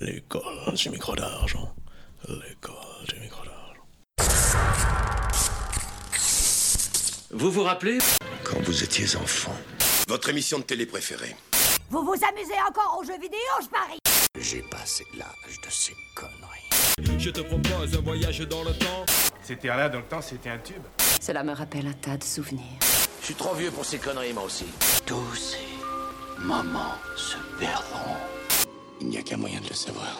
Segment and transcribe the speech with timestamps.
[0.00, 1.74] L'école du micro d'argent.
[2.26, 3.82] L'école du micro d'argent.
[7.32, 7.98] Vous vous rappelez?
[8.42, 9.54] Quand vous étiez enfant.
[10.08, 11.36] Votre émission de télé préférée
[11.90, 13.98] Vous vous amusez encore aux jeux vidéo, je parie?
[14.38, 17.18] J'ai passé l'âge de ces conneries.
[17.18, 19.04] Je te propose un voyage dans le temps.
[19.42, 20.82] C'était là dans le temps, c'était un tube.
[21.20, 22.78] Cela me rappelle un tas de souvenirs.
[23.20, 24.64] Je suis trop vieux pour ces conneries, moi aussi.
[25.04, 28.16] Tous ces moments se perdront.
[29.00, 30.16] Il n'y a qu'un moyen de le savoir.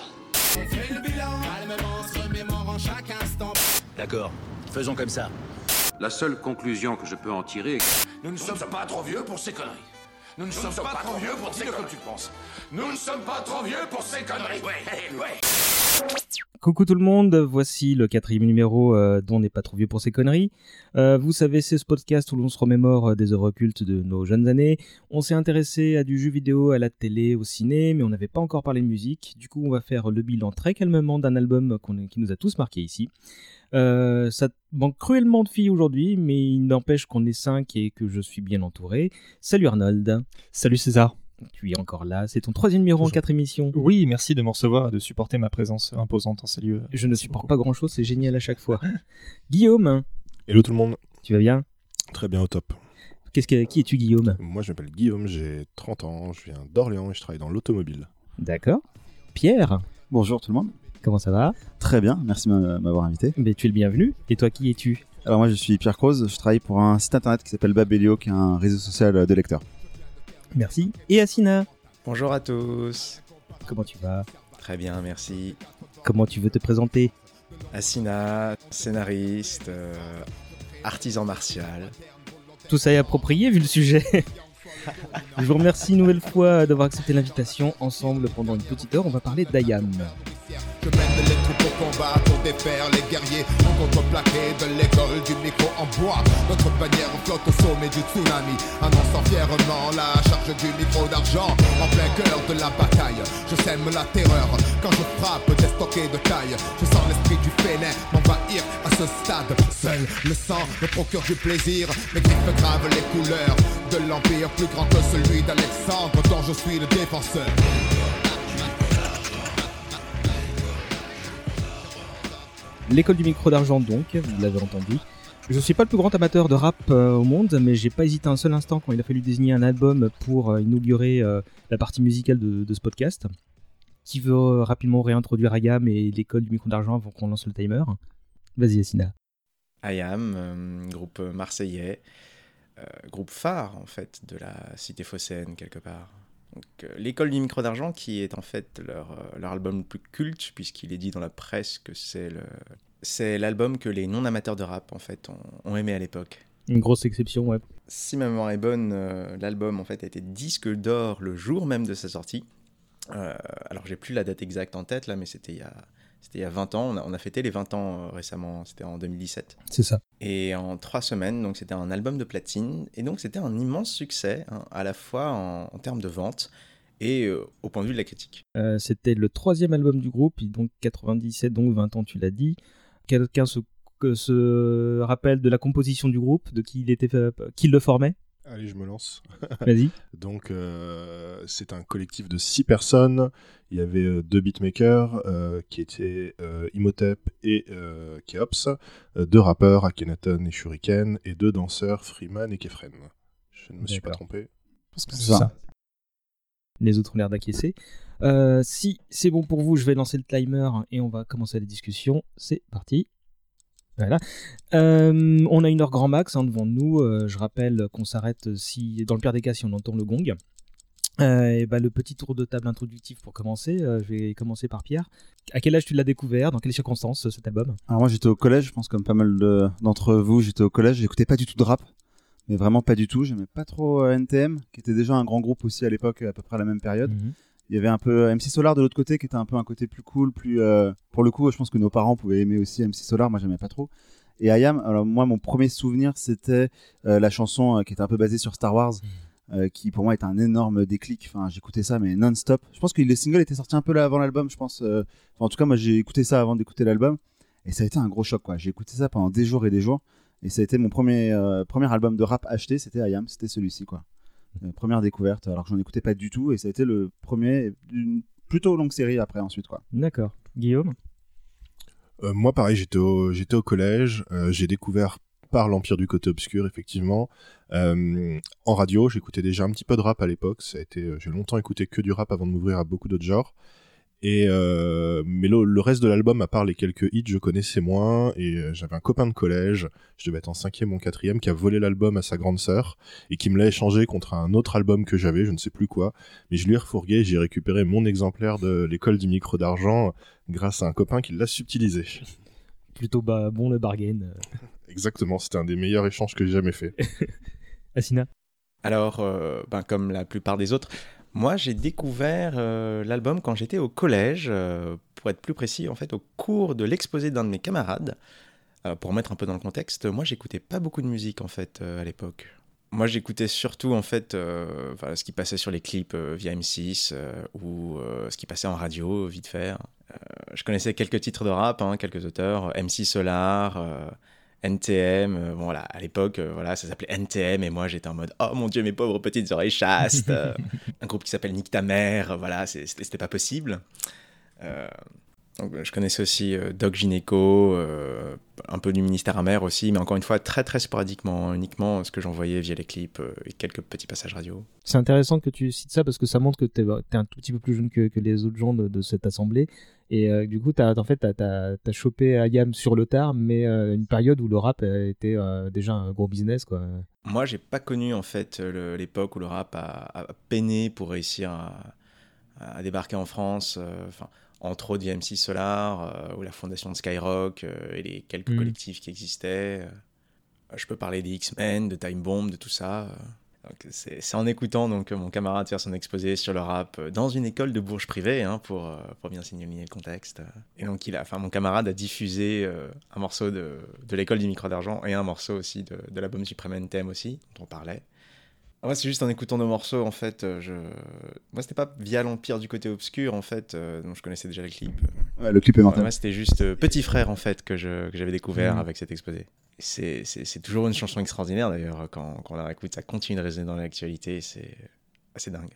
[3.97, 4.33] D'accord,
[4.73, 5.29] faisons comme ça.
[6.01, 7.85] La seule conclusion que je peux en tirer est que
[8.25, 9.77] Nous ne sommes pas trop vieux pour ces conneries.
[10.39, 11.91] Nous ne sommes pas trop vieux pour ces conneries.
[11.91, 12.31] tu penses.
[12.73, 14.63] Nous ne sommes pas trop vieux pour ces conneries.
[14.63, 15.41] Ouais, ouais.
[16.61, 19.87] Coucou tout le monde, voici le quatrième numéro euh, dont on n'est pas trop vieux
[19.87, 20.53] pour ces conneries.
[20.95, 24.03] Euh, vous savez, c'est ce podcast où l'on se remémore euh, des œuvres cultes de
[24.03, 24.77] nos jeunes années.
[25.09, 28.29] On s'est intéressé à du jeu vidéo, à la télé, au ciné, mais on n'avait
[28.29, 29.37] pas encore parlé de musique.
[29.39, 31.79] Du coup, on va faire le bilan très calmement d'un album
[32.11, 33.09] qui nous a tous marqué ici.
[33.73, 38.21] Ça manque cruellement de filles aujourd'hui, mais il n'empêche qu'on est cinq et que je
[38.21, 39.11] suis bien entouré.
[39.41, 41.20] Salut Arnold, Salut César.
[41.53, 42.27] Tu es encore là.
[42.27, 43.73] C'est ton troisième numéro en quatre émissions.
[43.75, 46.83] Oui, merci de me recevoir et de supporter ma présence imposante en ces lieux.
[46.93, 48.81] Je ne supporte pas grand chose, c'est génial à chaque fois.
[49.51, 50.03] Guillaume,
[50.49, 51.65] Hello tout le monde, tu vas bien?
[52.13, 52.73] Très bien au top.
[53.33, 54.37] Qu'est-ce que, Qui es-tu, Guillaume?
[54.41, 58.09] Moi je m'appelle Guillaume, j'ai 30 ans, je viens d'Orléans et je travaille dans l'automobile.
[58.39, 58.81] D'accord.
[59.35, 59.81] Pierre,
[60.11, 60.71] Bonjour tout le monde.
[61.03, 61.53] comment ça va?
[61.79, 63.33] Très bien, merci de m'a- m'avoir invité.
[63.37, 64.15] Ben, Tu es le bienvenu.
[64.29, 65.07] Et toi, qui es-tu?
[65.27, 68.17] Alors moi je suis Pierre Croze, je travaille pour un site internet qui s'appelle Babelio,
[68.17, 69.61] qui est un réseau social de lecteurs.
[70.55, 70.93] Merci.
[71.09, 71.65] Et Assina,
[72.07, 73.21] Bonjour à tous.
[73.67, 74.25] comment tu vas?
[74.59, 75.55] Très bien, merci.
[76.05, 77.13] Comment tu veux te présenter?
[77.73, 79.95] Asina, scénariste, euh,
[80.83, 81.91] artisan martial.
[82.69, 84.25] Tout ça est approprié vu le sujet.
[85.39, 87.75] Je vous remercie une nouvelle fois d'avoir accepté l'invitation.
[87.81, 89.91] Ensemble, pendant une petite heure, on va parler d'Ayam.
[90.83, 95.35] Je mène les troupes au combat pour défaire les guerriers en contreplaqué de l'école du
[95.45, 96.19] micro en bois.
[96.49, 101.87] Notre bannière flotte au sommet du tsunami, annonçant fièrement la charge du micro d'argent en
[101.95, 103.23] plein cœur de la bataille.
[103.49, 104.49] Je sème la terreur
[104.83, 106.57] quand je frappe des stockés de taille.
[106.81, 109.55] Je sens l'esprit du félin m'envahir à ce stade.
[109.71, 113.57] Seul le sang me procure du plaisir, mes griffes gravent les couleurs
[113.93, 117.47] de l'empire plus grand que celui d'Alexandre dont je suis le défenseur.
[122.91, 124.99] L'école du micro d'argent, donc, vous l'avez entendu.
[125.49, 128.05] Je suis pas le plus grand amateur de rap euh, au monde, mais j'ai pas
[128.05, 131.41] hésité un seul instant quand il a fallu désigner un album pour euh, inaugurer euh,
[131.71, 133.27] la partie musicale de, ce podcast.
[134.05, 137.83] Qui veut rapidement réintroduire Ayam et l'école du micro d'argent avant qu'on lance le timer
[138.57, 139.13] Vas-y, Assina.
[139.85, 142.03] IAM, euh, groupe marseillais,
[143.11, 146.11] groupe phare en fait de la cité phocéenne quelque part.
[146.85, 150.01] Euh, L'école du micro d'argent qui est en fait leur, euh, leur album le plus
[150.13, 152.43] culte puisqu'il est dit dans la presse que c'est le
[153.03, 156.47] c'est l'album que les non amateurs de rap en fait ont, ont aimé à l'époque.
[156.69, 157.59] Une grosse exception, ouais.
[157.89, 161.67] Si ma mémoire est bonne, euh, l'album en fait a été disque d'or le jour
[161.67, 162.45] même de sa sortie.
[163.15, 163.35] Euh,
[163.71, 165.75] alors j'ai plus la date exacte en tête là, mais c'était il y a
[166.21, 166.91] c'était il y a 20 ans.
[166.91, 168.65] On a, on a fêté les 20 ans euh, récemment.
[168.65, 169.57] C'était en 2017.
[169.71, 170.01] C'est ça.
[170.21, 172.87] Et en trois semaines, donc c'était un album de platine.
[172.95, 176.51] Et donc c'était un immense succès, hein, à la fois en, en termes de vente
[177.01, 178.45] et euh, au point de vue de la critique.
[178.57, 182.57] Euh, C'était le troisième album du groupe, donc 97, donc 20 ans, tu l'as dit.
[183.07, 183.61] Quelqu'un se,
[184.15, 187.09] se rappelle de la composition du groupe, de qui il était,
[187.57, 188.15] qui le formait?
[188.51, 189.23] Allez, je me lance.
[189.61, 189.91] Vas-y.
[190.13, 193.31] Donc euh, c'est un collectif de 6 personnes.
[193.71, 198.69] Il y avait euh, deux beatmakers euh, qui étaient euh, Imhotep et euh, Keops,
[199.15, 202.91] deux rappeurs, Akhenaton et Shuriken, et deux danseurs, Freeman et Kefren.
[203.53, 204.49] Je ne me suis pas trompé.
[204.91, 205.39] Parce que C'est c'est ça.
[205.39, 205.53] ça.
[206.81, 207.75] Les autres ont l'air d'acquiescer.
[208.23, 211.61] Euh, si c'est bon pour vous, je vais lancer le timer et on va commencer
[211.61, 212.25] la discussion.
[212.37, 213.07] C'est parti.
[214.01, 214.19] Voilà.
[214.75, 217.01] Euh, on a une heure grand max hein, devant nous.
[217.01, 220.05] Euh, je rappelle qu'on s'arrête si, dans le pire des cas, si on entend le
[220.05, 220.35] gong.
[221.21, 223.83] Euh, et bah, le petit tour de table introductif pour commencer.
[223.83, 225.11] Euh, je vais commencer par Pierre.
[225.53, 226.51] À quel âge tu l'as découvert?
[226.51, 227.75] Dans quelles circonstances cet album?
[227.89, 230.71] Alors moi j'étais au collège, je pense comme pas mal de- d'entre vous, j'étais au
[230.71, 231.83] collège, j'écoutais pas du tout de rap,
[232.49, 235.41] mais vraiment pas du tout, j'aimais pas trop euh, NTM, qui était déjà un grand
[235.41, 237.11] groupe aussi à l'époque, à peu près à la même période.
[237.11, 237.33] Mhm.
[237.71, 239.55] Il y avait un peu euh, MC Solar de l'autre côté, qui était un peu
[239.57, 240.61] un côté plus cool, plus...
[240.61, 243.39] euh, Pour le coup, je pense que nos parents pouvaient aimer aussi MC Solar, moi
[243.39, 243.89] j'aimais pas trop.
[244.41, 246.69] Et Ayam, alors moi mon premier souvenir c'était
[247.07, 248.95] euh, la chanson euh, qui était un peu basée sur Star Wars,
[249.53, 251.31] euh, qui pour moi est un énorme déclic.
[251.33, 252.61] Enfin, j'écoutais ça mais non-stop.
[252.73, 254.81] Je pense que les singles étaient sortis un peu là avant l'album, je pense.
[254.83, 255.05] enfin,
[255.39, 257.19] en tout cas, moi j'ai écouté ça avant d'écouter l'album
[257.67, 258.57] et ça a été un gros choc quoi.
[258.57, 260.01] J'ai écouté ça pendant des jours et des jours
[260.43, 261.39] et ça a été mon premier
[261.69, 264.03] premier album de rap acheté, c'était Ayam, c'était celui-ci quoi.
[264.65, 267.11] Euh, première découverte, alors que j'en écoutais pas du tout et ça a été le
[267.23, 269.83] premier d'une plutôt longue série après ensuite quoi.
[269.93, 270.35] D'accord.
[270.57, 270.95] Guillaume?
[272.23, 274.25] Euh, moi, pareil, j'étais au, j'étais au collège.
[274.31, 275.19] euh, j'ai découvert
[275.51, 277.29] par l'Empire du côté obscur, effectivement.
[277.73, 280.63] Euh, en radio, j'écoutais déjà un petit peu de rap à l'époque.
[280.63, 283.25] Ça a été, j'ai longtemps écouté que du rap avant de m'ouvrir à beaucoup d'autres
[283.25, 283.55] genres.
[284.23, 287.81] Et euh, mais le, le reste de l'album, à part les quelques hits, je connaissais
[287.81, 288.33] moins.
[288.37, 289.89] Et euh, j'avais un copain de collège,
[290.19, 292.59] je devais être en cinquième ou en quatrième, qui a volé l'album à sa grande
[292.59, 292.99] sœur
[293.31, 295.89] et qui me l'a échangé contre un autre album que j'avais, je ne sais plus
[295.89, 296.13] quoi.
[296.51, 300.13] Mais je lui ai refourgué, j'ai récupéré mon exemplaire de l'école du micro d'argent
[300.51, 302.05] grâce à un copain qui l'a subtilisé.
[302.95, 304.19] Plutôt bah, bon le bargain.
[304.23, 304.35] euh.
[304.89, 306.95] Exactement, c'était un des meilleurs échanges que j'ai jamais fait.
[307.95, 308.27] Asina?
[308.83, 310.89] Alors, euh, ben, comme la plupart des autres,
[311.35, 315.95] moi j'ai découvert euh, l'album quand j'étais au collège, euh, pour être plus précis, en
[315.95, 318.17] fait, au cours de l'exposé d'un de mes camarades.
[318.87, 321.49] Euh, pour mettre un peu dans le contexte, moi j'écoutais pas beaucoup de musique en
[321.49, 322.47] fait à l'époque.
[322.93, 327.99] Moi j'écoutais surtout en fait ce qui passait sur les clips via M6 euh, ou
[328.31, 329.75] ce qui passait en radio vite fait.
[330.11, 330.17] Euh,
[330.55, 333.85] je connaissais quelques titres de rap, hein, quelques auteurs, MC Solar,
[334.63, 338.15] NTM, euh, bon, voilà, à l'époque, euh, voilà, ça s'appelait NTM, et moi j'étais en
[338.15, 340.55] mode Oh mon dieu, mes pauvres petites oreilles chastes Euh,
[341.01, 343.81] Un groupe qui s'appelle Nick ta mère, voilà, c'était pas possible.
[345.59, 347.77] Donc, je connaissais aussi Doc Gynéco,
[348.69, 352.11] un peu du ministère amer aussi, mais encore une fois, très très sporadiquement, uniquement ce
[352.11, 354.65] que j'envoyais via les clips et quelques petits passages radio.
[354.85, 357.41] C'est intéressant que tu cites ça parce que ça montre que tu es, un tout
[357.41, 359.67] petit peu plus jeune que, les autres gens de cette assemblée.
[360.13, 363.65] Et euh, du coup, as, en fait, tu as, chopé Ayam sur le tard, mais
[363.67, 366.65] euh, une période où le rap euh, était euh, déjà un gros business.
[366.65, 366.83] Quoi.
[367.25, 371.11] Moi, j'ai pas connu en fait le- l'époque où le rap a, a peiné pour
[371.11, 371.95] réussir à,
[372.59, 373.79] à débarquer en France.
[374.09, 374.29] Enfin,
[374.61, 377.65] entre autres via MC Solar ou la fondation de Skyrock
[377.95, 378.59] et les quelques Mhm.
[378.59, 379.87] collectifs qui existaient.
[380.77, 383.09] Je peux parler des X-Men, de Time Bomb, de tout ça.
[383.91, 387.45] C'est en écoutant donc mon camarade faire son exposé sur le rap euh, dans une
[387.45, 390.43] école de Bourges privée hein, pour, euh, pour bien signaler le contexte.
[390.79, 394.39] Et donc il a, enfin mon camarade a diffusé euh, un morceau de, de l'école
[394.39, 397.67] du micro d'argent et un morceau aussi de, de l'album Supreme NTM aussi dont on
[397.67, 398.03] parlait.
[398.83, 400.73] Ah, Moi, c'est juste en écoutant nos morceaux, en fait, euh, je...
[401.53, 404.63] Moi, c'était pas via l'Empire du côté obscur, en fait, euh, dont je connaissais déjà
[404.63, 404.93] le clip.
[405.39, 406.03] Ouais, le clip est mortel.
[406.03, 408.81] Moi, c'était juste euh, Petit Frère, en fait, que je- que j'avais découvert Mhm.
[408.81, 409.47] avec cet exposé.
[409.79, 413.37] C'est c'est- c'est toujours une chanson extraordinaire, d'ailleurs, quand, quand on la réécoute, ça continue
[413.37, 414.77] de résonner dans l'actualité, c'est
[415.35, 415.73] assez dingue.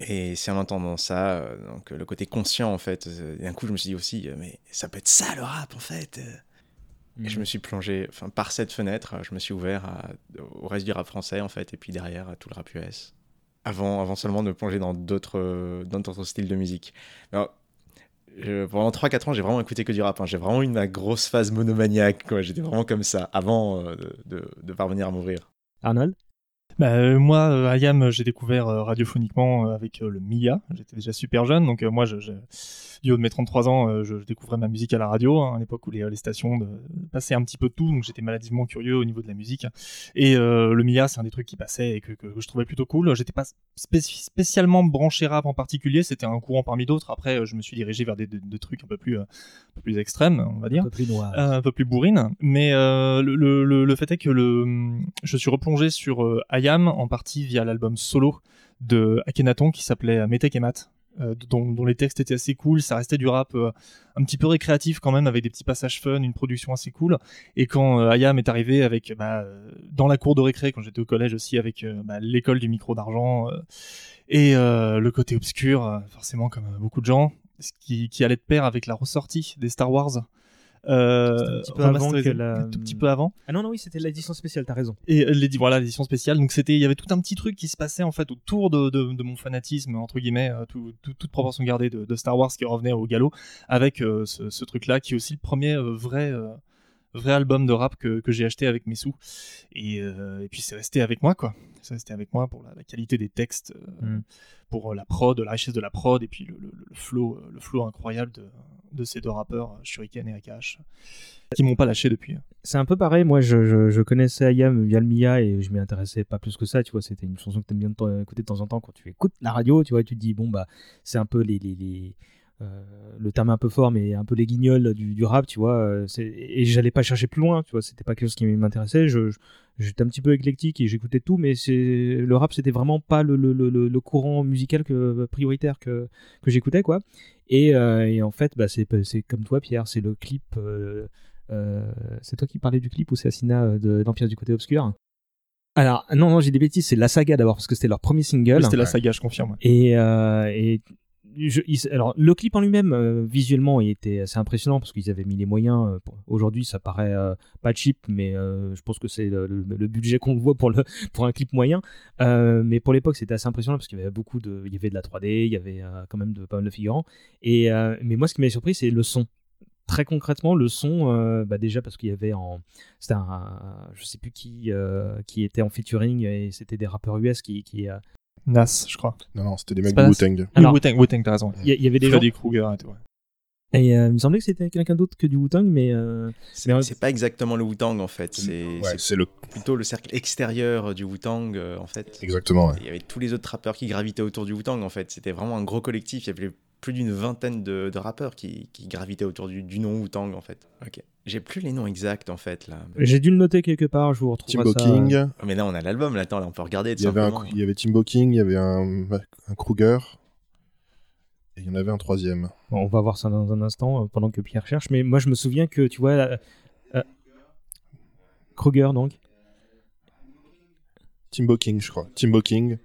[0.00, 3.08] Et c'est en entendant ça, euh, donc, le côté conscient, en fait,
[3.40, 5.80] d'un coup, je me suis dit aussi, mais ça peut être ça, le rap, en
[5.80, 6.20] fait
[7.24, 10.10] Et je me suis plongé, enfin, par cette fenêtre, je me suis ouvert à-
[10.52, 13.14] au reste du rap français, en fait, et puis derrière, à tout le rap US.
[13.64, 16.94] Avant, avant seulement de me plonger dans d'autres euh, dans d'autres styles de musique.
[17.32, 17.52] Alors,
[18.38, 20.20] je- pendant 3-4 ans, j'ai vraiment écouté que du rap.
[20.20, 20.26] hein.
[20.26, 22.24] J'ai vraiment eu ma grosse phase monomaniaque.
[22.28, 22.40] quoi.
[22.42, 25.50] J'étais vraiment comme ça, avant euh, de, parvenir à m'ouvrir.
[25.82, 26.14] Arnold?
[26.78, 30.60] Bah, euh, moi, euh, Ayam, j'ai découvert euh, radiophoniquement euh, avec euh, le Mia.
[30.74, 32.32] J'étais déjà super jeune, donc euh, moi, je, je-
[33.02, 35.40] du haut de mes 33 ans, euh, je, je découvrais ma musique à la radio,
[35.40, 36.66] hein, à l'époque où les, les stations de,
[37.12, 39.66] passaient un petit peu de tout, donc j'étais maladivement curieux au niveau de la musique.
[40.14, 42.64] Et euh, le Mia, c'est un des trucs qui passait et que, que je trouvais
[42.64, 43.14] plutôt cool.
[43.14, 43.44] J'étais pas
[43.76, 47.10] spéci- spécialement branché rap en particulier, c'était un courant parmi d'autres.
[47.10, 49.22] Après, euh, je me suis dirigé vers des, des- des trucs un peu plus, euh,
[49.22, 50.82] un peu plus extrêmes, on va dire.
[50.82, 51.32] Un peu plus noir.
[51.38, 52.30] Euh, un peu plus bourrine.
[52.40, 54.64] Mais euh, le, le, le- le fait est que le,
[55.22, 58.40] je suis replongé sur euh, Ayam en partie via l'album solo
[58.80, 60.90] de Akhenaton qui s'appelait Metek et Mat.
[61.20, 63.72] Euh, dont, les textes étaient assez cool, ça restait du rap euh,
[64.16, 67.18] un petit peu récréatif quand même, avec des petits passages fun, une production assez cool.
[67.56, 69.44] Et quand euh, Ayam est arrivé avec bah,
[69.90, 72.94] dans la cour de récré, quand j'étais au collège aussi, avec bah, l'école du micro
[72.94, 73.48] d'argent
[74.28, 78.64] et le côté obscur, forcément comme beaucoup de gens, ce qui, qui allait de pair
[78.64, 80.22] avec la ressortie des Star Wars.
[80.88, 83.32] Euh, C'était un petit peu avant remasterisé, que la- un tout petit peu avant.
[83.46, 84.96] Ah non, non, oui, c'était l'édition spéciale, t'as raison.
[85.06, 86.36] Et euh, l'édi- voilà l'édition spéciale.
[86.38, 88.70] Donc c'était, il y avait tout un petit truc qui se passait en fait autour
[88.70, 92.16] de, de, de mon fanatisme entre guillemets, euh, tout- tout- toute proportion gardée de, de
[92.16, 93.32] Star Wars qui revenait au galop
[93.68, 96.48] avec euh, ce, ce truc-là qui est aussi le premier euh, vrai euh,
[97.18, 99.14] vrai album de rap que, que j'ai acheté avec mes sous.
[99.72, 101.54] Et, euh, et puis c'est resté avec moi quoi.
[101.82, 104.22] C'est resté avec moi pour la, la qualité des textes, euh, Mm.
[104.70, 107.40] pour euh, la prod, la richesse de la prod et puis le, le, le flow,
[107.52, 108.46] le flow incroyable de,
[108.92, 110.78] de ces deux rappeurs, Shuriken et AKH,
[111.54, 112.36] qui m'ont pas lâché depuis.
[112.62, 115.70] C'est un peu pareil, moi je, je, je connaissais Ayam via le Mia et je
[115.72, 118.42] m'y intéressais pas plus que ça, tu vois, c'était une chanson que t'aimes bien écouter
[118.42, 120.48] de temps en temps quand tu écoutes la radio, tu vois, tu te dis, bon
[120.48, 120.66] bah
[121.04, 121.58] c'est un peu les...
[121.58, 122.14] les, les
[122.60, 125.58] le terme est un peu fort, mais un peu les guignols du, du rap, tu
[125.58, 128.46] vois, euh, et j'allais pas chercher plus loin, tu vois, c'était pas quelque chose qui
[128.46, 129.30] m'intéressait, je,
[129.78, 131.72] j'étais un petit peu éclectique et j'écoutais tout, mais c'est
[132.16, 136.08] le rap c'était vraiment pas le, le, le, le courant musical que, prioritaire que,
[136.42, 137.00] que j'écoutais, quoi.
[137.48, 138.86] Et, euh, et en fait, bah, c'est
[139.22, 140.42] comme toi, Pierre, c'est le clip.
[140.56, 141.06] euh,
[141.50, 144.52] euh, c'est toi qui parlais du clip ou c'est Asina euh, de l'Empire du côté
[144.52, 144.92] obscur?
[145.74, 148.22] Alors, non, non, j'ai des bêtises, c'est la saga d'abord, parce que c'était leur premier
[148.22, 148.56] single.
[148.58, 149.56] Oui, c'était la saga, je confirme.
[149.96, 150.82] euh, et
[151.90, 155.36] alors, le clip en lui-même, euh, visuellement, il était assez impressionnant parce qu'ils avaient mis
[155.36, 155.88] les moyens.
[155.88, 160.36] euh, Aujourd'hui, ça paraît euh, pas cheap, mais je pense que c'est le, budget qu'on
[160.36, 160.72] voit pour,
[161.26, 161.80] un clip moyen.
[162.20, 164.90] Mais pour l'époque, c'était assez impressionnant parce qu'il y avait beaucoup de, il y avait
[164.90, 167.04] de la 3D, il y avait quand même pas mal de figurants.
[167.42, 169.26] Mais moi, ce qui m'a surpris, c'est le son.
[169.86, 172.60] Très concrètement, le son, bah déjà parce qu'il y avait en,
[173.00, 174.70] c'était un, je sais plus qui,
[175.26, 177.64] qui était en featuring et c'était des rappeurs US qui,
[178.46, 179.16] Nas, je crois.
[179.34, 180.02] Non, non, c'était des mecs de.
[180.02, 180.46] Wu-Tang.
[180.56, 181.52] Oui, Wu-Tang, Wu-Tang, t'as raison.
[181.64, 182.34] Il y, avait des Freddy gens.
[182.34, 182.86] Krueger et tout.
[182.88, 182.94] ouais.
[183.74, 185.92] Et euh, il me semblait que c'était quelqu'un d'autre que du Wu-Tang, mais.
[185.92, 189.26] euh, C'est mais, c'est pas exactement le Wu-Tang en fait, c'est Ouais, c'est le.
[189.50, 192.18] plutôt le cercle extérieur du Wu-Tang euh, en fait.
[192.22, 192.76] Exactement, ouais.
[192.80, 195.10] Il y avait tous les autres rappeurs qui gravitaient autour du Wu-Tang en fait.
[195.10, 196.24] C'était vraiment un gros collectif.
[196.26, 199.78] Il y avait plus d'une vingtaine de, de rappeurs qui, qui gravitaient autour du, du
[199.78, 200.66] nom Wu-Tang en fait.
[200.86, 201.02] Ok.
[201.26, 202.78] J'ai plus les noms exacts en fait là.
[202.96, 204.84] J'ai dû le noter quelque part, je vous retrouve Timbo ça.
[204.84, 205.26] King.
[205.44, 207.32] Mais là on a l'album là, attends, là on peut regarder Il y, avait un,
[207.50, 209.98] il y avait Timbo King, il y avait un, un Kruger.
[211.56, 212.50] Et il y en avait un troisième.
[212.70, 214.90] Bon, on va voir ça dans un instant euh, pendant que Pierre cherche.
[214.90, 216.36] Mais moi, je me souviens que, tu vois, euh,
[216.94, 217.02] euh,
[218.54, 219.18] Kruger, donc,
[221.32, 222.06] Timbo King, je crois.
[222.14, 222.78] Timbo King,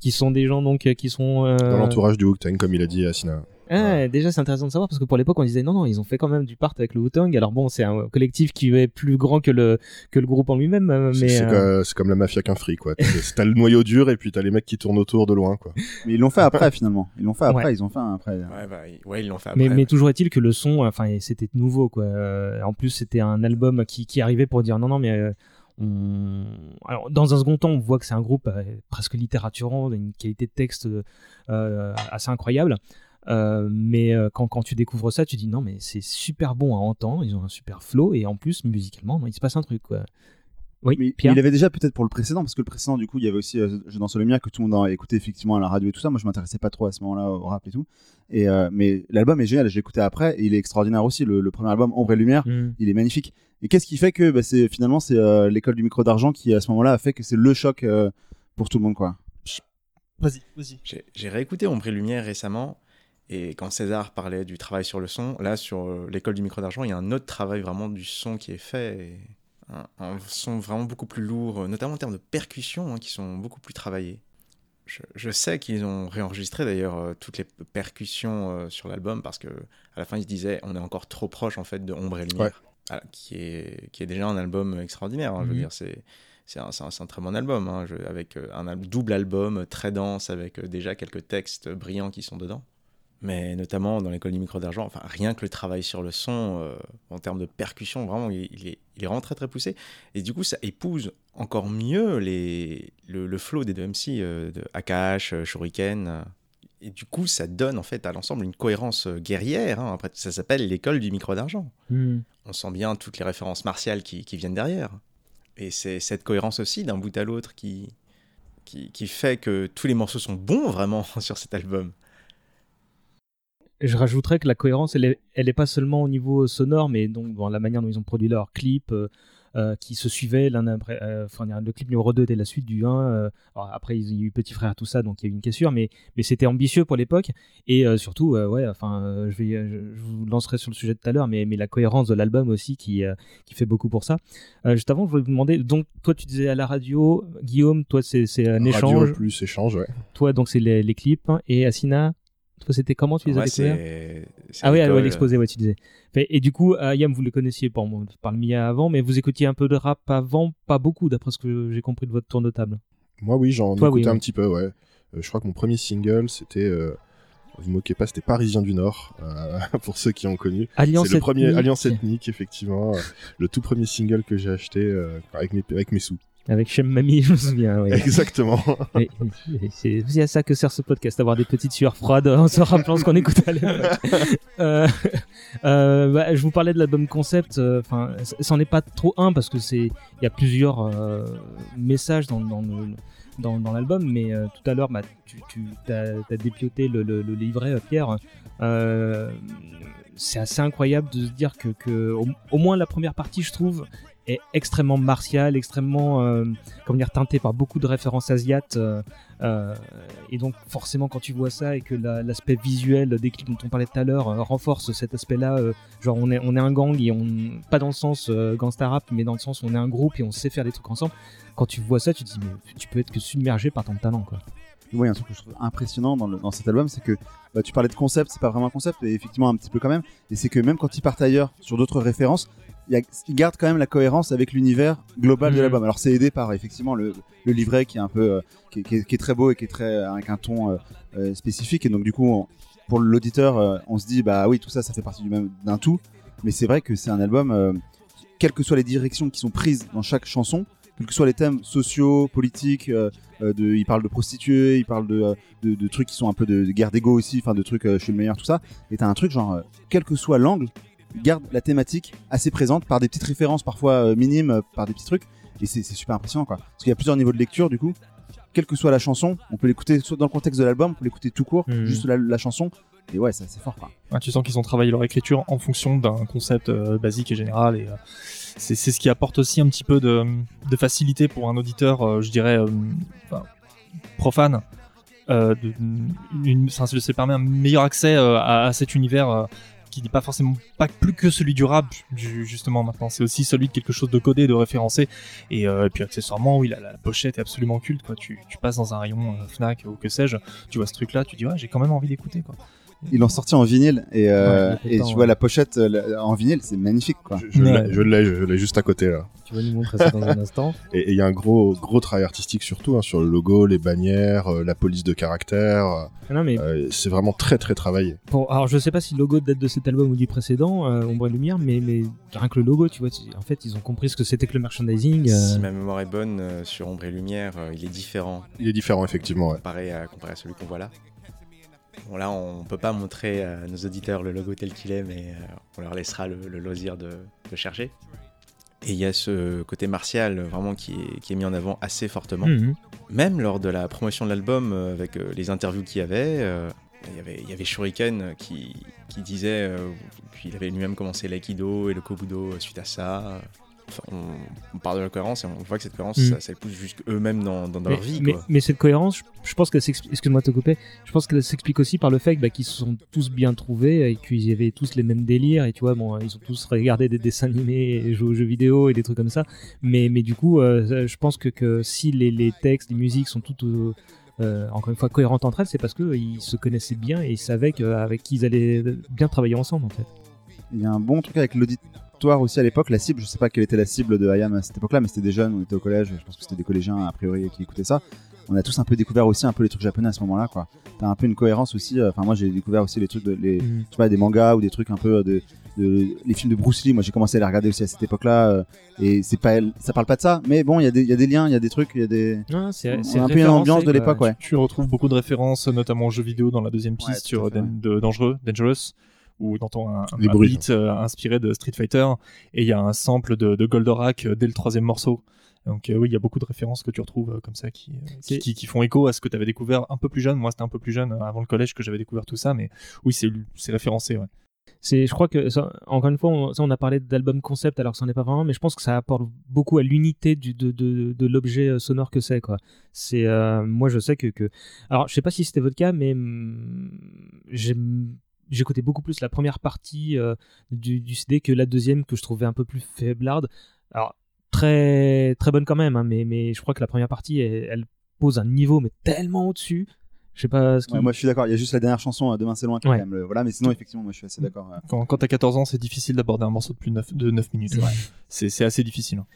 [0.00, 1.44] qui sont des gens donc euh, qui sont.
[1.46, 3.42] euh, dans l'entourage du Wu-Tang, comme il a dit à Sina.
[3.68, 5.98] Ah, Déjà, c'est intéressant de savoir parce que pour l'époque, on disait non, non, ils
[6.00, 7.36] ont fait quand même du part avec le Wu-Tang.
[7.36, 9.78] Alors bon, c'est un collectif qui est plus grand que le,
[10.12, 10.88] que le groupe en lui-même.
[10.90, 12.94] euh, C'est Mais, c'est euh, comme, la mafia qu'un fric, quoi.
[12.94, 15.56] T'as t'as le noyau dur et puis t'as les mecs qui tournent autour de loin,
[15.56, 15.72] quoi.
[16.06, 17.08] Mais ils l'ont fait après finalement.
[17.18, 17.64] Ils l'ont fait après.
[17.64, 17.72] Ouais.
[17.72, 18.36] Ils ont fait un après.
[18.36, 19.68] Ouais, bah, ils- ouais, ils l'ont fait après.
[19.68, 22.04] mais, toujours est-il que le son, enfin, c'était nouveau, quoi.
[22.04, 25.32] Euh, En plus, c'était un album qui, qui arrivait pour dire non, non, mais euh,
[25.78, 30.12] Alors, dans un second temps, on voit que c'est un groupe euh, presque littératurant, une
[30.12, 30.88] qualité de texte
[31.50, 32.76] euh, assez incroyable.
[33.28, 36.78] Euh, mais quand, quand tu découvres ça, tu dis non, mais c'est super bon à
[36.78, 39.82] entendre, ils ont un super flow, et en plus, musicalement, il se passe un truc.
[40.86, 43.18] Oui, Mais il avait déjà peut-être pour le précédent, parce que le précédent, du coup,
[43.18, 45.16] il y avait aussi euh, Je danse le mien que tout le monde a écouté
[45.16, 46.10] effectivement à la radio et tout ça.
[46.10, 47.86] Moi, je m'intéressais pas trop à ce moment-là au rap et tout.
[48.30, 49.68] Et euh, mais l'album est génial.
[49.68, 51.24] Je l'ai écouté après et il est extraordinaire aussi.
[51.24, 52.74] Le, le premier album, Ombre et Lumière, Mm.
[52.78, 53.34] il est magnifique.
[53.62, 56.54] Et qu'est-ce qui fait que bah, c'est finalement c'est euh, l'école du micro d'argent qui
[56.54, 58.10] à ce moment-là a fait que c'est le choc euh,
[58.54, 59.16] pour tout le monde, quoi?
[60.18, 60.78] Vas-y, vas-y.
[60.82, 62.78] J'ai j'ai réécouté Ombre et Lumière récemment,
[63.28, 66.60] et quand César parlait du travail sur le son, là, sur euh, l'école du micro
[66.62, 69.20] d'argent, il y a un autre travail vraiment du son qui est fait, et
[69.68, 73.10] un, un son vraiment beaucoup plus lourd, euh, notamment en termes de percussions, hein, qui
[73.10, 74.20] sont beaucoup plus travaillées.
[74.86, 79.38] Je, je sais qu'ils ont réenregistré d'ailleurs euh, toutes les percussions euh, sur l'album, parce
[79.38, 81.92] que à la fin, ils se disaient, on est encore trop proche en fait de
[81.92, 82.62] Ombre et Lumière,
[83.10, 85.60] qui, est, qui est déjà un album extraordinaire, hein, je veux Mhm.
[85.60, 86.04] dire, c'est...
[86.48, 90.30] C'est un, un- un très bon album, hein, je- avec un double album très dense,
[90.30, 92.62] avec déjà quelques textes brillants qui sont dedans.
[93.22, 96.58] Mais notamment dans l'école du micro d'argent, enfin rien que le travail sur le son,
[96.60, 96.76] euh,
[97.10, 99.74] en termes de percussion, vraiment, il, il est, il est vraiment très très poussé.
[100.14, 104.50] Et du coup, ça épouse encore mieux les, le, le flow des deux MC, euh,
[104.50, 106.06] de Akash, euh, Shuriken.
[106.08, 106.22] euh.
[106.82, 109.80] Et du coup, ça donne en fait à l'ensemble une cohérence guerrière.
[109.80, 109.94] hein.
[109.94, 112.18] Après, ça s'appelle l'école du micro d'argent Mm.
[112.44, 114.90] on sent bien toutes les références martiales qui, qui viennent derrière.
[115.56, 117.88] Et c'est cette cohérence aussi d'un bout à l'autre qui,
[118.66, 121.92] qui, qui fait que tous les morceaux sont bons vraiment sur cet album.
[123.80, 127.08] Je rajouterais que la cohérence, elle est, elle est pas seulement au niveau sonore, mais
[127.08, 129.08] donc dans la manière dont ils ont produit leurs clips, euh,
[129.54, 130.98] euh, qui se suivaient l'un après.
[131.02, 132.88] euh, Enfin, le clip numéro 2 était la suite du 1.
[133.08, 135.34] euh, alors après, ils ont eu Petit Frère, tout ça, donc il y a eu
[135.34, 137.30] une cassure, mais, mais c'était ambitieux pour l'époque.
[137.66, 140.74] Et euh, surtout, euh, ouais, enfin, euh, je, vais, je, je vous lancerai sur le
[140.74, 143.14] sujet tout à l'heure, mais, mais la cohérence de l'album aussi qui, euh,
[143.46, 144.18] qui fait beaucoup pour ça.
[144.66, 147.86] Euh, juste avant, je voulais vous demander, donc toi, tu disais à la radio, Guillaume,
[147.86, 149.12] toi, c'est un Radio échange.
[149.14, 149.88] plus échange, ouais.
[150.12, 151.30] Toi, donc, c'est les, les clips.
[151.30, 152.12] hein, Et Asina,
[152.70, 154.26] c'était comment tu les as Ouais, découverts
[154.62, 155.76] Ah oui, l'école, ouais, l'exposé, ouais, tu disais.
[156.12, 157.84] Fait- Et du coup, Ayam, vous le connaissiez par,
[158.22, 161.30] par le Mia avant, mais vous écoutiez un peu de rap avant, pas beaucoup, d'après
[161.30, 162.78] ce que j'ai compris de votre tour de table.
[163.22, 164.08] Moi, oui, j'en oui, écoutais oui.
[164.08, 164.62] un petit peu, ouais.
[165.14, 166.60] Euh, je crois que mon premier single, c'était.
[166.64, 166.94] euh,
[167.58, 170.68] vous moquez pas, c'était Parisien du Nord, euh, pour ceux qui ont connu.
[170.76, 171.58] Alliance C'est le premier Ethnique.
[171.58, 172.94] Alliance Ethnique, effectivement.
[172.94, 173.00] euh,
[173.38, 176.18] le tout premier single que j'ai acheté euh, avec, mes, avec mes sous.
[176.48, 177.80] Avec Shem Mami, je me souviens.
[177.82, 177.92] oui.
[177.92, 178.60] Exactement.
[179.70, 182.60] C'est aussi à ça que sert ce podcast, avoir des petites sueurs froides en se
[182.60, 183.98] rappelant ce qu'on écoutait à l'époque.
[184.58, 184.88] Euh,
[185.66, 187.58] euh, bah, je vous parlais de l'album concept.
[187.58, 190.80] euh, Enfin, c- c'en est pas trop un parce que c'est il y a plusieurs
[190.80, 191.26] euh,
[191.76, 192.94] messages dans, dans le
[193.38, 197.20] dans, dans l'album, mais euh, tout à l'heure, bah, tu, tu as, dépioté le, le-
[197.20, 198.16] le livret, euh, Pierre.
[198.62, 199.30] Euh,
[200.14, 203.52] c'est assez incroyable de se dire que, que au, au moins la première partie, je
[203.52, 203.84] trouve,
[204.26, 206.44] est extrêmement martiale, extrêmement euh,
[206.84, 208.76] comment dire, teintée par beaucoup de références asiates.
[208.76, 209.02] euh,
[209.42, 209.74] euh,
[210.30, 213.58] et donc forcément quand tu vois ça et que la- l'aspect visuel des clips dont
[213.64, 215.58] on parlait tout à l'heure renforce cet aspect-là,
[216.00, 217.26] genre on est, on est un gang et on
[217.70, 220.22] pas dans le sens gangsta rap, mais dans le sens on est un groupe et
[220.22, 221.12] on sait faire des trucs ensemble.
[221.54, 223.94] Quand tu vois ça, tu te dis mais tu peux être que submergé par ton
[223.94, 224.38] talent quoi.
[224.94, 227.16] A un truc que je trouve impressionnant dans, cet album, c'est que
[227.54, 229.78] bah, tu parlais de concept, c'est pas vraiment un concept, et effectivement un petit peu
[229.78, 230.02] quand même.
[230.30, 232.48] Et c'est que même quand ils partent ailleurs sur d'autres références,
[232.88, 233.00] il a-
[233.30, 235.62] gardent quand même la cohérence avec l'univers global de Mhm.
[235.62, 235.82] l'album.
[235.84, 237.14] Alors c'est aidé par effectivement le,
[237.44, 238.40] le livret qui est un peu, euh,
[238.70, 240.70] qui, est- qui est, qui est très beau et qui est très avec un ton
[240.70, 240.76] euh,
[241.16, 241.84] euh, spécifique.
[241.86, 242.46] Et donc du coup, on-
[242.88, 245.50] pour l'auditeur, euh, on se dit bah oui, tout ça, ça fait partie du même
[245.64, 245.98] d'un tout.
[246.44, 247.72] Mais c'est vrai que c'est un album, euh,
[248.38, 250.66] quelles que soient les directions qui sont prises dans chaque chanson,
[250.98, 253.10] quels que soient les thèmes sociaux, politiques, euh,
[253.42, 256.28] euh, de, il parle de prostituées, il parle de, euh, de, de trucs qui sont
[256.28, 258.36] un peu de, de guerre d'ego aussi, enfin de trucs euh, je suis le meilleur,
[258.36, 258.60] tout ça.
[258.90, 260.68] Et t'as un truc genre, euh, quel que soit l'angle,
[261.22, 264.92] garde la thématique assez présente par des petites références parfois euh, minimes, euh, par des
[264.92, 265.22] petits trucs.
[265.60, 266.56] Et c'est super impressionnant quoi.
[266.58, 267.94] Parce qu'il y a plusieurs niveaux de lecture du coup.
[268.52, 270.94] Quelle que soit la chanson, on peut l'écouter soit dans le contexte de l'album, on
[270.94, 271.84] peut l'écouter tout court, Mhm.
[271.86, 272.70] juste la, la chanson.
[273.14, 273.90] Et ouais, c'est assez fort quoi.
[274.12, 277.36] Ouais, tu sens qu'ils ont travaillé leur écriture en fonction d'un concept euh, basique et
[277.36, 277.92] général et euh,
[278.58, 280.24] c'est ce qui apporte aussi un petit peu de,
[280.70, 282.58] de facilité pour un auditeur, euh, je dirais,
[283.26, 283.42] enfin,
[284.18, 284.60] profane.
[285.28, 285.72] Euh, de,
[286.44, 289.44] une, enfin, ça permet un meilleur accès euh, à, à cet univers euh,
[289.96, 293.08] qui n'est pas forcément pas plus que celui du rap justement maintenant.
[293.08, 295.08] C'est aussi celui de quelque chose de codé de référencé.
[295.50, 298.14] Et, euh, puis accessoirement oui la, pochette est absolument culte quoi.
[298.14, 300.36] Tu, tu passes dans un rayon euh, Fnac ou que sais-je.
[300.68, 302.56] Tu vois ce truc là tu dis ouais j'ai quand même envie d'écouter quoi
[303.12, 305.26] Ils l'ont sorti en vinyle et, euh, Ouais, et tu vois ouais.
[305.26, 307.38] la pochette la- en vinyle, c'est magnifique quoi.
[307.50, 309.26] Je l'ai, je l'ai, je l'ai juste à côté là.
[309.44, 310.74] Tu vas nous montrer ça dans un instant.
[310.92, 313.78] Et il y a un gros, gros travail artistique surtout hein, sur le logo, les
[313.78, 315.84] bannières, euh, la police de caractère.
[316.28, 318.16] Ah non, mais- euh, c'est vraiment très très travaillé.
[318.48, 321.04] Alors je sais pas si le logo date de cet album ou du précédent, euh,
[321.04, 322.02] Ombre et Lumière, mais, mais
[322.34, 324.46] rien que le logo, tu vois, tu- en fait ils ont compris ce que c'était
[324.46, 325.30] que le merchandising.
[325.30, 328.42] euh, Si ma mémoire est bonne, euh, sur Ombre et Lumière, euh, il est différent.
[328.58, 329.50] Il est différent effectivement.
[329.50, 329.56] Ouais.
[329.56, 330.90] Comparé à, comparé à celui qu'on voit là.
[332.08, 335.30] Bon là, on peut pas montrer à nos auditeurs le logo tel qu'il est, mais
[335.30, 337.10] euh, on leur laissera le, le loisir de,
[337.50, 337.90] de chercher.
[338.86, 341.78] Et il y a ce côté martial vraiment qui est, qui est mis en avant
[341.80, 342.46] assez fortement.
[342.46, 342.74] Mhm.
[343.10, 346.40] Même lors de la promotion de l'album, euh, avec euh, les interviews qu'il y avait,
[346.40, 346.68] euh,
[347.10, 348.74] il y avait, il y avait Shuriken qui,
[349.08, 349.90] qui disait euh,
[350.40, 353.40] qu'il avait lui-même commencé l'aïkido et le kobudo euh, suite à ça.
[354.10, 354.16] On,
[354.74, 356.24] on parle de la cohérence et on voit que cette cohérence, Mhm.
[356.30, 358.20] ça, ça les pousse jusqu'eux-mêmes dans, dans, dans mais, leur vie.
[358.20, 358.44] mais, quoi.
[358.48, 360.12] mais cette cohérence, je, je pense qu'elle s'explique.
[360.12, 360.76] Excuse-moi de te couper.
[361.04, 364.10] Je pense qu'elle s'explique aussi par le fait bah, qu'ils se sont tous bien trouvés
[364.10, 365.64] et qu'ils avaient tous les mêmes délires.
[365.66, 368.44] Et tu vois, bon, ils ont tous regardé des dessins animés et joué aux jeux
[368.44, 369.44] vidéo et des trucs comme ça.
[369.82, 373.28] Mais, mais du coup, euh, je pense que, que si les, les textes, les musiques
[373.28, 373.62] sont toutes.
[373.64, 373.92] euh,
[374.40, 377.38] euh, encore une fois cohérentes entre elles, c'est parce qu'ils se connaissaient bien et ils
[377.38, 380.04] savaient qu'avec qui ils allaient bien travailler ensemble en fait.
[380.74, 381.54] Il y a un bon truc avec
[382.16, 384.54] l'auditoire aussi à l'époque, la cible, je sais pas quelle était la cible de IAM
[384.54, 386.56] à cette époque-là, mais c'était des jeunes, on était au collège, je pense que c'était
[386.56, 388.00] des collégiens a priori qui écoutaient ça.
[388.48, 390.48] On a tous un peu découvert aussi un peu les trucs japonais à ce moment-là,
[390.50, 390.68] quoi.
[390.98, 392.00] T'as un peu une cohérence aussi.
[392.00, 393.84] euh, Enfin, moi j'ai découvert aussi les trucs de, les, Mhm.
[393.86, 395.42] je sais pas, des mangas ou des trucs un peu euh, de,
[395.76, 396.92] de- les films de Bruce Lee.
[396.94, 398.64] Moi j'ai commencé à les regarder aussi à cette époque-là, euh,
[399.00, 401.08] et c'est pas, ça parle pas de ça, mais bon, il y a des, il
[401.08, 402.38] y a des liens, il y a des trucs, il y a des.
[402.50, 404.28] Non, c'est- on c'est a un peu une ambiance de l'époque, quoi.
[404.28, 404.36] ouais.
[404.38, 407.50] Tu retrouves beaucoup de références, notamment aux jeux vidéo dans la deuxième piste Ouais, sur
[407.50, 408.92] Dan- de Dangereux, Dangerous,
[409.38, 412.06] où t'entends un, un, un beat euh, inspiré de Street Fighter,
[412.54, 415.22] et il y a un sample de, de Goldorak euh, dès le troisième morceau.
[415.66, 417.70] Donc euh, oui, il y a beaucoup de références que tu retrouves euh, comme ça
[417.72, 419.96] qui, euh, qui, C'est- qui- qui font écho à ce que tu avais découvert un
[419.96, 420.38] peu plus jeune.
[420.38, 422.70] Moi, c'était un peu plus jeune, avant le collège, que j'avais découvert tout ça, mais
[423.04, 424.16] oui, c'est c'est référencé.
[424.16, 424.26] Ouais.
[424.80, 427.80] C'est, je crois que, ça, encore une fois, on, ça, on a parlé d'album concept
[427.80, 430.36] alors que ça n'est pas vraiment, mais je pense que ça apporte beaucoup à l'unité
[430.36, 432.58] de, de, de l'objet sonore que c'est, quoi.
[432.92, 434.48] C'est, euh, moi, je sais que, que,
[434.88, 436.90] alors, je sais pas si c'était votre cas, mais hum,
[437.50, 438.16] j'aime-
[438.50, 440.34] j'écoutais beaucoup plus la première partie euh,
[440.70, 443.48] du, du CD que la deuxième que je trouvais un peu plus faiblarde.
[443.92, 444.14] Alors,
[444.50, 447.68] très, très bonne quand même, hein, mais, mais je crois que la première partie, elle,
[447.70, 447.84] elle
[448.18, 449.86] pose un niveau, mais tellement au-dessus.
[450.34, 450.92] Je sais pas ce qui...
[450.94, 451.46] Ouais, moi je suis d'accord.
[451.46, 452.98] Il y a juste la dernière chanson, euh, Demain c'est loin, qui est Ouais.
[452.98, 453.42] quand même le- voilà.
[453.42, 454.70] Mais sinon effectivement, moi je suis assez d'accord.
[454.72, 454.78] euh.
[454.88, 457.30] Quand, quand t'as 14 ans, c'est difficile d'aborder un morceau de plus de 9, de
[457.30, 457.78] 9 minutes.
[458.28, 459.18] C'est c'est assez difficile.
[459.20, 459.26] hein.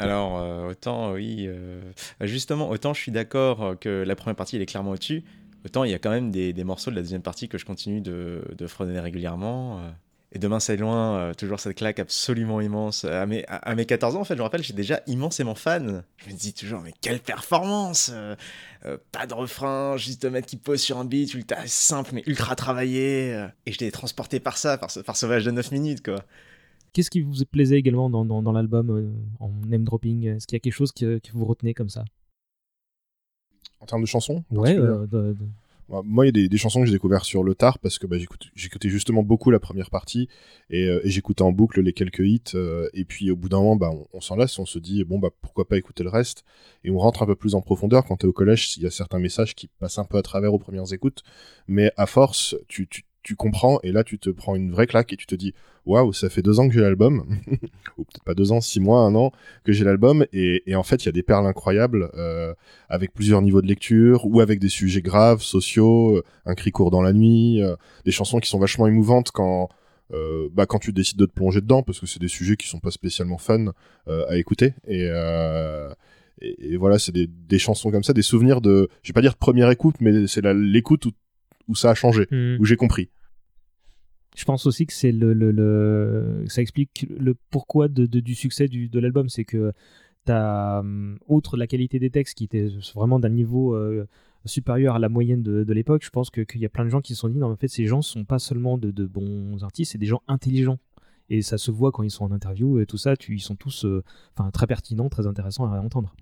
[0.00, 1.46] Alors, euh, autant, oui.
[1.48, 1.80] euh,
[2.20, 5.22] Justement, autant je suis d'accord que la première partie, elle est clairement au-dessus.
[5.64, 8.00] Autant il y a quand même des, morceaux de la deuxième partie que je continue
[8.00, 9.80] de, de fredonner régulièrement.
[9.80, 9.90] euh.
[10.36, 13.04] Et demain, c'est loin, euh, toujours cette claque absolument immense.
[13.04, 16.02] À mes, à, mes 14 ans, en fait, je me rappelle, j'étais déjà immensément fan.
[16.16, 18.34] Je me dis toujours, mais quelle performance euh,
[18.84, 22.24] euh, Pas de refrain, juste de mec qui pose sur un beat, ultra simple, mais
[22.26, 23.32] ultra travaillé.
[23.32, 23.46] euh.
[23.66, 26.24] Et j'étais transporté par ça, par ce, par de 9 minutes, quoi.
[26.92, 30.26] Qu'est-ce qui vous plaisait également dans, l'album euh, en name dropping?
[30.26, 32.04] Est-ce qu'il y a quelque chose que, que vous retenez comme ça?
[33.84, 35.36] En termes de chansons Ouais, euh, de- de-
[36.04, 38.06] Moi, il y a des, des chansons que j'ai découvert sur le tard parce que
[38.06, 38.16] bah,
[38.54, 40.28] j'écoutais justement beaucoup la première partie
[40.70, 42.40] et, euh, et j'écoutais en boucle les quelques hits.
[42.54, 45.04] euh, et puis au bout d'un moment, bah, on, on s'en lasse, on se dit
[45.04, 46.44] bon bah pourquoi pas écouter le reste
[46.84, 48.06] et on rentre un peu plus en profondeur.
[48.06, 50.22] Quand tu es au collège, il y a certains messages qui passent un peu à
[50.22, 51.22] travers aux premières écoutes,
[51.68, 55.12] mais à force, tu, tu, tu comprends et là tu te prends une vraie claque
[55.12, 55.54] et tu te dis
[55.86, 57.24] waouh ça fait deux ans que j'ai l'album
[57.98, 59.32] ou peut-être pas deux ans six mois un an
[59.64, 62.54] que j'ai l'album et, et, en fait il y a des perles incroyables euh,
[62.88, 66.90] avec plusieurs niveaux de lecture ou avec des sujets graves sociaux euh, un cri court
[66.90, 69.68] dans la nuit euh, des chansons qui sont vachement émouvantes quand
[70.52, 72.78] bah, quand tu décides de te plonger dedans parce que c'est des sujets qui sont
[72.78, 73.72] pas spécialement fun
[74.06, 75.08] à écouter et,
[76.40, 79.34] et, voilà c'est des, des chansons comme ça des souvenirs de je vais pas dire
[79.34, 81.10] première écoute mais c'est l'écoute où
[81.68, 82.56] où ça a changé, Mm.
[82.60, 83.10] où j'ai compris.
[84.36, 88.34] Je pense aussi que c'est le, le, le- ça explique le pourquoi de, de- du
[88.34, 89.72] succès du, de l'album, c'est que
[90.24, 94.06] t'as hum, outre la qualité des textes qui était vraiment d'un niveau euh,
[94.44, 97.00] supérieur à la moyenne de, de l'époque, je pense qu'il y a plein de gens
[97.00, 99.62] qui se sont dit non en fait ces gens sont pas seulement de, de bons
[99.62, 100.78] artistes, c'est des gens intelligents
[101.30, 103.54] et ça se voit quand ils sont en interview et tout ça, tu, ils sont
[103.56, 104.02] tous euh,
[104.36, 106.14] enfin très pertinents, très intéressants à entendre.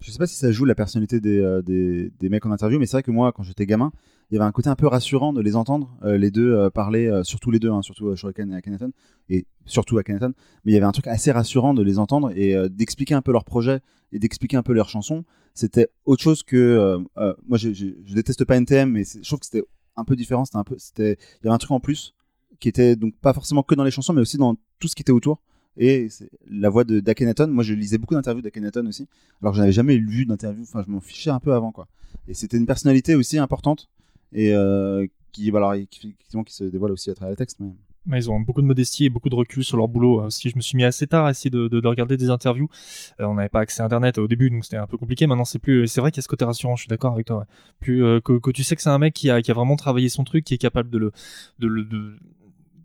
[0.00, 2.78] Je sais pas si ça joue la personnalité des, euh, des, des mecs en interview,
[2.78, 3.92] mais c'est vrai que moi, quand j'étais gamin,
[4.30, 6.70] il y avait un côté un peu rassurant de les entendre, euh, les deux euh,
[6.70, 8.92] parler, surtout les deux, hein, surtout Shuriken et Akhenaton,
[9.28, 10.32] et surtout Akhenaton,
[10.64, 13.32] mais il y avait un truc assez rassurant de les entendre et d'expliquer un peu
[13.32, 13.80] leur projet
[14.12, 15.24] et d'expliquer un peu leurs chansons.
[15.52, 16.98] C'était autre chose que.
[17.46, 17.68] moi, je,
[18.14, 19.64] déteste pas NTM, mais je trouve que c'était
[19.96, 20.44] un peu différent.
[20.44, 22.14] C'était un il y avait un truc en plus
[22.58, 25.02] qui était donc pas forcément que dans les chansons, mais aussi dans tout ce qui
[25.02, 25.40] était autour.
[25.76, 26.08] Et
[26.50, 27.46] la voix de d'Akhenaton.
[27.48, 29.08] Moi, je lisais beaucoup d'interviews d'Akhenaton aussi,
[29.40, 30.62] alors je n'avais jamais lu d'interview.
[30.62, 31.86] Enfin, je m'en fichais un peu avant, quoi.
[32.28, 33.88] Et c'était une personnalité aussi importante
[34.32, 37.60] et euh, qui, voilà, et qui, qui se dévoile aussi à travers les textes.
[37.60, 37.70] Mais...
[38.12, 40.22] Ils ont beaucoup de modestie et beaucoup de recul sur leur boulot.
[40.24, 42.68] Aussi, je me suis mis assez tard à essayer de, de- de regarder des interviews.
[43.20, 45.26] Euh, on n'avait pas accès à Internet au début, donc c'était un peu compliqué.
[45.26, 45.86] Maintenant, c'est plus.
[45.86, 46.76] C'est vrai qu'il y a ce côté rassurant.
[46.76, 47.46] Je suis d'accord avec toi.
[47.78, 50.44] Plus euh, que, tu sais que c'est un mec qui a, vraiment travaillé son truc,
[50.44, 51.12] qui est capable de le,
[51.60, 52.18] le,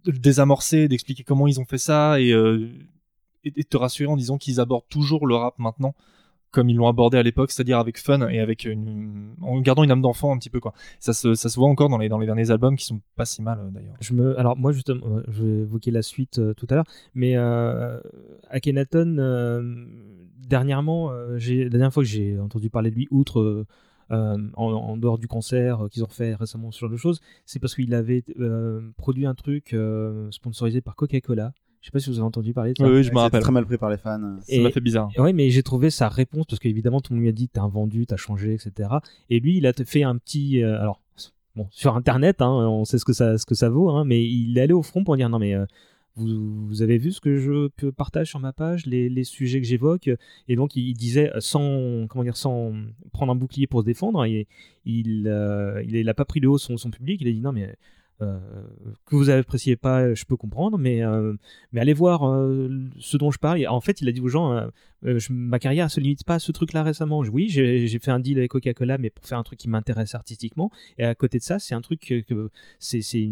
[0.06, 2.70] de le désamorcer, d'expliquer comment ils ont fait ça et, euh,
[3.70, 5.94] te rassurer en disant qu'ils abordent toujours le rap maintenant
[6.56, 8.68] comme ils l'ont abordé à l'époque, c'est-à-dire avec fun et avec
[9.42, 10.74] en gardant une âme d'enfant un petit peu quoi.
[11.00, 13.98] Ça se, voit encore dans les, derniers albums qui sont pas si mal euh, d'ailleurs.
[14.00, 17.36] Je me, alors moi justement, euh, je vais évoquer la suite tout à l'heure, mais
[17.36, 18.00] euh,
[18.50, 19.18] Akhenaton,
[20.40, 23.66] dernièrement, la dernière fois que j'ai entendu parler de lui, outre
[24.12, 27.20] euh, en, en dehors du concert euh, qu'ils ont fait récemment ce genre de choses,
[27.46, 31.54] c'est parce qu'il avait euh, produit un truc euh, sponsorisé par Coca-Cola.
[31.82, 32.84] Je sais pas si vous avez entendu parler de ça.
[32.88, 33.44] Oui, oui, je me rappelle.
[33.44, 34.38] très mal pris par les fans.
[34.42, 35.12] Ça m'a fait bizarre.
[35.20, 37.62] Oui, mais j'ai trouvé sa réponse parce qu'évidemment tout le monde lui a dit t'as
[37.62, 38.90] un vendu, t'as changé, etc.
[39.30, 41.00] Et lui, il a fait un petit, euh, alors
[41.56, 44.24] bon, sur Internet, hein, on sait ce que ça, ce que ça vaut, hein, mais
[44.26, 45.66] il est allé au front pour dire non mais euh,
[46.16, 50.10] vous, avez vu ce que je partage sur ma page, les, sujets que j'évoque,
[50.48, 52.74] et donc il, disait euh, sans comment dire sans
[53.12, 54.48] prendre un bouclier pour se défendre, il,
[55.28, 57.52] euh, il, il a pas pris de haut son, son public, il a dit non
[57.52, 57.74] mais euh,
[58.20, 61.34] que vous appréciez pas, je peux comprendre, mais, euh,
[61.72, 63.66] mais allez voir euh, ce dont je parle.
[63.68, 64.68] En fait, il a dit aux gens, euh,
[65.06, 67.20] euh, je- ma carrière se limite pas à ce truc-là récemment.
[67.20, 70.72] Oui, j'ai fait un deal avec Coca-Cola, mais pour faire un truc qui m'intéresse artistiquement.
[70.98, 72.50] Et à côté de ça, c'est un truc que,
[72.80, 73.30] c'est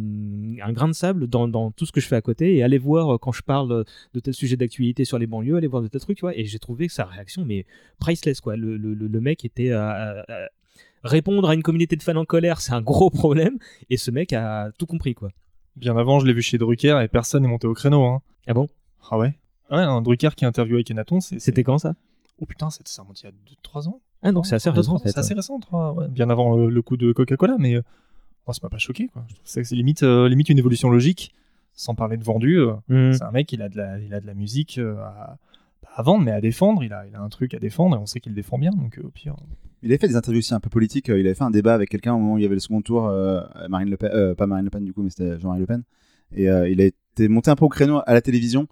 [0.61, 2.55] un grain de sable dans, tout ce que je fais à côté.
[2.55, 5.67] Et allez voir euh, quand je parle de tel sujet d'actualité sur les banlieues, allez
[5.67, 6.37] voir de tel truc, tu vois.
[6.37, 7.65] Et j'ai trouvé que sa réaction, mais
[7.99, 8.55] priceless, quoi.
[8.57, 10.25] Le, le, mec était à-
[11.03, 13.57] répondre à une communauté de fans en colère, c'est un gros problème.
[13.89, 15.29] Et ce mec a tout compris, quoi.
[15.75, 18.03] Bien avant, je l'ai vu chez Drucker et personne n'est monté au créneau.
[18.05, 18.21] Hein.
[18.47, 18.67] Ah bon?
[19.09, 19.33] Ah ouais?
[19.71, 21.39] Ouais, un Drucker qui a interviewé Kenaton, c'est.
[21.39, 21.93] C'était quand ça?
[22.39, 24.95] Oh putain, ça remonte il y a 3 ans Ah donc c'est assez récent, trois
[24.95, 25.11] en fait.
[25.11, 26.07] C'est assez récent, trois, ouais.
[26.09, 27.81] bien avant euh, le coup de Coca-Cola, mais euh,
[28.47, 29.07] moi, ça m'a pas choqué.
[29.07, 29.23] Quoi.
[29.43, 31.33] C'est limite, euh, limite une évolution logique,
[31.73, 32.59] sans parler de vendu.
[32.59, 33.13] euh, Mhm.
[33.13, 35.37] C'est un mec, il a de la, il a de la musique euh, à,
[35.83, 36.83] pas à vendre, mais à défendre.
[36.83, 38.71] Il a, il a un truc à défendre et on sait qu'il le défend bien,
[38.71, 39.35] donc euh, au pire.
[39.81, 41.09] Il avait fait des interviews aussi un peu politiques.
[41.09, 42.59] euh, Il avait fait un débat avec quelqu'un au moment où il y avait le
[42.61, 45.37] second tour, euh, Marine Le Pen, euh, pas Marine Le Pen du coup, mais c'était
[45.39, 45.83] Jean-Marie Le Pen.
[46.35, 48.67] Et euh, il a été monté un peu au créneau à la télévision,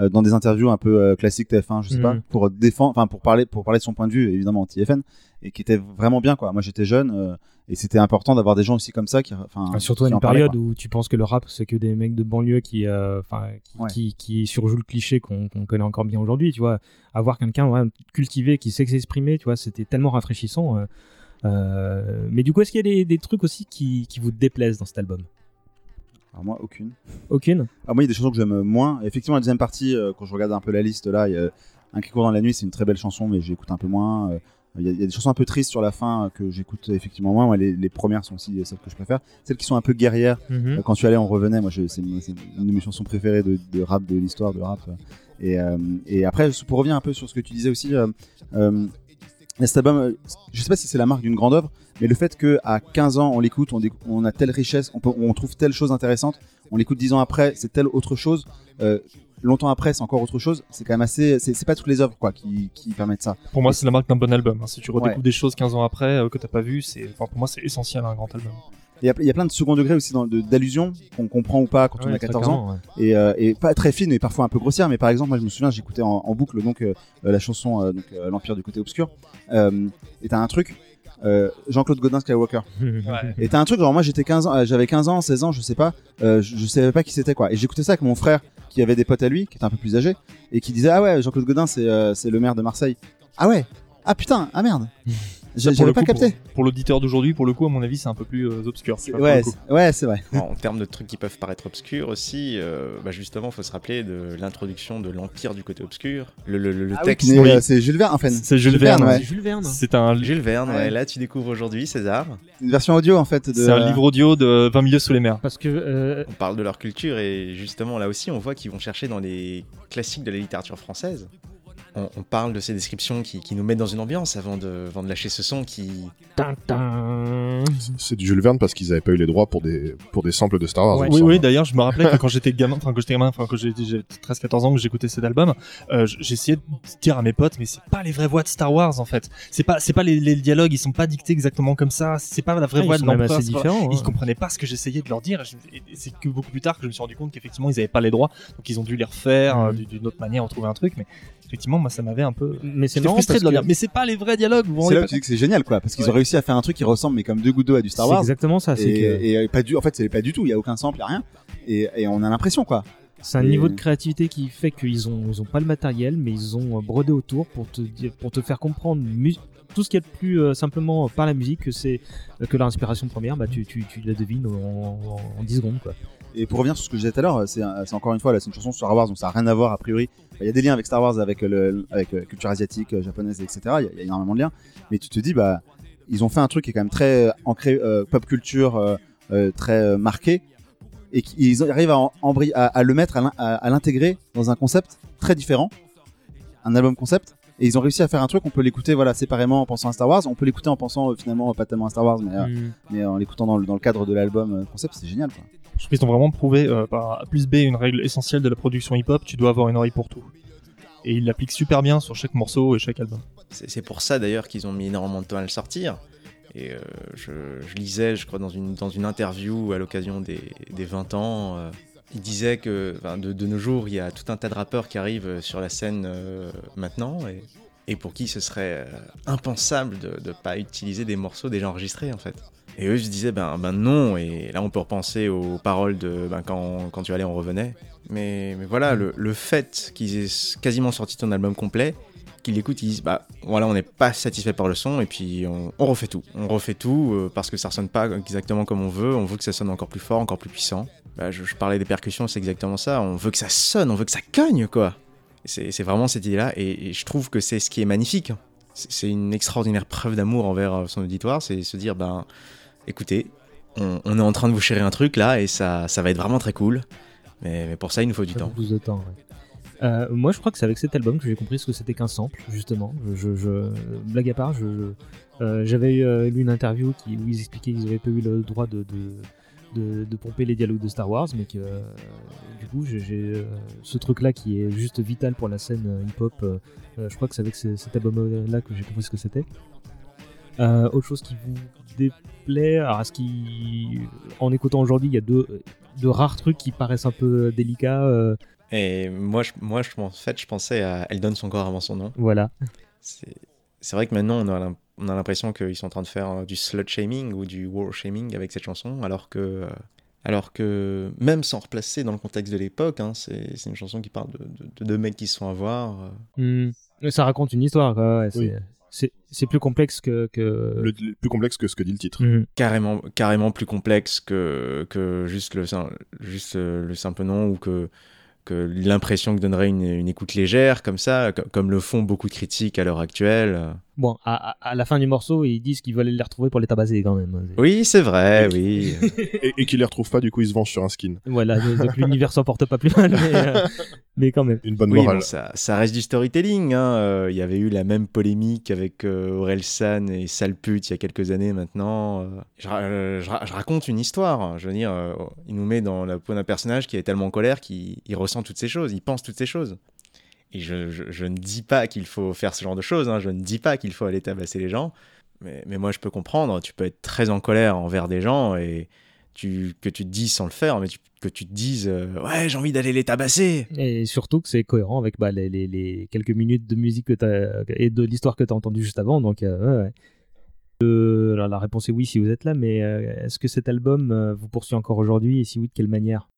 [0.00, 3.06] euh, dans des interviews un peu euh, classiques TF1, je sais pas, pour défendre, enfin
[3.06, 5.02] pour parler, pour parler de son point de vue, évidemment anti-FN,
[5.42, 6.52] et qui était vraiment bien quoi.
[6.52, 7.36] Moi j'étais jeune euh,
[7.68, 10.20] et c'était important d'avoir des gens aussi comme ça qui, enfin, Ah, Surtout à une
[10.20, 13.20] période où tu penses que le rap c'est que des mecs de banlieue qui, euh,
[13.20, 13.88] enfin, qui, Ouais.
[13.90, 16.78] qui, qui surjouent le cliché qu'on connaît encore bien aujourd'hui, tu vois.
[17.14, 20.76] Avoir quelqu'un ouais, cultivé qui sait s'exprimer, tu vois, c'était tellement rafraîchissant.
[20.78, 20.86] euh,
[21.44, 24.30] euh, mais du coup, est-ce qu'il y a des, des trucs aussi qui, qui vous
[24.32, 25.20] déplaisent dans cet album?
[26.32, 26.90] Alors moi aucune.
[27.30, 27.66] Aucune?
[27.86, 29.00] Ah, moi, il y a des chansons que j'aime moins.
[29.02, 31.50] Effectivement, la deuxième partie, quand je regarde un peu la liste là, il y a
[31.94, 33.86] Un qui court dans la nuit, c'est une très belle chanson, mais j'écoute un peu
[33.86, 34.38] moins.
[34.76, 36.26] Euh, Il y, a- il y a des chansons un peu tristes sur la fin
[36.26, 37.46] euh, que j'écoute effectivement moins.
[37.46, 39.20] Moi, les, les premières sont aussi celles que je préfère.
[39.44, 40.38] Celles qui sont un peu guerrières.
[40.50, 40.66] Mhm.
[40.78, 41.60] Euh, quand tu allais, on revenait.
[41.60, 44.80] Moi, c'est une de mes chansons préférées de, de rap, de l'histoire de rap.
[45.40, 48.06] Et, euh, et après, pour revenir un peu sur ce que tu disais aussi, euh,
[48.54, 48.86] euh,
[49.60, 50.12] cet album, euh,
[50.52, 52.80] je sais pas si c'est la marque d'une grande œuvre, mais le fait que à
[52.80, 53.70] 15 ans on l'écoute,
[54.06, 56.38] on, a telle richesse, on, peut, on trouve telle chose intéressante,
[56.70, 58.46] on l'écoute 10 ans après, c'est telle autre chose,
[58.80, 58.98] euh,
[59.46, 62.16] longtemps après c'est encore autre chose, c'est quand même assez, c'est pas toutes les œuvres
[62.18, 63.36] quoi qui, qui permettent ça.
[63.52, 64.58] Pour moi, c'est la marque d'un bon album.
[64.62, 64.66] hein.
[64.66, 65.22] Si tu redécouvres Ouais.
[65.22, 67.62] des choses 15 ans après euh, que t'as pas vu, c'est, enfin, pour moi, c'est
[67.62, 68.52] essentiel à un grand album.
[69.02, 71.28] Il y, a, il y a plein de second degré aussi dans- de- d'allusions qu'on
[71.28, 72.70] comprend ou pas quand on Ouais, a très 14 ans.
[72.96, 73.04] ouais.
[73.08, 74.88] Et, euh, et pas très fines et parfois un peu grossières.
[74.88, 76.94] Mais par exemple, moi je me souviens, j'écoutais en, en boucle donc euh,
[77.26, 79.10] euh, la chanson euh, donc, L'Empire du côté obscur.
[79.52, 80.74] Et t'as un truc.
[81.68, 82.60] Jean-Claude Godin Skywalker.
[83.38, 85.52] Et t'as un truc, genre moi j'étais 15 ans, euh, j'avais 15 ans, 16 ans,
[85.52, 87.52] je sais pas, je, je savais pas qui c'était quoi.
[87.52, 88.40] Et j'écoutais ça avec mon frère
[88.76, 90.14] qui avait des potes à lui, qui était un peu plus âgé,
[90.52, 92.98] et qui disait ah ouais Jean-Claude Godin c'est euh, c'est le maire de Marseille.
[93.38, 93.64] Ah ouais,
[94.04, 94.86] ah putain, ah merde.
[95.56, 96.30] J'avais pas coup, capté.
[96.44, 98.62] Pour, pour l'auditeur d'aujourd'hui, pour le coup, à mon avis, c'est un peu plus euh,
[98.66, 98.96] obscur.
[99.18, 100.22] Ouais, c'est- ouais, c'est vrai.
[100.34, 103.72] En termes de trucs qui peuvent paraître obscurs aussi, euh, bah justement, il faut se
[103.72, 106.26] rappeler de l'introduction de l'Empire du côté obscur.
[106.46, 107.30] Le, le- le Ah oui, texte.
[107.30, 108.28] euh, c'est Jules Verne, enfin.
[108.30, 109.02] C'est Jules Verne.
[109.04, 109.18] ouais.
[109.18, 109.64] C'est Jules Verne.
[109.64, 110.76] C'est un, Jules Verne, ouais.
[110.76, 110.90] Ouais.
[110.90, 112.26] Là, tu découvres aujourd'hui César.
[112.60, 113.54] Une version audio en fait de.
[113.54, 115.38] c'est un livre audio de 20 milieux sous les mers.
[115.40, 118.70] Parce que euh, On parle de leur culture et justement, là aussi, on voit qu'ils
[118.70, 121.28] vont chercher dans les classiques de la littérature française.
[121.96, 124.84] On, on parle de ces descriptions qui, qui nous mettent dans une ambiance avant de,
[124.88, 125.90] avant de lâcher ce son qui.
[127.98, 130.32] C'est du Jules Verne parce qu'ils avaient pas eu les droits pour des, pour des
[130.32, 130.98] samples de Star Wars.
[130.98, 131.08] Ouais.
[131.10, 133.46] Oui, oui, d'ailleurs, je me rappelais que quand j'étais gamin, enfin, quand j'étais gamin, enfin,
[133.48, 135.54] quand j'ai 13-14 ans que j'écoutais cet album,
[135.90, 136.62] euh, j'essayais de
[137.00, 139.30] dire à mes potes, mais c'est pas les vraies voix de Star Wars, en fait.
[139.50, 142.42] C'est pas, c'est pas les, les dialogues, ils sont pas dictés exactement comme ça, c'est
[142.42, 143.38] pas la vraie voix de l'empereur.
[143.40, 144.02] différents, Ils hein.
[144.04, 145.42] comprenaient pas ce que j'essayais de leur dire,
[145.94, 148.00] c'est que beaucoup plus tard que je me suis rendu compte qu'effectivement, ils avaient pas
[148.00, 150.74] les droits, donc ils ont dû les refaire euh, du- d'une autre manière, retrouver un
[150.74, 151.06] truc, mais
[151.46, 152.58] effectivement, moi, ça m'avait un peu.
[152.62, 155.02] Mais c'est frustré de que dire, mais c'est pas les vrais dialogues, C'est là où
[155.02, 156.10] pas tu dis que c'est génial quoi, parce qu'ils Ouais.
[156.10, 157.88] ont réussi à faire un truc qui ressemble mais comme deux gouttes d'eau à du
[157.88, 158.20] Star c'est Wars.
[158.20, 158.74] exactement ça.
[158.76, 160.52] C'est Et, que et, euh, pas du, en fait c'est pas du tout, il y
[160.52, 161.24] a aucun sample, il y a rien.
[161.68, 162.82] Et, et on a l'impression quoi.
[163.22, 166.16] c'est un et- niveau de créativité qui fait qu'ils ont ils ont pas le matériel,
[166.16, 169.34] mais ils ont euh, brodé autour pour te dire pour te faire comprendre mu-
[169.74, 172.00] tout ce qu'il y a de plus euh, simplement par la musique que c'est
[172.40, 173.36] euh, que leur inspiration première.
[173.36, 175.94] Bah tu tu, tu la devines en, en, en 10 secondes quoi.
[176.38, 177.62] Et pour revenir sur ce que je disais tout à l'heure, c'est
[177.94, 179.54] encore une fois là, c'est une chanson sur Star Wars, donc ça n'a rien à
[179.54, 180.08] voir a priori.
[180.40, 183.00] Il y a des liens avec Star Wars, avec le, avec euh, culture asiatique, euh,
[183.02, 183.60] japonaise, etc.
[183.64, 184.52] Il y, a- il y a énormément de liens.
[184.90, 185.60] Mais tu te dis bah
[186.08, 188.76] ils ont fait un truc qui est quand même très euh, ancré euh, pop culture,
[188.76, 188.96] euh,
[189.32, 190.42] euh, très euh, marqué,
[191.12, 194.98] et qui- ils arrivent à, le mettre, à l'in- à à l'intégrer dans un concept
[195.18, 195.70] très différent,
[196.64, 197.34] un album concept.
[197.58, 199.88] Et ils ont réussi à faire un truc, on peut l'écouter voilà séparément en pensant
[199.88, 202.18] à Star Wars, on peut l'écouter en pensant euh, finalement pas tellement à Star Wars,
[202.20, 202.72] mais, euh, Mm.
[202.90, 205.30] mais en l'écoutant dans le, dans le cadre de l'album euh, concept, c'est génial.
[205.32, 205.42] Quoi.
[205.78, 208.94] Qu'ils ont vraiment prouvé euh, par A plus B une règle essentielle de la production
[208.94, 210.24] hip-hop, tu dois avoir une oreille pour tout.
[211.04, 213.20] Et ils l'appliquent super bien sur chaque morceau et chaque album.
[213.50, 215.98] C'est pour ça d'ailleurs qu'ils ont mis énormément de temps à le sortir.
[216.56, 216.78] Et euh,
[217.14, 221.58] je, lisais, je crois, dans une, dans une interview à l'occasion des, des 20 ans,
[221.58, 221.70] euh,
[222.14, 224.88] il disait que de, de nos jours, il y a tout un tas de rappeurs
[224.88, 226.10] qui arrivent euh, sur la scène
[226.76, 227.42] maintenant et,
[227.88, 228.86] et pour qui ce serait
[229.26, 232.36] impensable de ne pas utiliser des morceaux déjà enregistrés en fait.
[232.78, 236.28] Et eux, je disais, ben, ben non, et là on peut repenser aux paroles de
[236.30, 237.74] ben, quand, quand tu allais, on revenait.
[238.10, 241.94] Mais, mais voilà, le, le fait qu'ils aient quasiment sorti ton album complet,
[242.46, 245.46] qu'ils l'écoutent, ils disent bah voilà, on n'est pas satisfait par le son et puis
[245.46, 246.22] on, refait tout.
[246.36, 249.16] On refait tout euh, parce que ça sonne pas exactement comme on veut.
[249.16, 250.86] On veut que ça sonne encore plus fort, encore plus puissant.
[251.16, 253.00] Bah, je, parlais des percussions, c'est exactement ça.
[253.00, 254.94] On veut que ça sonne, on veut que ça cogne quoi.
[255.44, 258.32] C'est vraiment cette idée-là et, je trouve que c'est ce qui est magnifique.
[258.74, 262.26] C'est c'est une extraordinaire preuve d'amour envers euh, son auditoire, c'est se dire ben
[262.86, 263.26] écoutez,
[263.78, 266.10] on, on est en train de vous chérir un truc là et ça, ça va
[266.10, 266.82] être vraiment très cool.
[267.42, 268.52] Mais, mais pour ça, il nous faut du Ça temps.
[268.56, 268.96] de temps.
[268.98, 269.22] ouais.
[269.82, 271.92] Euh, moi, je crois que c'est avec cet album que j'ai compris ce que c'était
[271.92, 272.94] qu'un sample, justement.
[273.14, 277.38] Je, je- je- blague à part, euh, j'avais euh, lu une interview qui, où ils
[277.40, 278.84] expliquaient qu'ils n'avaient pas eu le droit de,
[279.74, 281.80] de, de, de pomper les dialogues de Star Wars, mais que euh,
[282.58, 283.02] du coup, j'ai,
[283.34, 283.42] euh,
[283.82, 286.32] ce truc-là qui est juste vital pour la scène euh, hip-hop.
[286.96, 289.44] je crois que c'est avec ce- cet album-là que j'ai compris ce que c'était.
[290.58, 291.54] Euh, autre chose qui vous
[291.98, 294.00] déplaît, alors à ce qui,
[294.40, 295.46] en écoutant aujourd'hui, il y a deux,
[296.00, 298.02] de rares trucs qui paraissent un peu délicats.
[298.04, 298.36] euh,
[298.72, 301.80] Et moi, je, moi je, en fait, je pensais à Elle donne son corps avant
[301.80, 302.12] son nom.
[302.16, 302.50] Voilà.
[303.00, 303.34] C'est
[303.80, 306.06] c'est vrai que maintenant, on a l'im- on a l'impression qu'ils sont en train de
[306.06, 309.68] faire euh, du slut shaming ou du war shaming avec cette chanson, alors que, euh,
[310.24, 314.00] alors que même sans replacer dans le contexte de l'époque, hein, c'est c'est une chanson
[314.00, 316.10] qui parle de, de- de deux mecs qui se font avoir.
[316.38, 316.68] euh.
[316.70, 317.10] Hmm.
[317.10, 318.20] Ça raconte une histoire, quoi.
[318.20, 318.52] ouais, c'est- Oui.
[318.90, 319.12] C'est,
[319.46, 320.28] plus complexe que.
[320.32, 320.40] que...
[320.40, 322.22] Le, le plus complexe que ce que dit le titre.
[322.22, 322.46] Mhm.
[322.54, 325.64] carrément, carrément plus complexe que, que juste, le,
[326.20, 327.88] juste euh, le simple nom ou que,
[328.44, 332.28] que l'impression que donnerait une, une écoute légère, comme ça, co- comme le font beaucoup
[332.28, 333.74] de critiques à l'heure actuelle.
[333.98, 336.66] Bon, à, à- la fin du morceau, ils disent qu'ils veulent les retrouver pour les
[336.66, 337.48] tabasser quand même.
[337.56, 338.94] Oui, c'est vrai, oui.
[339.42, 341.14] Et, et qu'il les retrouve pas, du coup, ils se vengent sur un skin.
[341.24, 343.66] Voilà, donc l'univers s'en porte pas plus mal, mais, euh,
[344.18, 344.60] mais quand même.
[344.64, 345.16] Une bonne Oui, morale.
[345.16, 346.74] bon, ça, ça reste du storytelling.
[346.74, 346.94] hein.
[346.96, 350.90] Euh, Il y avait eu la même polémique avec euh, Aurel San et Salput il
[350.90, 352.20] y a quelques années maintenant.
[352.22, 352.26] Euh,
[352.58, 352.68] je,
[353.22, 354.58] je je raconte une histoire.
[354.58, 355.14] Je veux dire, euh,
[355.48, 358.16] il nous met dans la peau d'un personnage qui est tellement en colère qu'il il
[358.16, 359.76] ressent toutes ces choses, il pense toutes ces choses.
[360.52, 363.18] Et je, ne dis pas qu'il faut faire ce genre de choses, hein.
[363.18, 364.92] je ne dis pas qu'il faut aller tabasser les gens,
[365.40, 366.60] Mais, moi, je peux comprendre.
[366.60, 368.88] Tu peux être très en colère envers des gens et
[369.34, 372.06] tu, que tu te dises sans le faire, mais tu- que tu te dises euh,
[372.22, 373.66] Ouais, j'ai envie d'aller les tabasser.
[373.76, 377.64] Et surtout que c'est cohérent avec bah, les, les- quelques minutes de musique que t'as,
[377.68, 379.20] et de l'histoire que tu as entendue juste avant.
[379.20, 379.90] Donc, euh.
[380.82, 384.48] Euh, la réponse est oui si vous êtes là, mais est-ce que cet album vous
[384.48, 385.40] poursuit encore aujourd'hui?
[385.40, 386.28] Et si oui, de quelle manière?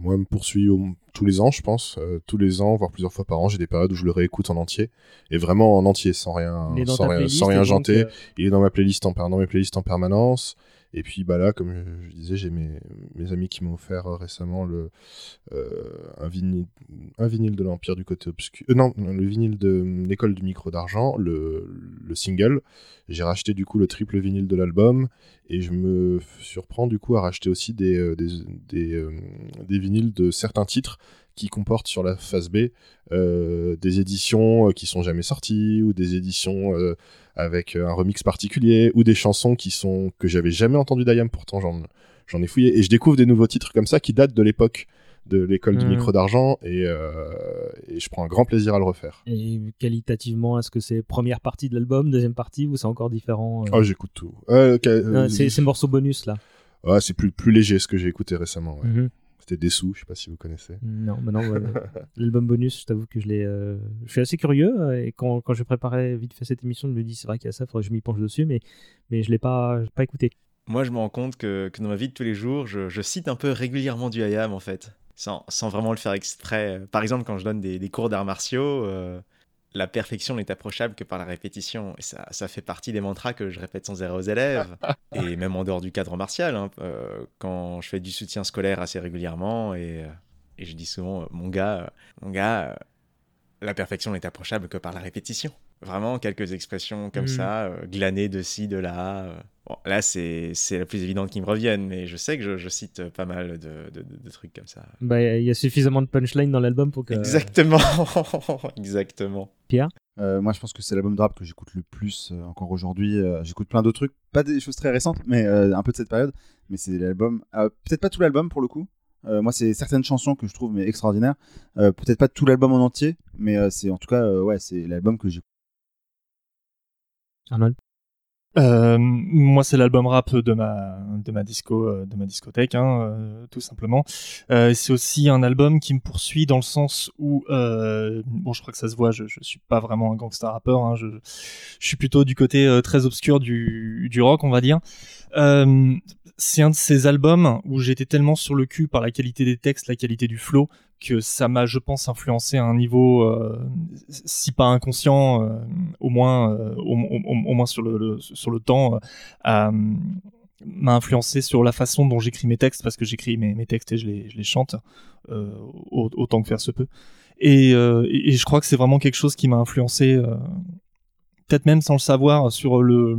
[0.00, 1.96] Moi, me poursuit au- tous les ans, je pense.
[1.98, 4.12] Euh, tous les ans, voire plusieurs fois par an, j'ai des périodes où je le
[4.12, 4.90] réécoute en entier.
[5.32, 7.92] Et vraiment en entier, sans rien, sans rien, sans rien janter.
[8.04, 10.56] euh, Il est dans ma playlist en, per- dans mes playlists en permanence.
[10.94, 11.72] Et puis bah là, comme
[12.08, 12.80] je, disais, j'ai mes,
[13.30, 14.90] amis qui m'ont offert euh, récemment le,
[15.52, 16.66] euh, un, vinyle,
[17.56, 18.66] de l'Empire du côté obscur.
[18.70, 21.68] euh, non, le vinyle de euh, l'école du micro d'argent, le,
[22.02, 22.62] le single.
[23.10, 25.08] J'ai racheté du coup le triple vinyle de l'album.
[25.50, 28.28] Et je me surprends du coup à racheter aussi des, des,
[28.68, 30.98] des, vinyles de certains titres
[31.36, 32.68] qui comportent sur la face B
[33.10, 36.74] des éditions qui sont jamais sorties ou des éditions
[37.38, 41.30] avec euh, un remix particulier ou des chansons qui sont que j'avais jamais entendu d'Ayam
[41.30, 41.82] pourtant j'en
[42.26, 44.86] j'en ai fouillé et je découvre des nouveaux titres comme ça qui datent de l'époque
[45.26, 45.90] de l'école du Mhm.
[45.92, 49.22] micro d'argent et, euh, et je prends un grand plaisir à le refaire.
[49.26, 53.64] Et qualitativement, est-ce que c'est première partie de l'album, deuxième partie, ou c'est encore différent
[53.66, 53.70] euh?
[53.74, 54.32] Oh j'écoute tout.
[54.48, 56.36] Euh, ok, euh, Euh, c'est ces morceaux bonus là.
[56.84, 58.78] ouais, c'est plus plus léger ce que j'ai écouté récemment.
[58.80, 58.88] ouais.
[58.88, 59.08] Mhm.
[59.48, 60.74] C'était Dessous, je sais pas si vous connaissez.
[60.82, 61.58] Non, mais non, ouais,
[62.16, 63.44] l'album bonus, je t'avoue que je l'ai.
[63.44, 66.86] euh, Je suis assez curieux euh, et quand, quand je préparais vite fait cette émission,
[66.88, 68.44] je me dis c'est vrai qu'il y a ça, faudrait que je m'y penche dessus,
[68.44, 68.60] mais,
[69.10, 70.30] mais je l'ai pas, je l'ai pas écouté.
[70.66, 72.90] Moi, je me rends compte que, que dans ma vie de tous les jours, je,
[72.90, 76.82] je cite un peu régulièrement du Hayam, en fait, sans, sans vraiment le faire exprès.
[76.90, 79.18] Par exemple, quand je donne des, des cours d'arts martiaux, euh,
[79.74, 81.94] la perfection n'est approchable que par la répétition.
[81.98, 84.76] Et ça, ça fait partie des mantras que je répète sans arrêt aux élèves.
[85.14, 88.80] et même en dehors du cadre martial, hein, euh, quand je fais du soutien scolaire
[88.80, 90.08] assez régulièrement, et, euh,
[90.56, 92.74] et je dis souvent, euh, mon gars, mon gars, euh,
[93.60, 95.52] la perfection n'est approchable que par la répétition.
[95.80, 97.28] Vraiment, quelques expressions comme Mhm.
[97.28, 99.26] ça, glanées de ci, de là.
[99.68, 102.68] Bon, là, c'est la plus évidente qui me revienne, mais je sais que je, je
[102.70, 104.86] cite pas mal de, de- de- de trucs comme ça.
[105.02, 107.12] Bah, il y a suffisamment de punchline dans l'album pour que.
[107.12, 107.78] Exactement,
[108.76, 109.52] exactement.
[109.68, 112.42] Pierre Euh, moi, je pense que c'est l'album de rap que j'écoute le plus euh,
[112.44, 113.18] encore aujourd'hui.
[113.18, 115.96] Euh, j'écoute plein d'autres trucs, pas des choses très récentes, mais euh, un peu de
[115.98, 116.32] cette période.
[116.70, 118.88] Mais c'est l'album, euh, peut-être pas tout l'album pour le coup.
[119.26, 121.34] Euh, moi, c'est certaines chansons que je trouve mais extraordinaires.
[121.76, 124.58] Euh, peut-être pas tout l'album en entier, mais euh, c'est en tout cas, euh, ouais,
[124.58, 125.44] c'est l'album que j'écoute.
[127.50, 127.74] Arnold
[128.56, 134.04] Euh, moi, c'est l'album rap de ma de ma euh, discothèque, hein, euh, tout simplement.
[134.50, 138.72] Euh, c'est aussi un album qui me poursuit dans le sens où bon, je crois
[138.72, 141.06] que ça se voit, je, je suis pas vraiment un gangster rappeur, hein, je,
[141.80, 144.80] suis plutôt du côté très obscur du rock, on va dire.
[145.36, 145.94] Euh,
[146.36, 149.56] c'est un de ces albums où j'étais tellement sur le cul par la qualité des
[149.56, 150.68] textes, la qualité du flow,
[151.00, 153.58] que ça m'a, je pense, influencé à un niveau, euh,
[154.08, 155.58] si pas inconscient, euh,
[156.00, 156.94] au moins, au,
[157.54, 158.98] moins sur le, sur le temps,
[159.44, 163.92] m'a influencé sur la façon dont j'écris mes textes, parce que j'écris mes, mes textes
[163.92, 164.76] et je les, je les chante,
[165.28, 166.86] au- autant que faire se peut.
[167.40, 170.20] Et, et, je crois que c'est vraiment quelque chose qui m'a influencé,
[171.48, 173.18] peut-être même sans le savoir, sur le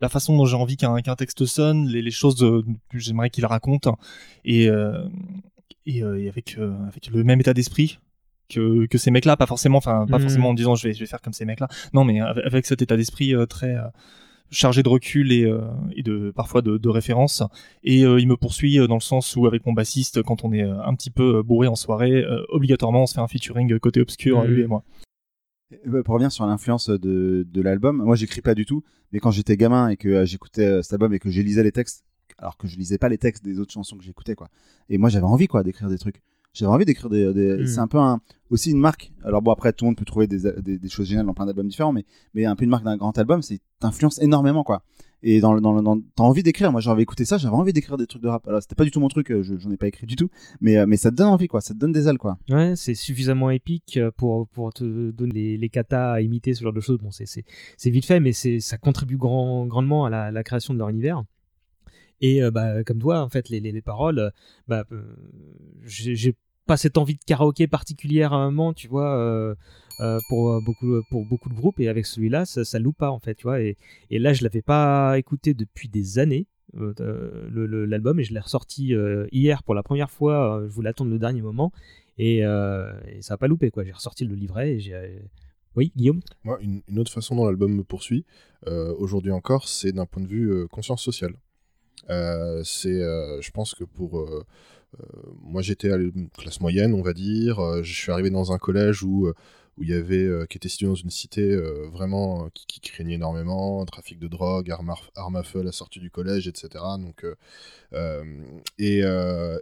[0.00, 3.30] la façon dont j'ai envie qu'un qu'un texte sonne, les, les choses euh, que j'aimerais
[3.30, 3.88] qu'il raconte,
[4.44, 5.04] et, euh,
[5.86, 7.98] et, euh, et avec, avec le même état d'esprit
[8.48, 10.22] que, que ces mecs-là, pas forcément, enfin pas Mhm.
[10.22, 12.82] forcément en disant je vais, je vais faire comme ces mecs-là, non mais avec, cet
[12.82, 13.76] état d'esprit très
[14.50, 15.62] chargé de recul et, euh,
[15.96, 17.42] et de parfois de, de référence,
[17.82, 20.62] et euh, il me poursuit dans le sens où avec mon bassiste, quand on est
[20.62, 24.42] un petit peu bourré en soirée, euh, obligatoirement on se fait un featuring côté obscur,
[24.42, 24.50] Mhm.
[24.50, 24.84] lui et moi.
[25.72, 29.30] Euh, Pour revenir sur l'influence de, de l'album, moi j'écris pas du tout, mais quand
[29.30, 32.04] j'étais gamin et que euh, j'écoutais euh, cet album et que je lisais les textes,
[32.38, 34.48] alors que je lisais pas les textes des autres chansons que j'écoutais, quoi.
[34.88, 36.20] Et moi j'avais envie, quoi, d'écrire des trucs.
[36.52, 37.32] J'avais envie d'écrire des.
[37.34, 37.66] des- Mm.
[37.66, 39.12] C'est un peu un, aussi une marque.
[39.24, 41.46] Alors bon, après tout le monde peut trouver des, des, des choses géniales dans plein
[41.46, 44.82] d'albums différents, mais, mais un peu une marque d'un grand album, c'est t'influence énormément, quoi.
[45.26, 46.70] Et dans, dans, dans, t'as envie d'écrire.
[46.70, 48.46] Moi j'avais écouté ça, j'avais envie d'écrire des trucs de rap.
[48.46, 50.28] Alors c'était pas du tout mon truc, euh, je- j'en ai pas écrit du tout,
[50.60, 51.62] mais, euh, mais ça te donne envie, quoi.
[51.62, 52.36] Ça te donne des ailes, quoi.
[52.50, 56.62] Ouais, c'est suffisamment épique euh, pour, pour te donner les, les katas à imiter, ce
[56.62, 56.98] genre de choses.
[56.98, 57.44] Bon, c'est- c'est
[57.78, 61.22] c'est vite fait, mais c'est ça contribue grand, grandement à la, création de leur univers.
[62.20, 64.30] Et bah, comme toi, en fait, les, les, les paroles,
[64.68, 64.84] bah,
[65.84, 66.34] j'ai
[66.66, 69.54] pas cette envie de karaoké particulièrement, tu vois,
[70.00, 71.80] euh, pour, euh, beaucoup, pour beaucoup de groupes.
[71.80, 73.60] Et avec celui-là, ça, ça loupe pas, en fait, tu vois.
[73.60, 73.76] Et,
[74.10, 76.46] et là, je l'avais pas écouté depuis des années.
[76.76, 80.72] euh, euh, l'album et je l'ai ressorti euh, hier pour la première fois euh, je
[80.74, 81.70] voulais attendre le dernier moment
[82.18, 85.18] et, euh, ça a pas loupé quoi j'ai ressorti le livret et euh,
[85.76, 86.20] oui Guillaume?
[86.44, 88.24] Moi, une, une autre façon dont l'album me poursuit,
[88.66, 91.34] euh, aujourd'hui encore, c'est d'un point de vue euh, conscience sociale.
[92.10, 94.44] Euh, c'est, euh, je pense que pour euh,
[95.00, 95.06] euh,
[95.42, 97.58] moi, j'étais à la classe moyenne, on va dire.
[97.58, 99.34] euh, je suis arrivé dans un collège où euh,
[99.76, 102.80] où il y avait, euh, qui était situé dans une cité euh, vraiment euh, qui,
[102.80, 106.46] craignait énormément, trafic de drogue, armes à, armes à feu à la sortie du collège,
[106.46, 106.84] etc.
[106.98, 107.24] Donc,
[108.78, 109.02] et,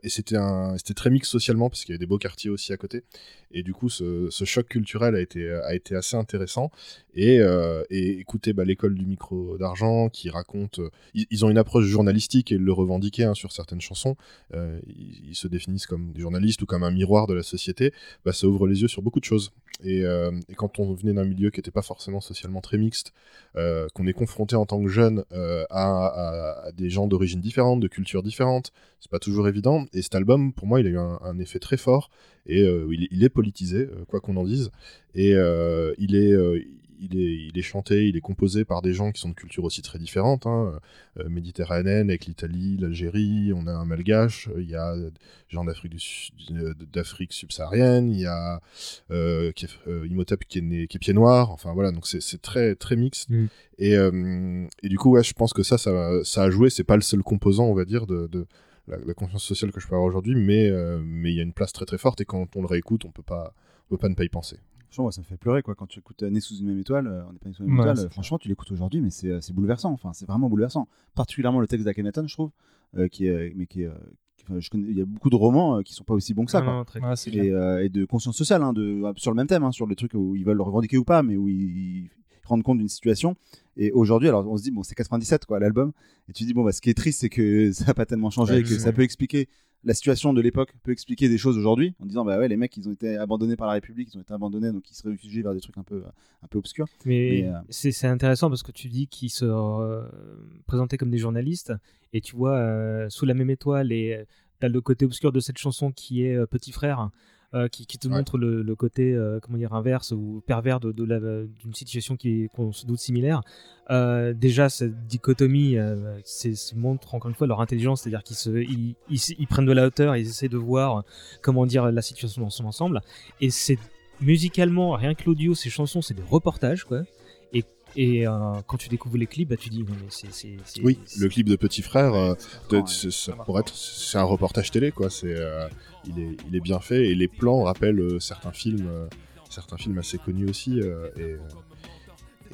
[0.06, 3.04] c'était très mix socialement parce qu'il y avait des beaux quartiers aussi à côté.
[3.52, 6.70] Et du coup, ce, choc culturel a été, assez intéressant.
[7.14, 7.38] Et,
[7.90, 10.80] et écoutez, bah, l'école du micro d'argent qui raconte,
[11.14, 14.16] ils, ont une approche journalistique et le revendiquaient hein, sur certaines chansons.
[14.52, 17.92] Ils, ils se définissent comme des journalistes ou comme un miroir de la société.
[18.24, 19.52] Bah, ça ouvre les yeux sur beaucoup de choses.
[19.84, 23.12] Et, euh, et quand on venait d'un milieu qui n'était pas forcément socialement très mixte,
[23.56, 27.88] euh, qu'on est confronté en tant que jeune euh, à, des gens d'origine différente, de
[27.88, 29.86] cultures différentes, c'est pas toujours évident.
[29.92, 32.10] Et cet album, pour moi, il a eu un, effet très fort
[32.46, 34.70] et il, il est politisé, quoi qu'on en dise.
[35.14, 35.32] Et
[35.98, 36.36] il est.
[37.02, 39.64] il est, il est chanté, il est composé par des gens qui sont de cultures
[39.64, 40.78] aussi très différentes, hein,
[41.18, 45.10] euh, méditerranéennes, avec l'Italie, l'Algérie, on a un malgache, il y a des
[45.48, 48.60] gens d'Afrique, subsaharienne, il y a
[49.10, 52.06] euh, qui est- euh, Imhotep qui est, né, qui est pied noir, enfin voilà, donc
[52.06, 53.28] c'est c'est très, très mixte.
[53.30, 53.46] Mm.
[53.78, 55.90] Et, euh, et du coup, ouais, je pense que ça, ça,
[56.24, 58.46] ça a joué, c'est pas le seul composant, on va dire, de, de
[58.88, 60.70] la, la conscience sociale que je peux avoir aujourd'hui, mais
[61.04, 63.10] mais il y a une place très très forte, et quand on le réécoute, on
[63.10, 63.54] peut pas,
[63.86, 64.56] on peut pas ne pas y penser.
[64.92, 65.74] Franchement, moi, ça me fait pleurer quoi.
[65.74, 67.62] Quand tu écoutes euh, Né sous une même étoile, euh, on n'est pas né sous
[67.64, 68.04] une même Ouais, étoile.
[68.04, 69.90] euh, franchement, tu l'écoutes aujourd'hui, mais c'est euh, c'est bouleversant.
[69.90, 70.86] Enfin, c'est vraiment bouleversant.
[71.14, 72.50] Particulièrement le texte d'Akhenaton, je trouve,
[72.98, 73.94] euh, qui est, mais qui est, euh,
[74.36, 76.34] qui- enfin, je connais, il y a beaucoup de romans euh, qui sont pas aussi
[76.34, 76.58] bons que ça.
[76.60, 76.74] Non, quoi.
[76.74, 77.42] non, très Ouais, c'est clair.
[77.44, 79.96] et, euh, et de conscience sociale, hein, de, sur le même thème, hein, sur les
[79.96, 82.10] trucs où ils veulent le revendiquer ou pas, mais où ils,
[82.44, 83.36] rendent compte d'une situation.
[83.76, 85.92] Et aujourd'hui, alors on se dit, bon, c'est 97, quoi, l'album.
[86.28, 88.30] Et tu dis, bon, bah, ce qui est triste, c'est que ça n'a pas tellement
[88.30, 89.48] changé Ouais, et que ça peut expliquer
[89.84, 92.76] la situation de l'époque, peut expliquer des choses aujourd'hui, en disant, bah ouais, les mecs,
[92.76, 95.42] ils ont été abandonnés par la République, ils ont été abandonnés, donc ils se réfugient
[95.42, 96.02] vers des trucs un peu,
[96.42, 96.86] un peu obscurs.
[97.04, 100.04] Mais, Mais, euh, c'est intéressant parce que tu dis qu'ils se euh,
[100.66, 101.72] présentaient comme des journalistes
[102.12, 104.24] et tu vois euh, sous la même étoile et euh,
[104.60, 107.10] t'as le côté obscur de cette chanson qui est Petit Frère.
[107.54, 108.14] Euh, qui, qui te Ouais.
[108.16, 112.16] montre le, le côté euh, comment dire inverse ou pervers de, de la- d'une situation
[112.16, 113.42] qui est qu'on se doute similaire.
[113.90, 115.76] Euh, déjà cette dichotomie
[116.24, 119.66] c'est se montre encore une fois leur intelligence c'est-à-dire qu'ils se ils, ils- ils prennent
[119.66, 121.04] de la hauteur ils essaient de voir
[121.42, 123.00] comment dire la situation dans son ensemble.
[123.40, 123.78] Et c'est
[124.20, 127.02] musicalement rien que l'audio ces chansons c'est des reportages quoi
[127.96, 128.30] et, euh,
[128.66, 131.28] quand tu découvres les clips bah tu dis non mais c'est c'est c'est- Oui, le
[131.28, 132.34] clip de Petit Frère, euh,
[132.70, 135.10] de- ça pourrait être, c'est un reportage télé, quoi.
[135.10, 135.68] C'est, euh,
[136.06, 139.06] il est, il est bien fait et les plans rappellent euh, certains films, euh,
[139.50, 140.80] certains films assez connus aussi.
[140.80, 141.36] euh, et,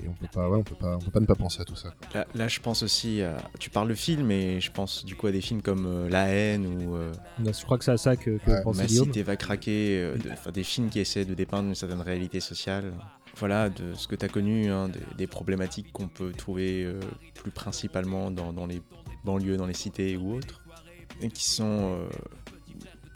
[0.04, 1.64] et on peut pas, ouais, on peut pas, on peut pas ne pas penser à
[1.64, 1.92] tout ça.
[2.14, 3.20] Là, là, je pense aussi.
[3.58, 6.28] Tu parles de films, et je pense du coup à des films comme euh, La
[6.28, 7.10] haine ou euh,
[7.40, 9.98] Bah, je crois que c'est à ça que, que Ouais, pense Ma cité va craquer,
[10.00, 12.92] euh, de- des films qui essaient de dépeindre une certaine réalité sociale.
[13.38, 16.98] Voilà, de ce que tu as connu, hein, des, des problématiques qu'on peut trouver euh,
[17.34, 18.82] plus principalement dans, dans les
[19.24, 20.60] banlieues, dans les cités ou autres,
[21.22, 22.08] et qui sont, euh,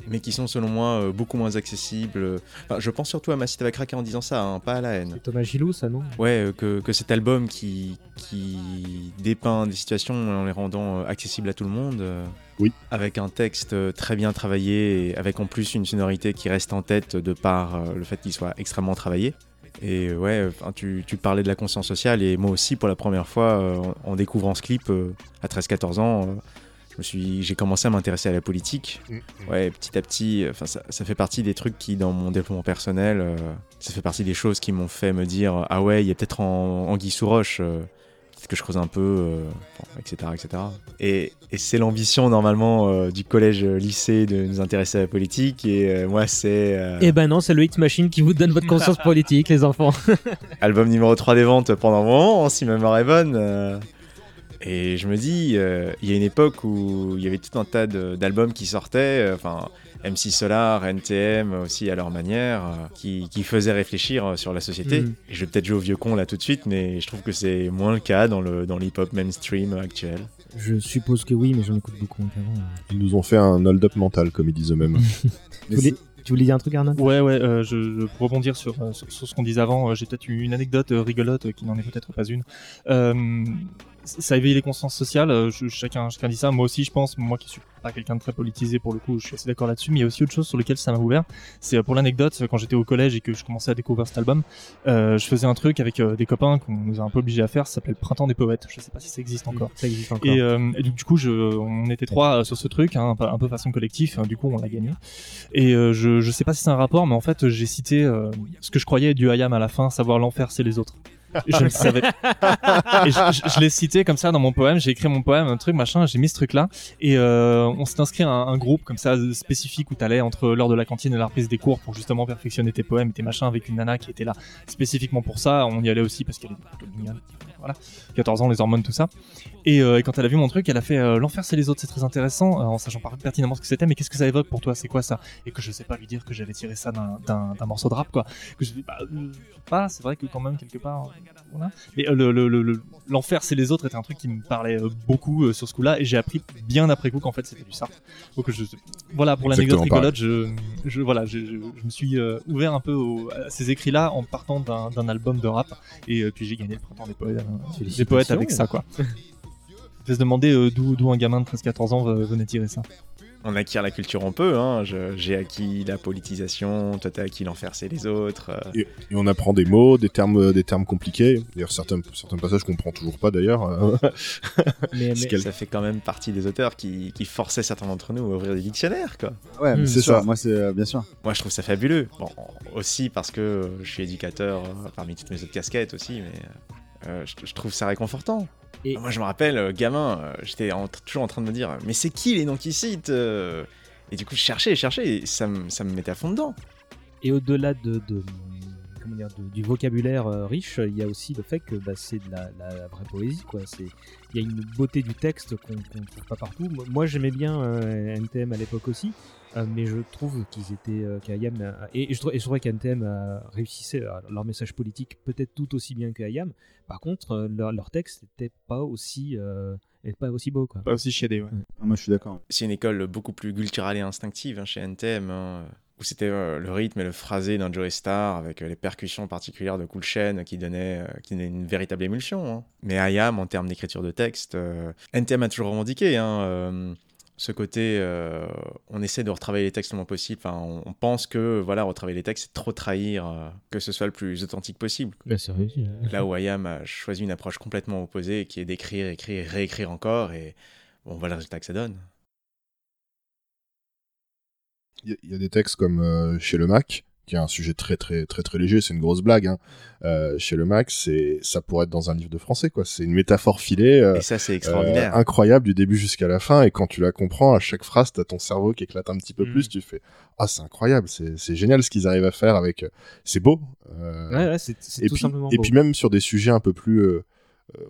[0.07, 2.39] mais qui sont selon moi euh, beaucoup moins accessibles.
[2.67, 4.81] Enfin, je pense surtout à Ma cité va craquer en disant ça, hein, pas à
[4.81, 5.11] la haine.
[5.15, 6.03] C'est Thomas Gilou ça non?
[6.21, 11.05] Ouais, euh, que, que cet album qui, qui dépeint des situations en les rendant euh,
[11.07, 12.01] accessibles à tout le monde.
[12.01, 12.25] euh,
[12.61, 12.73] Oui.
[12.93, 16.83] Avec un texte très bien travaillé et avec en plus une sonorité qui reste en
[16.83, 19.35] tête de par le fait qu'il soit extrêmement travaillé.
[19.81, 23.27] Et ouais, tu, tu parlais de la conscience sociale et moi aussi pour la première
[23.27, 26.27] fois euh, en, en découvrant ce clip euh, à 13-14 ans, euh,
[26.91, 29.01] je me suis, j'ai commencé à m'intéresser à la politique.
[29.49, 32.63] Ouais, petit à petit, enfin ça, ça fait partie des trucs qui dans mon développement
[32.63, 33.35] personnel,
[33.79, 36.15] ça fait partie des choses qui m'ont fait me dire ah ouais, il y a
[36.15, 37.81] peut-être en, Anguille sous roche, euh,
[38.43, 39.45] peut-être que je creuse un peu, euh,
[39.79, 40.63] bon, etc., etc.
[40.99, 45.07] Et, et c'est l'ambition normalement euh, du collège euh, lycée de nous intéresser à la
[45.07, 48.35] politique et euh, moi c'est euh, Eh ben non, c'est le Hit Machine qui vous
[48.35, 49.93] donne votre conscience politique, les enfants.
[50.61, 53.37] album numéro 3 des ventes pendant un moment, si ma mémoire est bonne.
[53.37, 53.79] euh,
[54.65, 57.59] et je me dis, euh, il y a une époque où il y avait tout
[57.59, 58.99] un tas d'albums qui sortaient,
[59.31, 59.69] euh, enfin
[60.05, 64.61] MC Solar, NTM aussi à leur manière, euh, qui, qui faisaient réfléchir euh, sur la
[64.61, 65.05] société.
[65.29, 67.23] Et je vais peut-être jouer au vieux con là tout de suite, mais je trouve
[67.23, 70.21] que c'est moins le cas dans le, dans l'hip-hop mainstream actuel.
[70.59, 72.67] Je suppose que oui, mais j'en écoute beaucoup moins qu'avant.
[72.91, 74.99] Ils nous ont fait un hold-up mental, comme ils disent eux-mêmes.
[75.71, 75.95] Tu voulais,
[76.25, 76.93] tu voulais dire un truc, Arnaud?
[76.95, 79.91] Ouais, ouais, euh, je, je- pour rebondir sur, euh, sur, sur ce qu'on disait avant,
[79.91, 82.43] euh, j'ai peut-être une anecdote euh, rigolote euh, qui n'en est peut-être pas une.
[82.89, 83.15] Euh,
[84.05, 86.91] ça a éveillé les consciences sociales, euh, je- chacun, chacun dit ça, moi aussi je
[86.91, 89.49] pense, moi qui suis pas quelqu'un de très politisé pour le coup, je suis assez
[89.49, 91.25] d'accord là-dessus, mais il y a aussi autre chose sur lequel ça m'a ouvert,
[91.61, 94.19] c'est euh, pour l'anecdote, quand j'étais au collège et que je commençais à découvrir cet
[94.19, 94.43] album,
[94.87, 97.43] euh, je faisais un truc avec euh, des copains qu'on nous a un peu obligés
[97.43, 99.71] à faire, ça s'appelle Printemps des poètes, je sais pas si ça existe encore.
[99.75, 100.33] Ça existe encore.
[100.33, 103.49] Et, euh, et du, coup, je, on était trois sur ce truc, hein, un, peu,
[103.49, 104.19] façon collectif.
[104.19, 104.91] hein, du coup, on l'a gagné.
[105.53, 108.05] Et je, je sais pas si c'est un rapport, mais en fait, j'ai cité
[108.61, 110.95] ce que je croyais du Hayam à la fin, savoir l'enfer, c'est les autres.
[111.47, 112.03] Je ne savais
[113.07, 114.79] je, l'ai cité comme ça dans mon poème.
[114.79, 116.07] J'ai écrit mon poème, un truc machin.
[116.07, 116.69] J'ai mis ce truc-là
[117.01, 120.69] et euh, on s'est inscrit à un, groupe comme ça spécifique où t'allais entre l'heure
[120.69, 123.23] de la cantine et la reprise des cours pour justement perfectionner tes poèmes et tes
[123.23, 124.35] machins avec une nana qui était là
[124.67, 125.67] spécifiquement pour ça.
[125.67, 127.21] On y allait aussi parce qu'elle était plutôt mignonne.
[127.59, 127.75] Voilà,
[128.17, 129.09] 14 ans, les hormones, tout ça.
[129.65, 131.57] Et, euh, et quand elle a vu mon truc, elle a fait euh, l'enfer c'est
[131.57, 134.17] les autres, c'est très intéressant, euh, en sachant pertinemment ce que c'était, mais qu'est-ce que
[134.17, 135.21] ça évoque pour toi, c'est quoi ça?
[135.47, 138.11] Et que je sais pas lui dire que j'avais tiré ça d'un- morceau de rap,
[138.11, 138.25] quoi.
[138.59, 139.31] Que je bah, euh,
[139.71, 141.09] pas, c'est vrai que quand même quelque part, euh,
[141.53, 141.71] voilà.
[141.97, 144.79] Mais euh, le- le- le- l'enfer c'est les autres était un truc qui me parlait
[145.07, 147.73] beaucoup euh, sur ce coup-là, et j'ai appris bien après coup qu'en fait c'était du
[147.73, 148.03] Sartre.
[148.37, 148.65] Donc je,
[149.15, 150.49] voilà pour l'anecdote rigolote, je,
[150.85, 151.47] je voilà, je, je-
[151.79, 155.09] je me suis euh, ouvert un peu au- à ces écrits-là en partant d'un d'un
[155.09, 155.69] album de rap,
[156.09, 157.45] et puis j'ai gagné le printemps des poètes,
[157.97, 158.85] des poètes avec ça, quoi.
[160.05, 162.83] Je vais se demander euh, d'où un gamin de 13-14 ans venait tirer ça.
[163.45, 164.85] On acquiert la culture on peut, hein.
[165.17, 168.51] J'ai acquis la politisation, toi t'as acquis l'enfer c'est les autres.
[168.51, 168.71] euh.
[168.73, 168.87] Et, et
[169.17, 171.43] on apprend des mots, des termes, euh, des termes compliqués.
[171.57, 173.65] D'ailleurs, certains, certains passages qu'on comprend toujours pas d'ailleurs.
[173.65, 173.97] euh.
[174.93, 178.37] Mais, Ça fait quand même partie des auteurs qui, qui forçaient certains d'entre nous à
[178.37, 179.33] ouvrir des dictionnaires, quoi.
[179.61, 179.87] Ouais, mais Mm.
[179.87, 180.23] c'est ça.
[180.23, 181.05] Moi, c'est euh, bien sûr.
[181.25, 182.07] Moi, je trouve ça fabuleux.
[182.21, 182.29] Bon,
[182.77, 186.33] aussi parce que je suis éducateur euh, parmi toutes mes autres casquettes aussi, mais
[187.09, 188.47] euh, je, je trouve ça réconfortant.
[188.85, 191.53] Et- Moi, je me rappelle, euh, gamin, euh, j'étais en- toujours en train de me
[191.53, 193.65] dire, mais c'est qui les noms qui citent euh
[194.11, 196.29] Et du coup, je cherchais, je cherchais, et ça, me- ça me mettait à fond
[196.31, 196.55] dedans.
[197.23, 198.23] Et au-delà de, de-
[199.03, 202.19] comment dire, de- du vocabulaire riche, il y a aussi le fait que bah, c'est
[202.19, 203.43] de la, la vraie poésie.
[203.49, 203.61] Quoi.
[203.65, 203.87] C'est,
[204.35, 206.69] il y a une beauté du texte qu'on ne trouve pas partout.
[206.91, 209.13] Moi- j'aimais bien euh, NTM à l'époque aussi,
[209.69, 213.43] mais je trouve qu'ils étaient euh, qu'Ayam et, et je, et je trouvais qu'NTM a
[213.53, 216.53] réussissait à- leur message politique peut-être tout aussi bien qu'Ayam.
[216.89, 220.67] Par contre, euh, leur, leur texte n'était pas aussi euh, était pas aussi beau.
[220.67, 220.83] Quoi.
[220.83, 221.51] Pas aussi chiadé, ouais.
[221.81, 222.41] Moi, je suis d'accord.
[222.49, 225.65] C'est une école beaucoup plus culturelle et instinctive hein, chez NTM, hein,
[226.01, 229.29] où c'était euh, le rythme et le phrasé d'un Joey Star avec euh, les percussions
[229.29, 232.45] particulières de Cool Chain qui donnaient, euh, qui donnaient une véritable émulsion.
[232.53, 232.65] hein.
[232.83, 236.95] Mais IAM, en termes d'écriture de texte, euh, NTM a toujours revendiqué hein, euh,
[237.37, 238.47] ce côté, euh,
[238.89, 240.41] on essaie de retravailler les textes le moins possible.
[240.45, 243.91] Enfin, on, on pense que voilà, retravailler les textes, c'est trop trahir, euh, que ce
[243.93, 245.17] soit le plus authentique possible.
[245.27, 245.87] Bah, réussi.
[245.87, 246.09] hein.
[246.13, 250.33] Là où IAM a choisi une approche complètement opposée, qui est d'écrire, écrire, réécrire encore,
[250.33, 250.55] et
[251.05, 251.97] bon, voilà le résultat que ça donne.
[255.05, 257.39] Il y, a- il y a des textes comme euh, chez le Mac, qui est
[257.39, 259.47] un sujet très très très très léger, c'est une grosse blague.
[259.47, 259.57] Hein.
[260.05, 262.85] Euh, chez le Mac, c'est ça pourrait être dans un livre de français, quoi.
[262.85, 264.01] C'est une métaphore filée.
[264.01, 265.15] euh, Et ça, c'est extraordinaire.
[265.15, 266.63] euh, incroyable du début jusqu'à la fin.
[266.63, 269.33] Et quand tu la comprends, à chaque phrase, t'as ton cerveau qui éclate un petit
[269.33, 269.53] peu Mm.
[269.53, 269.69] plus.
[269.71, 270.03] Tu fais
[270.39, 272.85] ah c'est incroyable, c'est c'est génial ce qu'ils arrivent à faire avec.
[273.25, 273.61] C'est beau.
[273.99, 275.63] euh, Ouais, ouais, c'est, c'est et tout puis, simplement et beau.
[275.63, 277.03] puis même sur des sujets un peu plus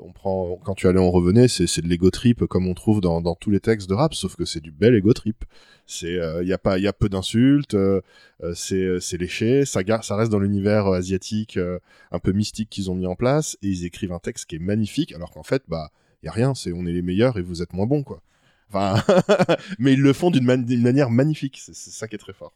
[0.01, 3.21] on prend quand tu allais on revenait c'est de l'ego trip comme on trouve dans,
[3.21, 5.45] dans tous les textes de rap sauf que c'est du bel ego trip.
[5.87, 8.01] C'est il y a pas y a peu d'insultes euh,
[8.43, 11.79] euh, c'est léché ça ça reste dans l'univers euh, asiatique euh,
[12.13, 14.61] un peu mystique qu'ils ont mis en place et ils écrivent un texte qui est
[14.61, 15.91] magnifique alors qu'en fait bah
[16.23, 18.23] il y a rien c'est on est les meilleurs et vous êtes moins bons quoi.
[18.69, 19.03] Enfin
[19.81, 22.53] mais ils le font d'une man- d'une manière magnifique c'est ça qui est très fort.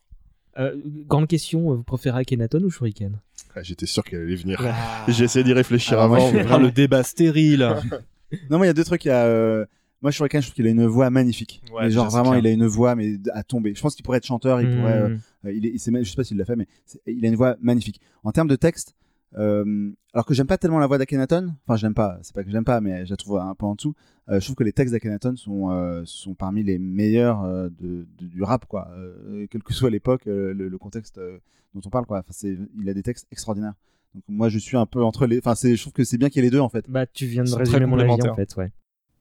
[0.58, 0.74] Euh,
[1.06, 3.20] grande question, vous préférez Akhenaton ou Shuriken?
[3.58, 5.04] Ah, j'étais sûr qu'elle allait venir Ah.
[5.08, 7.66] j'ai essayé d'y réfléchir Alors, moi, avant je mais- Ah, le débat stérile.
[8.50, 9.04] Non, moi, il y a deux trucs.
[9.04, 9.64] Il y a, euh,
[10.02, 11.62] Moi, Shuriken, je trouve qu'il a une voix magnifique.
[11.72, 12.42] Ouais, Mais genre, c'est vraiment, clair.
[12.42, 13.72] il a une voix, mais à tomber.
[13.74, 14.76] Je pense qu'il pourrait être chanteur, il Hmm.
[14.80, 14.92] pourrait.
[15.00, 17.00] euh, euh, il est, il s'est même- je sais pas s'il l'a fait, mais c'est-
[17.06, 18.00] il a une voix magnifique.
[18.24, 18.94] En termes de texte,
[19.38, 22.42] euh, alors que j'aime pas tellement la voix d'Akhenaton, enfin, je l'aime pas, c'est pas
[22.44, 23.94] que j'aime pas, mais je la trouve un peu en dessous.
[24.28, 28.06] Euh, je trouve que les textes d'Akhenaton sont, euh, sont parmi les meilleurs euh, de,
[28.18, 28.88] de- du rap, quoi.
[28.96, 31.38] Euh, quelle que soit l'époque, euh, le, le contexte euh,
[31.74, 32.18] dont on parle, quoi.
[32.20, 33.74] Enfin, c'est, il a des textes extraordinaires.
[34.14, 35.38] Donc, moi, je suis un peu entre les.
[35.38, 36.88] Enfin, je trouve que c'est bien qu'il y ait les deux, en fait.
[36.90, 38.72] Bah, tu viens de résumer mon avis en fait, ouais.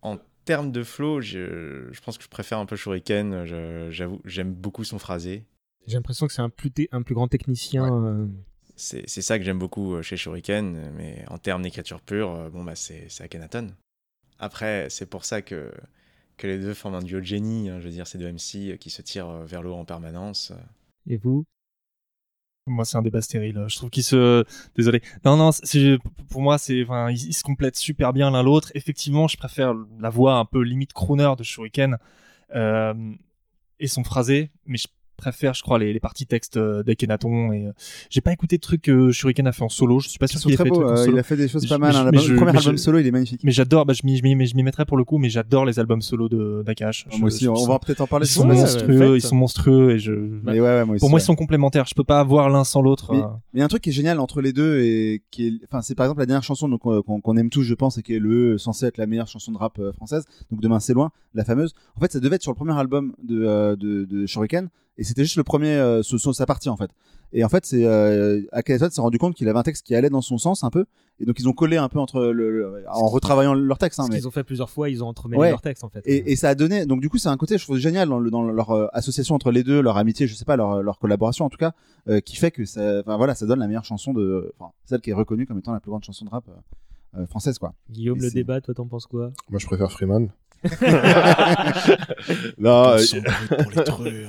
[0.02, 3.44] En termes de flow, je, je pense que je préfère un peu Shuriken.
[3.46, 5.44] je- J'avoue, j'aime beaucoup son phrasé.
[5.88, 7.94] J'ai l'impression que c'est un plus, un plus grand technicien.
[8.06, 8.26] euh,
[8.76, 12.50] C'est c'est ça que j'aime beaucoup euh, chez Shuriken, mais en termes d'écriture pure, euh,
[12.50, 13.74] bon bah c'est c'est Akhenaton.
[14.38, 15.72] Après, c'est pour ça que,
[16.38, 17.70] que les deux forment un duo de génie.
[17.70, 17.80] hein.
[17.80, 20.52] je veux dire, ces deux MC euh, qui se tirent vers le haut en permanence.
[21.08, 21.46] Et vous?
[22.68, 23.64] Moi, c'est un débat stérile.
[23.68, 24.44] Je trouve qu'ils se.
[24.76, 25.02] Désolé.
[25.24, 25.98] Non, non, c'est
[26.30, 26.84] pour moi, c'est.
[26.84, 28.72] Enfin, ils, ils se complètent super bien l'un l'autre.
[28.74, 31.98] Effectivement, je préfère la voix un peu limite crooner de Shuriken
[32.56, 33.14] euh,
[33.80, 37.52] et son phrasé, mais je préfère, je crois, les, les parties textes euh, d'Akhenaton.
[37.54, 37.72] Et euh,
[38.10, 40.00] j'ai pas écouté de trucs que Shuriken a fait en solo.
[40.00, 41.14] Je suis pas sûr qu'il ait fait trucs en euh, solo.
[41.14, 41.96] il a fait des choses Mais pas mal.
[41.96, 42.12] hein.
[42.12, 43.42] le premier album je- solo, il est magnifique.
[43.44, 45.30] Mais j'adore, bah, je m'y je m'y- mais je m'y mettrais pour le coup, mais
[45.30, 47.08] j'adore les albums solo de d'Akash.
[47.20, 48.26] Moi aussi, on, on va peut-être en parler.
[48.26, 50.12] Ils sur sont le- monstrueux, ils sont monstrueux et je.
[50.14, 51.22] Mais ouais, ouais, moi aussi, pour moi, ouais.
[51.22, 51.86] ils sont complémentaires.
[51.88, 53.14] Je peux pas avoir l'un sans l'autre.
[53.14, 53.22] Mais
[53.54, 55.82] il y a un truc qui est génial entre les deux et qui est, enfin,
[55.82, 58.20] c'est par exemple la dernière chanson donc, qu'on aime tous, je pense, et qui est
[58.20, 60.26] le censé être la meilleure chanson de rap française.
[60.52, 61.74] Donc demain c'est loin, la fameuse.
[61.96, 65.44] En fait, ça devait être sur le premier album de Shuriken et c'était juste le
[65.44, 66.90] premier euh, sur, sur sa partie en fait.
[67.34, 70.10] Et en fait, c'est euh, Akhenaton s'est rendu compte qu'il avait un texte qui allait
[70.10, 70.86] dans son sens un peu,
[71.20, 74.00] et donc ils ont collé un peu entre le, le- en retravaillant leur texte.
[74.00, 75.50] Hein, Ce mais- qu'ils ont fait plusieurs fois, ils ont entremêlé Ouais.
[75.50, 76.02] leur texte en fait.
[76.06, 78.20] Et, et ça a donné, donc du coup, c'est un côté, je trouve génial dans,
[78.20, 80.98] le- dans leur euh, association entre les deux, leur amitié, je sais pas, leur, leur
[81.00, 81.74] collaboration en tout cas,
[82.08, 85.02] euh, qui fait que ça, enfin voilà, ça donne la meilleure chanson de, enfin celle
[85.02, 87.74] qui est reconnue comme étant la plus grande chanson de rap euh, euh, française quoi.
[87.90, 89.32] Guillaume, Et le débat, toi t'en penses quoi?
[89.50, 90.30] Moi, je préfère Freeman.
[92.58, 94.26] non, euh, pour les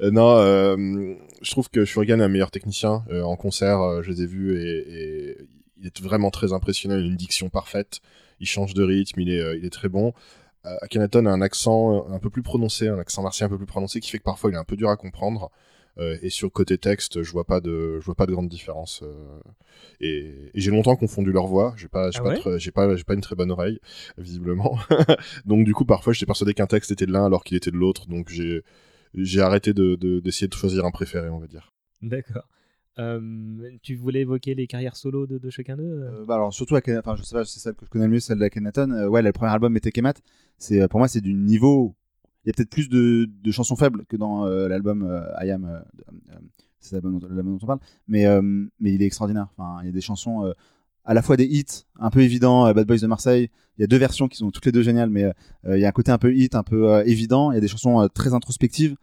[0.00, 3.04] euh, non, euh, je trouve que Shuriken est un meilleur technicien.
[3.10, 4.78] Euh, en concert, je les ai vus et,
[5.30, 5.36] et
[5.78, 6.96] il est vraiment très impressionnant.
[6.96, 8.00] Il a une diction parfaite.
[8.40, 9.20] Il change de rythme.
[9.20, 10.12] Il est, il est très bon.
[10.82, 14.00] Akhenaton a un accent un peu plus prononcé, un accent martien un peu plus prononcé,
[14.00, 15.52] qui fait que parfois il est un peu dur à comprendre.
[15.98, 18.48] Euh, et sur le côté texte, je vois pas de, je vois pas de grande
[18.48, 19.02] différence.
[19.02, 19.40] euh,
[20.00, 21.74] et, et j'ai longtemps confondu leur voix.
[21.76, 23.80] J'ai pas, j'ai Ah pas, ouais j'ai pas, j'ai pas une très bonne oreille,
[24.18, 24.78] visiblement.
[25.46, 27.76] Donc du coup, parfois, j'étais persuadé qu'un texte était de l'un alors qu'il était de
[27.76, 28.06] l'autre.
[28.08, 28.62] Donc j'ai,
[29.14, 31.72] j'ai arrêté de, de- d'essayer de choisir un préféré, on va dire.
[32.02, 32.46] D'accord.
[32.98, 33.20] Euh,
[33.82, 37.14] tu voulais évoquer les carrières solo de, de chacun d'eux euh bah alors surtout, enfin
[37.14, 38.90] je sais pas, c'est celle que je connais le mieux, celle d'Akhenaton.
[38.90, 40.14] Euh, ouais, le premier album était Kemat.
[40.56, 41.94] C'est pour moi c'est du niveau.
[42.46, 45.50] Il y a peut-être plus de, de chansons faibles que dans euh, l'album euh, I
[45.50, 45.64] Am.
[45.64, 45.78] euh,
[46.30, 46.38] euh,
[46.78, 47.80] c'est l'album dont, on parle.
[48.06, 48.24] Mais
[48.78, 49.48] mais il est extraordinaire.
[49.56, 50.52] Enfin, il y a des chansons.
[51.04, 53.50] à la fois des hits un peu évidents, euh, Bad Boys de Marseille.
[53.76, 55.24] Il y a deux versions qui sont toutes les deux géniales, mais
[55.68, 57.50] il y a un côté un peu hit, un peu évident.
[57.50, 58.96] Il y a des chansons très introspectives,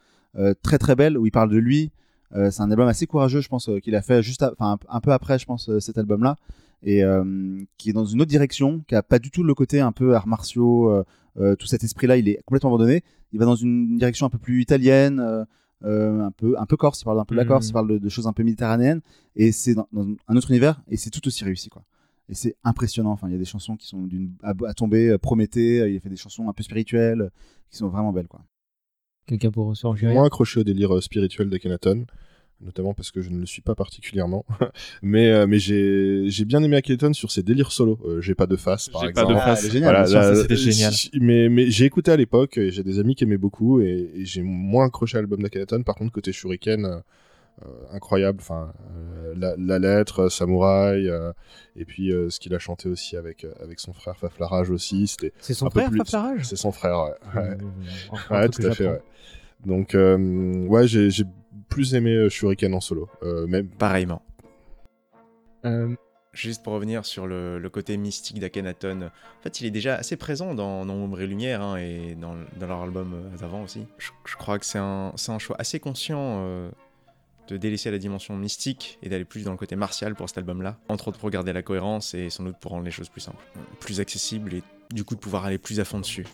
[0.63, 1.91] très très belles, où il parle de lui.
[2.33, 5.37] C'est un album assez courageux, je pense, qu'il a fait juste, à- un, peu après,
[5.37, 6.37] je pense, cet album-là,
[6.84, 7.23] et euh,
[7.77, 10.15] qui est dans une autre direction, qui a pas du tout le côté un peu
[10.15, 11.03] arts martiaux, euh,
[11.38, 13.03] euh, tout cet esprit-là, il est complètement abandonné.
[13.31, 15.19] Il va dans une direction un peu plus italienne.
[15.19, 15.43] euh,
[15.86, 17.49] euh, un peu un peu corse il parle un peu de la Mhm.
[17.49, 19.01] Corse il parle de, de choses un peu méditerranéennes
[19.36, 21.84] et c'est dans, dans un autre univers et c'est tout aussi réussi quoi
[22.29, 25.09] et c'est impressionnant enfin il y a des chansons qui sont d'une à, à tomber
[25.09, 27.29] euh, Prométhée euh, il a fait des chansons un peu spirituelles euh,
[27.69, 28.39] qui sont vraiment belles quoi
[29.25, 29.75] Quelqu'un pour
[30.13, 32.05] moins accroché au délire spirituel d'Akhenaton,
[32.64, 34.45] notamment parce que je ne le suis pas particulièrement.
[35.01, 37.99] mais euh, mais j'ai j'ai bien aimé Akhenaton sur ses délires solo.
[38.05, 39.34] Euh, j'ai pas de face, par J'ai pas exemple.
[39.36, 39.66] de face.
[39.66, 40.93] Ah, géniale, Voilà, c'était génial.
[41.20, 44.26] Mais mais j'ai écouté à l'époque, et j'ai des amis qui aimaient beaucoup, et, et
[44.26, 45.84] j'ai moins accroché à l'album d'Akhenaton.
[45.84, 46.86] Par contre, côté Shuriken.
[46.86, 46.97] euh,
[47.68, 51.32] euh, incroyable, enfin euh, la, la lettre, euh, Samouraï, euh,
[51.76, 55.05] et puis euh, ce qu'il a chanté aussi avec euh, avec son frère Faflarage aussi,
[55.05, 56.45] c'était C'est son un peu frère, plus- Faflarage?
[56.45, 57.39] C'est son frère, ouais.
[57.41, 57.57] ouais.
[58.32, 58.88] Ouais, tout à fait.
[58.88, 59.01] Ouais.
[59.68, 61.11] Donc, euh, ouais, j'ai
[61.69, 63.09] plus aimé euh, Shuriken en solo.
[63.23, 64.21] Euh, même Pareillement.
[65.65, 65.95] Euh,
[66.33, 70.17] Juste pour revenir sur le, le côté mystique d'Akhenaton, en fait, il est déjà assez
[70.17, 73.85] présent dans, dans Ombre et Lumière hein, et dans, dans leur album d'avant aussi.
[73.99, 76.71] Je, je crois que c'est un, un choix assez conscient euh,
[77.49, 80.79] de délaisser la dimension mystique et d'aller plus dans le côté martial pour cet album-là.
[80.89, 83.43] Entre autres pour garder la cohérence et sans doute pour rendre les choses plus simples,
[83.79, 84.63] plus accessibles et
[84.93, 86.25] du coup de pouvoir aller plus à fond dessus.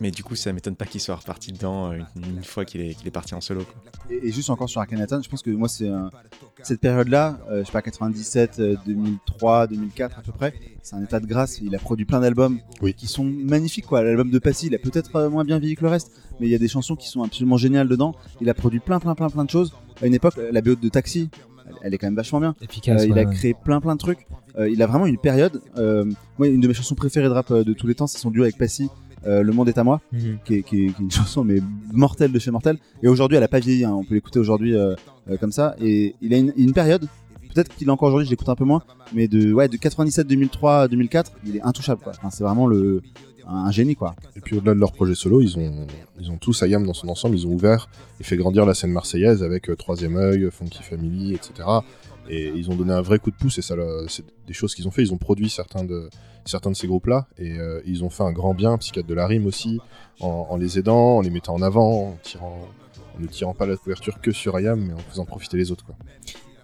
[0.00, 2.80] Mais du coup, ça m'étonne pas qu'il soit reparti dedans euh, une, une fois qu'il
[2.82, 3.64] est, parti en solo.
[3.64, 3.74] quoi.
[4.10, 6.10] Et, et juste encore sur Akhenaton, je pense que moi, c'est un-
[6.62, 11.02] cette période-là, euh, je sais pas, 97, euh, 2003, 2004 à peu près, c'est un
[11.02, 11.58] état de grâce.
[11.60, 12.94] Il a produit plein d'albums Oui.
[12.94, 13.86] qui sont magnifiques.
[13.86, 14.02] quoi.
[14.04, 16.50] L'album de Passy, il a peut-être euh, moins bien vieilli que le reste, mais il
[16.50, 18.14] y a des chansons qui sont absolument géniales dedans.
[18.40, 19.74] Il a produit plein, plein, plein, plein de choses.
[20.00, 21.28] À une époque, la BO de Taxi,
[21.82, 22.54] elle, est quand même vachement bien.
[22.60, 23.02] efficace.
[23.02, 24.26] Euh, il a créé plein plein de trucs.
[24.58, 25.60] Euh, il a vraiment une période.
[25.78, 26.04] euh,
[26.38, 28.42] moi, une de mes chansons préférées de rap de tous les temps, c'est son duo
[28.42, 28.88] avec Passy,
[29.26, 30.38] euh, Le Monde est à moi, Mhm.
[30.44, 31.60] qui est, qui est- qui est une chanson mais
[31.92, 32.78] mortelle de chez mortel.
[33.02, 33.84] Et aujourd'hui, elle a pas vieilli.
[33.84, 34.94] hein, on peut l'écouter aujourd'hui euh,
[35.30, 35.74] euh, comme ça.
[35.80, 37.06] Et il a une, une période.
[37.54, 38.82] Peut-être qu'il a encore aujourd'hui, je l'écoute un peu moins,
[39.14, 42.00] mais de ouais de 97, 2003, 2004, il est intouchable.
[42.02, 42.12] Quoi.
[42.16, 43.02] Enfin, c'est vraiment le
[43.48, 44.14] un, génie quoi.
[44.36, 45.86] Et puis au-delà de leur projet solo, ils ont,
[46.20, 47.88] ils ont tous Ayam dans son ensemble, ils ont ouvert
[48.20, 51.68] et fait grandir la scène marseillaise avec euh, Troisième œil, Funky Family, etc.
[52.28, 53.74] Et ils ont donné un vrai coup de pouce et ça,
[54.08, 55.02] c'est des choses qu'ils ont fait.
[55.02, 56.10] Ils ont produit certains de,
[56.44, 59.26] certains de ces groupes-là et euh, ils ont fait un grand bien, Psychiatre de la
[59.26, 59.80] rime aussi,
[60.20, 62.68] en, en les aidant, en les mettant en avant, en, tirant,
[63.16, 65.86] en ne tirant pas la couverture que sur Ayam, mais en faisant profiter les autres.
[65.86, 65.96] Quoi.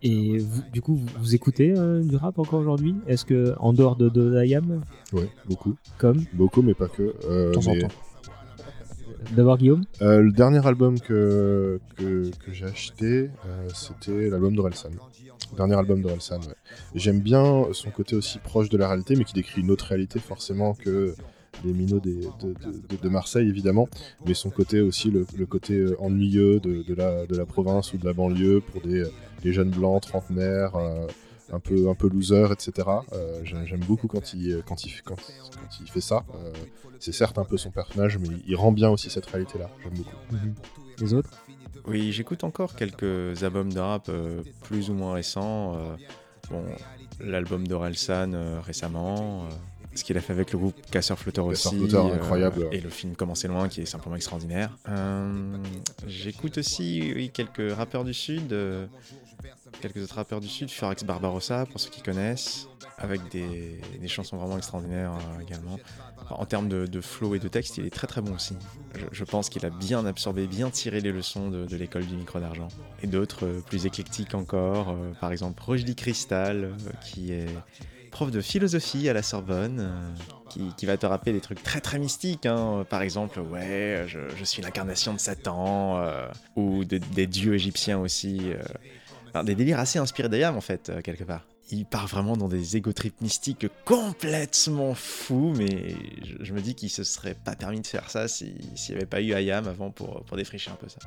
[0.07, 2.95] Et vous- du coup, vous, vous écoutez euh, du rap encore aujourd'hui?
[3.07, 4.83] Est-ce que en dehors de, de Ayam,
[5.15, 5.75] Ouais, beaucoup.
[5.99, 6.23] comme?
[6.35, 7.15] Beaucoup, mais pas que.
[7.29, 7.89] Euh, De temps en temps.
[9.35, 9.85] d'abord Guillaume?
[10.03, 14.91] Euh, le dernier album que, que, que j'ai acheté, euh, c'était l'album d'Orelsan.
[15.57, 16.55] Dernier album d'Orelsan, ouais.
[16.95, 20.19] J'aime bien son côté aussi proche de la réalité, mais qui décrit une autre réalité
[20.19, 21.15] forcément que
[21.65, 23.89] les minots des- de, de- de- de Marseille, évidemment,
[24.27, 27.93] mais son côté aussi, le, le côté euh, ennuyeux de, de la, de la province
[27.93, 29.05] ou de la banlieue pour des,
[29.43, 31.07] des jeunes blancs, trentenaires, euh,
[31.53, 32.89] un peu, un peu loser, etc.
[33.13, 36.25] Euh, J'aime j'aime beaucoup quand il, quand, il, fait- quand, quand il fait ça.
[36.35, 36.53] Euh,
[36.99, 39.69] c'est certes un peu son personnage, mais il rend bien aussi cette réalité-là.
[39.83, 40.17] J'aime beaucoup.
[40.33, 40.55] Mhm.
[41.01, 41.31] Les autres?
[41.87, 45.75] Oui, j'écoute encore quelques albums de rap euh, plus ou moins récents.
[45.77, 45.97] euh,
[46.51, 46.63] bon,
[47.21, 49.45] l'album d'Orelsan euh, récemment.
[49.95, 51.77] Euh, ce qu'il a fait avec le groupe Casseur Flotteur aussi.
[51.77, 52.69] Flotteur, incroyable.
[52.73, 54.77] Et le film Commencer loin, qui est simplement extraordinaire.
[54.89, 55.57] Euh,
[56.07, 58.53] J'écoute aussi oui, quelques rappeurs du Sud.
[58.53, 58.87] euh,
[59.81, 62.69] quelques autres rappeurs du Sud, Furex Barbarossa, pour ceux qui connaissent,
[62.99, 65.79] avec des, des chansons vraiment extraordinaires euh, également.
[66.31, 68.57] En termes de, de flow et de texte, il est très très bon aussi.
[68.95, 72.17] Je, je pense qu'il a bien absorbé, bien tiré les leçons de, de l'école du
[72.17, 72.69] micro d'argent.
[73.03, 76.71] Et d'autres euh, plus éclectiques encore, euh, par exemple Rochdy Cristal, euh,
[77.05, 77.47] qui est
[78.15, 80.11] prof de philosophie à la Sorbonne, euh,
[80.49, 82.47] qui, qui va te rappeler des trucs très très mystiques.
[82.47, 82.87] hein.
[82.89, 87.99] Par exemple, ouais, je, je suis l'incarnation de Satan, euh, ou de- des dieux égyptiens
[87.99, 88.39] aussi.
[88.53, 88.63] euh.
[89.29, 91.45] Enfin, des délires assez inspirés d'Ayam en fait, euh, quelque part.
[91.73, 96.75] Il part vraiment dans des égo trips mystiques complètement fous, mais je, je me dis
[96.77, 99.67] qu'il se serait pas permis de faire ça si- s'il n'y avait pas eu Ayam
[99.67, 100.99] avant pour, pour défricher un peu ça.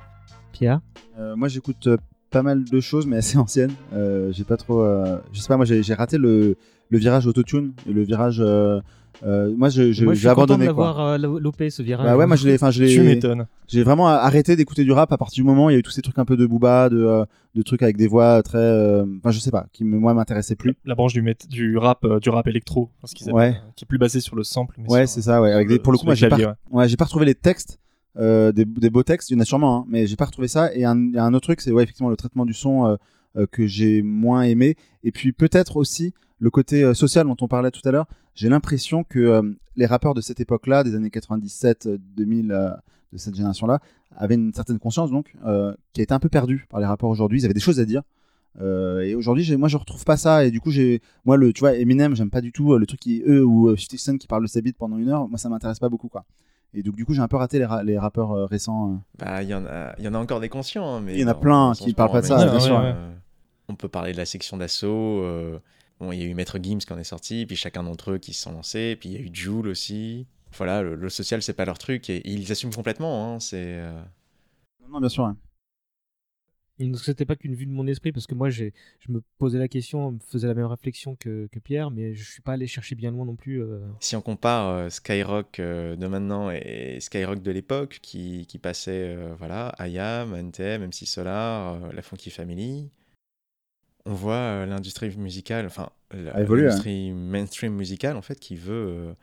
[0.52, 0.82] Pierre?
[1.20, 1.88] Euh, moi, j'écoute
[2.32, 3.74] pas mal de choses, mais assez anciennes.
[3.94, 4.82] Euh, j'ai pas trop.
[4.82, 6.58] euh, je sais pas, moi, j'ai raté le,
[6.90, 8.40] le virage autotune et le virage.
[8.40, 8.80] euh,
[9.26, 10.66] euh, moi, je- je- Moi, je j'ai content de abandonné.
[10.74, 10.86] quoi.
[10.94, 12.06] l'avoir euh, lopé ce virage.
[12.06, 12.94] Bah ouais, moi je l'ai, enfin je l'ai.
[12.94, 13.48] Tu m'étonnes.
[13.68, 15.84] J'ai vraiment arrêté d'écouter du rap à partir du moment où il y a eu
[15.84, 17.26] tous ces trucs un peu de booba, de, euh,
[17.56, 20.76] de trucs avec des voix très, euh, enfin je sais pas, qui moi m'intéressaient plus.
[20.86, 23.48] La branche du, mét- du rap, euh, du rap électro, parce qu'ils Ouais.
[23.48, 24.76] appellent, qui est plus basé sur le sample.
[24.78, 25.52] Mais Ouais, sur, c'est ça, ouais.
[25.52, 26.46] Avec des, pour le coup, moi j'ai pas, ouais.
[26.70, 27.80] ouais, j'ai pas retrouvé les textes,
[28.20, 30.48] euh, des, des beaux textes, il y en a sûrement, hein, mais j'ai pas retrouvé
[30.48, 30.72] ça.
[30.76, 32.86] Et un, il y a un autre truc, c'est ouais effectivement le traitement du son
[32.86, 32.96] euh,
[33.36, 34.76] euh, que j'ai moins aimé.
[35.04, 38.06] Et puis peut-être aussi le côté euh, social dont on parlait tout à l'heure.
[38.36, 39.42] J'ai l'impression que euh,
[39.76, 42.70] les rappeurs de cette époque-là, des années 97, euh, 2000, euh,
[43.14, 43.80] de cette génération-là,
[44.16, 45.34] avaient une certaine conscience donc
[45.94, 47.42] qui a été un peu perdue par les rappeurs aujourd'hui.
[47.42, 48.02] Ils avaient des choses à dire.
[48.60, 50.44] Euh, et aujourd'hui, moi, je retrouve pas ça.
[50.46, 52.86] Et du coup, j'ai, moi, le, tu vois, Eminem, j'aime pas du tout euh, le
[52.88, 55.28] truc qui, eux ou euh, 50 Cent qui parle de beats pendant une heure.
[55.28, 56.26] Moi, ça m'intéresse pas beaucoup, quoi.
[56.74, 59.00] Et donc, du coup, j'ai un peu raté les, ra- les rappeurs euh, récents.
[59.20, 60.96] Bah, il y, en a- il y en a encore des conscients.
[60.96, 62.40] hein, mais Il y en a plein qui parlent pas de ça,
[62.86, 63.12] euh,
[63.70, 65.22] On peut parler de la section d'assaut.
[66.00, 68.18] Bon, il y a eu Maître Gims qui en est sorti, puis chacun d'entre eux
[68.20, 70.28] qui se sont lancés, puis il y a eu Joule aussi.
[70.58, 73.36] Voilà, le, le social, c'est pas leur truc, et, ils assument complètement.
[73.36, 73.58] hein, c'est.
[73.80, 74.02] euh,
[74.82, 75.26] Non, non, bien sûr.
[75.26, 75.34] ouais.
[76.80, 78.12] Donc c'était pas qu'une vue de mon esprit?
[78.12, 81.48] Parce que moi j'ai je me posais la question, me faisais la même réflexion que,
[81.52, 83.64] que Pierre, mais je suis pas allé chercher bien loin non plus.
[83.64, 83.80] euh.
[84.00, 89.16] Si on compare euh, Skyrock euh, de maintenant et Skyrock de l'époque, qui, qui passait,
[89.16, 92.92] euh, voilà, IAM, NTM, MC Solar, euh, la Funky Family,
[94.08, 95.90] on voit euh, l'industrie musicale, enfin,
[96.38, 99.14] évolué, l'industrie mainstream musicale, en fait, qui veut euh,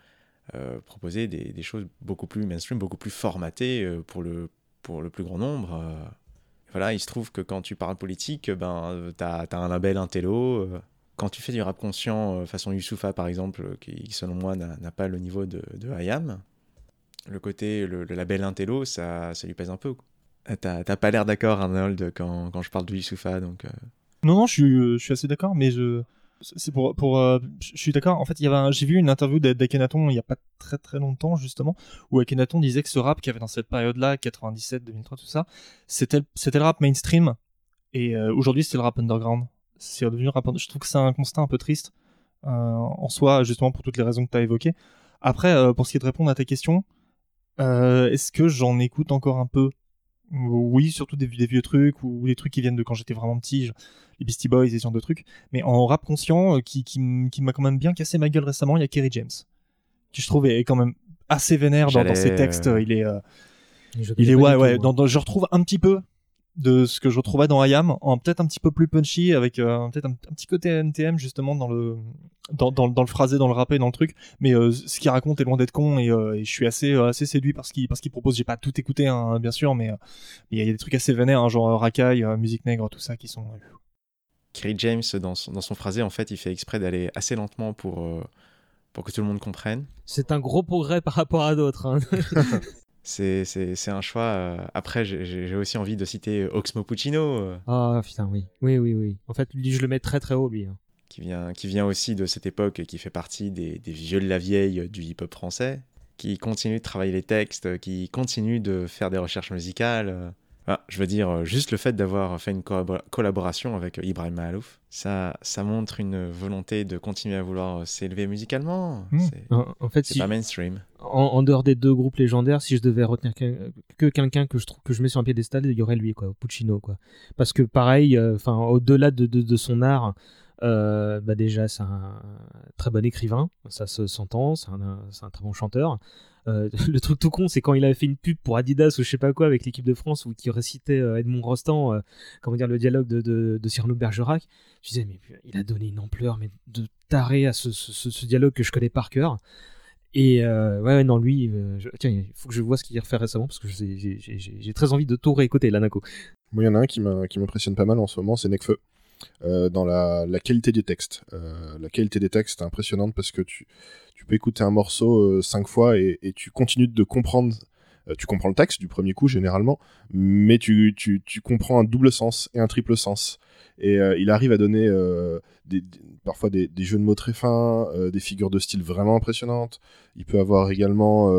[0.53, 4.49] euh, proposer des, des choses beaucoup plus mainstream, beaucoup plus formatées pour, le,
[4.83, 5.83] pour le plus grand nombre.
[6.71, 10.69] Voilà, il se trouve que quand tu parles politique, ben, t'as as un label intello.
[11.15, 15.07] quand tu fais du rap conscient façon Youssoufa par exemple, qui selon moi n'a pas
[15.07, 16.39] le niveau de, de IAM,
[17.27, 19.95] le côté, le, le label Intello, ça, ça lui pèse un peu.
[20.61, 23.65] T'as t'as pas l'air d'accord Arnold quand, quand je parle de Youssoufa, donc...
[23.65, 23.69] euh,
[24.25, 26.01] Non, non, je suis, euh, je suis assez d'accord, mais je.
[26.41, 26.95] C'est pour.
[26.95, 28.19] pour euh, je suis d'accord.
[28.19, 30.35] En fait, il y avait j'ai vu une interview d'A- d'Akhenaton il y a pas
[30.57, 31.75] très très longtemps, justement,
[32.09, 35.27] où Akhenaton disait que ce rap qu'il y avait dans cette période-là, 97, 2003, tout
[35.27, 35.45] ça,
[35.85, 37.35] c'était c'était le rap mainstream.
[37.93, 39.45] Et euh, aujourd'hui, c'est le rap underground.
[39.77, 41.93] C'est devenu rap Je trouve que c'est un constat un peu triste,
[42.43, 44.73] en soi, justement, pour toutes les raisons que tu as évoquées.
[45.21, 46.83] Après, pour ce qui est de répondre à ta question,
[47.59, 49.69] est-ce que j'en écoute encore un peu?
[50.31, 53.39] Oui, surtout des, des vieux trucs ou des trucs qui viennent de quand j'étais vraiment
[53.39, 53.75] petit, genre
[54.19, 55.25] les Beastie Boys et ce genre de trucs.
[55.51, 56.99] Mais en rap conscient, euh, qui, qui,
[57.31, 59.29] qui m'a quand même bien cassé ma gueule récemment, il y a Kerry James,
[60.11, 60.93] qui je trouve est quand même
[61.29, 62.69] assez vénère dans, dans ses textes.
[62.79, 63.19] Il est, euh,
[63.99, 64.77] Je il est ouais, ouais.
[64.77, 65.99] Dans, dans- je retrouve un petit peu
[66.57, 69.59] de ce que je retrouvais dans IAM, en peut-être un petit peu plus punchy, avec
[69.59, 71.97] euh, peut-être un, un petit côté NTM justement dans le
[72.53, 74.15] dans, dans, dans le phrasé, dans le rappé, dans le truc.
[74.39, 76.93] Mais euh, ce qu'il raconte est loin d'être con et, euh, et je suis assez
[76.93, 78.37] euh, assez séduit par ce qu'il par ce qu'il propose.
[78.37, 79.95] J'ai pas tout écouté hein, bien sûr, mais euh,
[80.51, 82.37] il y, a- il y a des trucs assez vénères, hein, genre euh, racaille, euh,
[82.37, 83.43] musique nègre, tout ça qui sont.
[84.55, 87.73] Kerry James, dans son, dans son phrasé, en fait, il fait exprès d'aller assez lentement
[87.73, 88.23] pour, euh,
[88.93, 89.85] pour que tout le monde comprenne.
[90.05, 91.85] C'est un gros progrès par rapport à d'autres.
[91.85, 91.99] hein.
[93.07, 94.23] C'est c'est- c'est un choix.
[94.23, 98.95] euh, Après, j'ai- aussi envie de citer Oxmo Puccino, euh, Ah putain oui, oui oui
[98.95, 99.17] oui.
[99.27, 100.65] En fait lui je le mets très très haut lui.
[100.65, 100.75] hein.
[101.07, 104.19] qui, vient, qui vient aussi de cette époque et qui fait partie des, des vieux
[104.19, 105.81] de la vieille du hip-hop français,
[106.17, 110.33] qui continue de travailler les textes, qui continue de faire des recherches musicales.
[110.67, 110.73] Euh.
[110.73, 114.33] Ah, je veux dire, euh, juste le fait d'avoir fait une collabora- collaboration avec Ibrahim
[114.35, 119.05] Mahalouf, ça, ça montre une volonté de continuer à vouloir euh, s'élever musicalement.
[119.11, 119.19] Mm.
[119.19, 120.81] C'est En, fait c'est si pas mainstream.
[120.99, 124.57] en, en dehors des deux groupes légendaires, si je devais retenir que, que quelqu'un que
[124.57, 126.97] je trouve que je mets sur un piédestal, il y aurait lui quoi, Puccino quoi.
[127.35, 130.15] Parce que pareil, euh, enfin au-delà de, de, de son art,
[130.63, 132.21] euh, bah déjà c'est un
[132.77, 135.99] très bon écrivain, ça se s'entend, c'est un, c'est un très bon chanteur.
[136.47, 139.03] Euh, le truc tout con, c'est quand il avait fait une pub pour Adidas ou
[139.03, 142.01] je sais pas quoi avec l'équipe de France où qui récitait euh, Edmond Rostand, euh,
[142.41, 144.47] comment dire, le dialogue de, de, de Cyrano Bergerac.
[144.81, 148.53] Je disais, mais il a donné une ampleur mais de taré à ce, ce, dialogue
[148.53, 149.37] que je connais par cœur.
[150.13, 153.17] Et ouais, non, lui, je- tiens, il faut que je vois ce qu'il a refait
[153.17, 155.99] récemment parce que j'ai- très envie de tout réécouter, coup.
[156.53, 158.77] Moi, il y en a un qui m'impressionne pas mal en ce moment, c'est Necfeu.
[159.43, 161.21] Euh, dans la, qualité des textes.
[161.33, 163.67] Euh, la qualité des textes est impressionnante parce que tu,
[164.27, 167.55] peux écouter un morceau euh, cinq fois et tu continues de comprendre.
[168.07, 169.79] Euh, tu comprends le texte du premier coup généralement,
[170.11, 173.39] mais tu, tu, tu comprends un double sens et un triple sens.
[173.77, 175.83] Et euh, il arrive à donner euh, des,
[176.23, 179.81] parfois des, jeux de mots très fins, des figures de style vraiment impressionnantes.
[180.15, 181.33] Il peut avoir également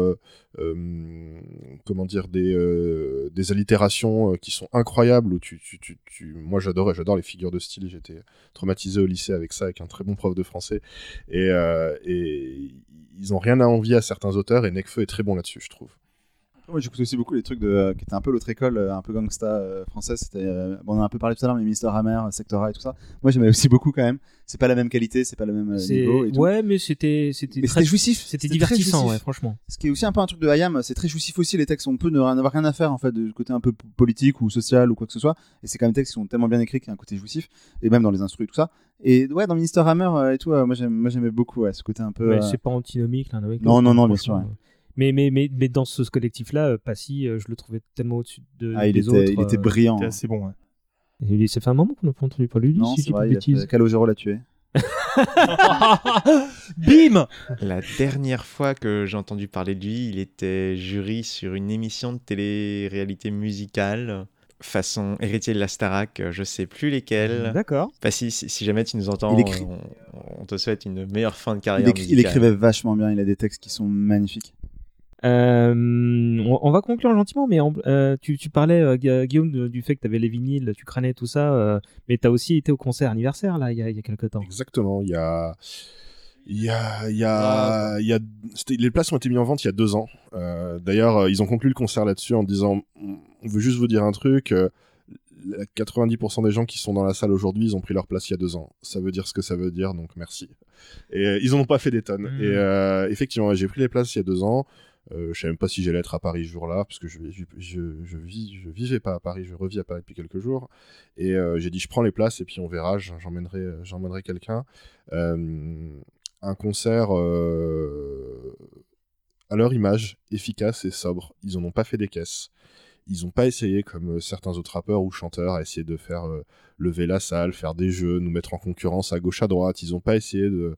[1.85, 7.17] comment dire des, des allitérations qui sont incroyables où tu, tu, tu, moi j'adorais j'adore
[7.17, 10.35] les figures de style j'étais traumatisé au lycée avec ça avec un très bon prof
[10.35, 10.81] de français
[11.29, 11.49] et,
[12.05, 12.71] et
[13.19, 15.69] ils ont rien à envier à certains auteurs et Necfeu est très bon là-dessus je
[15.69, 15.91] trouve
[16.69, 18.95] Moi, j'écoute aussi beaucoup les trucs de, euh, qui étaient un peu l'autre école, euh,
[18.97, 20.19] un peu gangsta euh, française.
[20.21, 22.21] C'était, euh, bon, on en a un peu parlé tout à l'heure, mais Mister Hammer,
[22.33, 22.97] Sectora et tout ça.
[23.23, 24.19] Moi, j'aimais aussi beaucoup quand même.
[24.47, 26.25] C'est pas la même qualité, c'est pas le même niveau.
[26.25, 26.39] Et tout.
[26.41, 28.25] Ouais, mais c'était c'était très- jouissif.
[28.27, 29.57] C'était divertissant, ouais, franchement.
[29.69, 31.67] Ce qui est aussi un peu un truc de Hayam, c'est très jouissif aussi les
[31.67, 31.87] textes.
[31.87, 34.91] On peut ne rien à faire en fait du côté un peu politique ou social
[34.91, 35.35] ou quoi que ce soit.
[35.62, 36.97] Et c'est quand même des textes qui sont tellement bien écrits qu'il y a un
[36.97, 37.49] côté jouissif.
[37.83, 38.71] Et même dans les instrus et tout ça.
[39.03, 42.31] Et ouais, dans Minister Hammer et tout, moi j'aimais beaucoup ouais, ce côté un peu.
[42.31, 44.43] Ouais, C'est pas antinomique avec Non, non, non, bien sûr.
[44.97, 48.42] Mais, mais, mais, mais dans ce collectif-là, euh, Passy, euh, je le trouvais tellement au-dessus
[48.59, 49.32] de, Ah, il des était- autres.
[49.32, 50.53] il était euh, brillant, C'était assez bon, ouais.
[51.28, 53.03] Et il- ça fait un moment qu'on n'a pas entendu parler de lui, Non, si
[53.03, 54.38] c'est vrai, il a Calogero l'a tué.
[56.76, 57.26] Bim
[57.61, 62.12] La dernière fois que j'ai entendu parler de lui, il était jury sur une émission
[62.12, 64.26] de télé-réalité musicale
[64.61, 67.51] façon héritier de la Starac, je sais plus lesquels.
[67.53, 67.92] D'accord.
[68.03, 69.78] Bah, si, si, si jamais tu nous entends, écrit- on,
[70.40, 73.24] on te souhaite une meilleure fin de Il, carrière il écrivait vachement bien, il a
[73.24, 74.55] des textes qui sont magnifiques.
[75.25, 75.75] Euh,
[76.47, 79.69] on, on va conclure gentiment, mais en- euh, tu, tu parlais, euh, Gu- Guillaume, de-
[79.69, 82.31] du fait que tu avais les vinyles, tu crânais tout ça, euh, mais tu as
[82.31, 84.43] aussi été au concert anniversaire, là, il y a, il y a quelques temps.
[84.43, 85.55] Exactement, il y a.
[86.49, 88.21] Il y a, il y a, il y a,
[88.55, 90.07] c'était- les places ont été mises en vente il y a deux ans.
[90.33, 94.05] Euh, D'ailleurs, ils ont conclu le concert là-dessus en disant, on veut juste vous dire
[94.05, 94.53] un truc.
[94.53, 94.69] euh,
[95.49, 98.29] la- 90% des gens qui sont dans la salle aujourd'hui, ils ont pris leur place
[98.31, 98.71] il y a deux ans.
[98.83, 100.49] Ça veut dire ce que ça veut dire, donc merci.
[101.11, 102.23] Et euh, ils en ont pas fait des tonnes.
[102.23, 102.41] Mm.
[102.43, 104.67] Et euh, effectivement, j'ai pris les places il y a deux ans.
[105.13, 107.19] Euh, je sais même pas si j'allais être à Paris ce jour-là, parce que je,
[107.59, 110.69] je, vivais pas à Paris, je revis à Paris depuis quelques jours.
[111.17, 114.23] Et euh, j'ai dit, je prends les places et puis on verra, j'emmènerai, euh, j'emmènerai
[114.23, 114.65] quelqu'un.
[115.13, 115.91] Euh,
[116.43, 117.11] un concert
[119.49, 121.35] à leur image, efficace et sobre.
[121.43, 122.51] Ils en ont pas fait des caisses.
[123.09, 126.25] Ils n'ont pas essayé, comme certains autres rappeurs ou chanteurs, à essayer de faire
[126.79, 129.83] lever la salle, faire des jeux, nous mettre en concurrence à gauche, à droite.
[129.83, 130.77] Ils n'ont pas essayé de,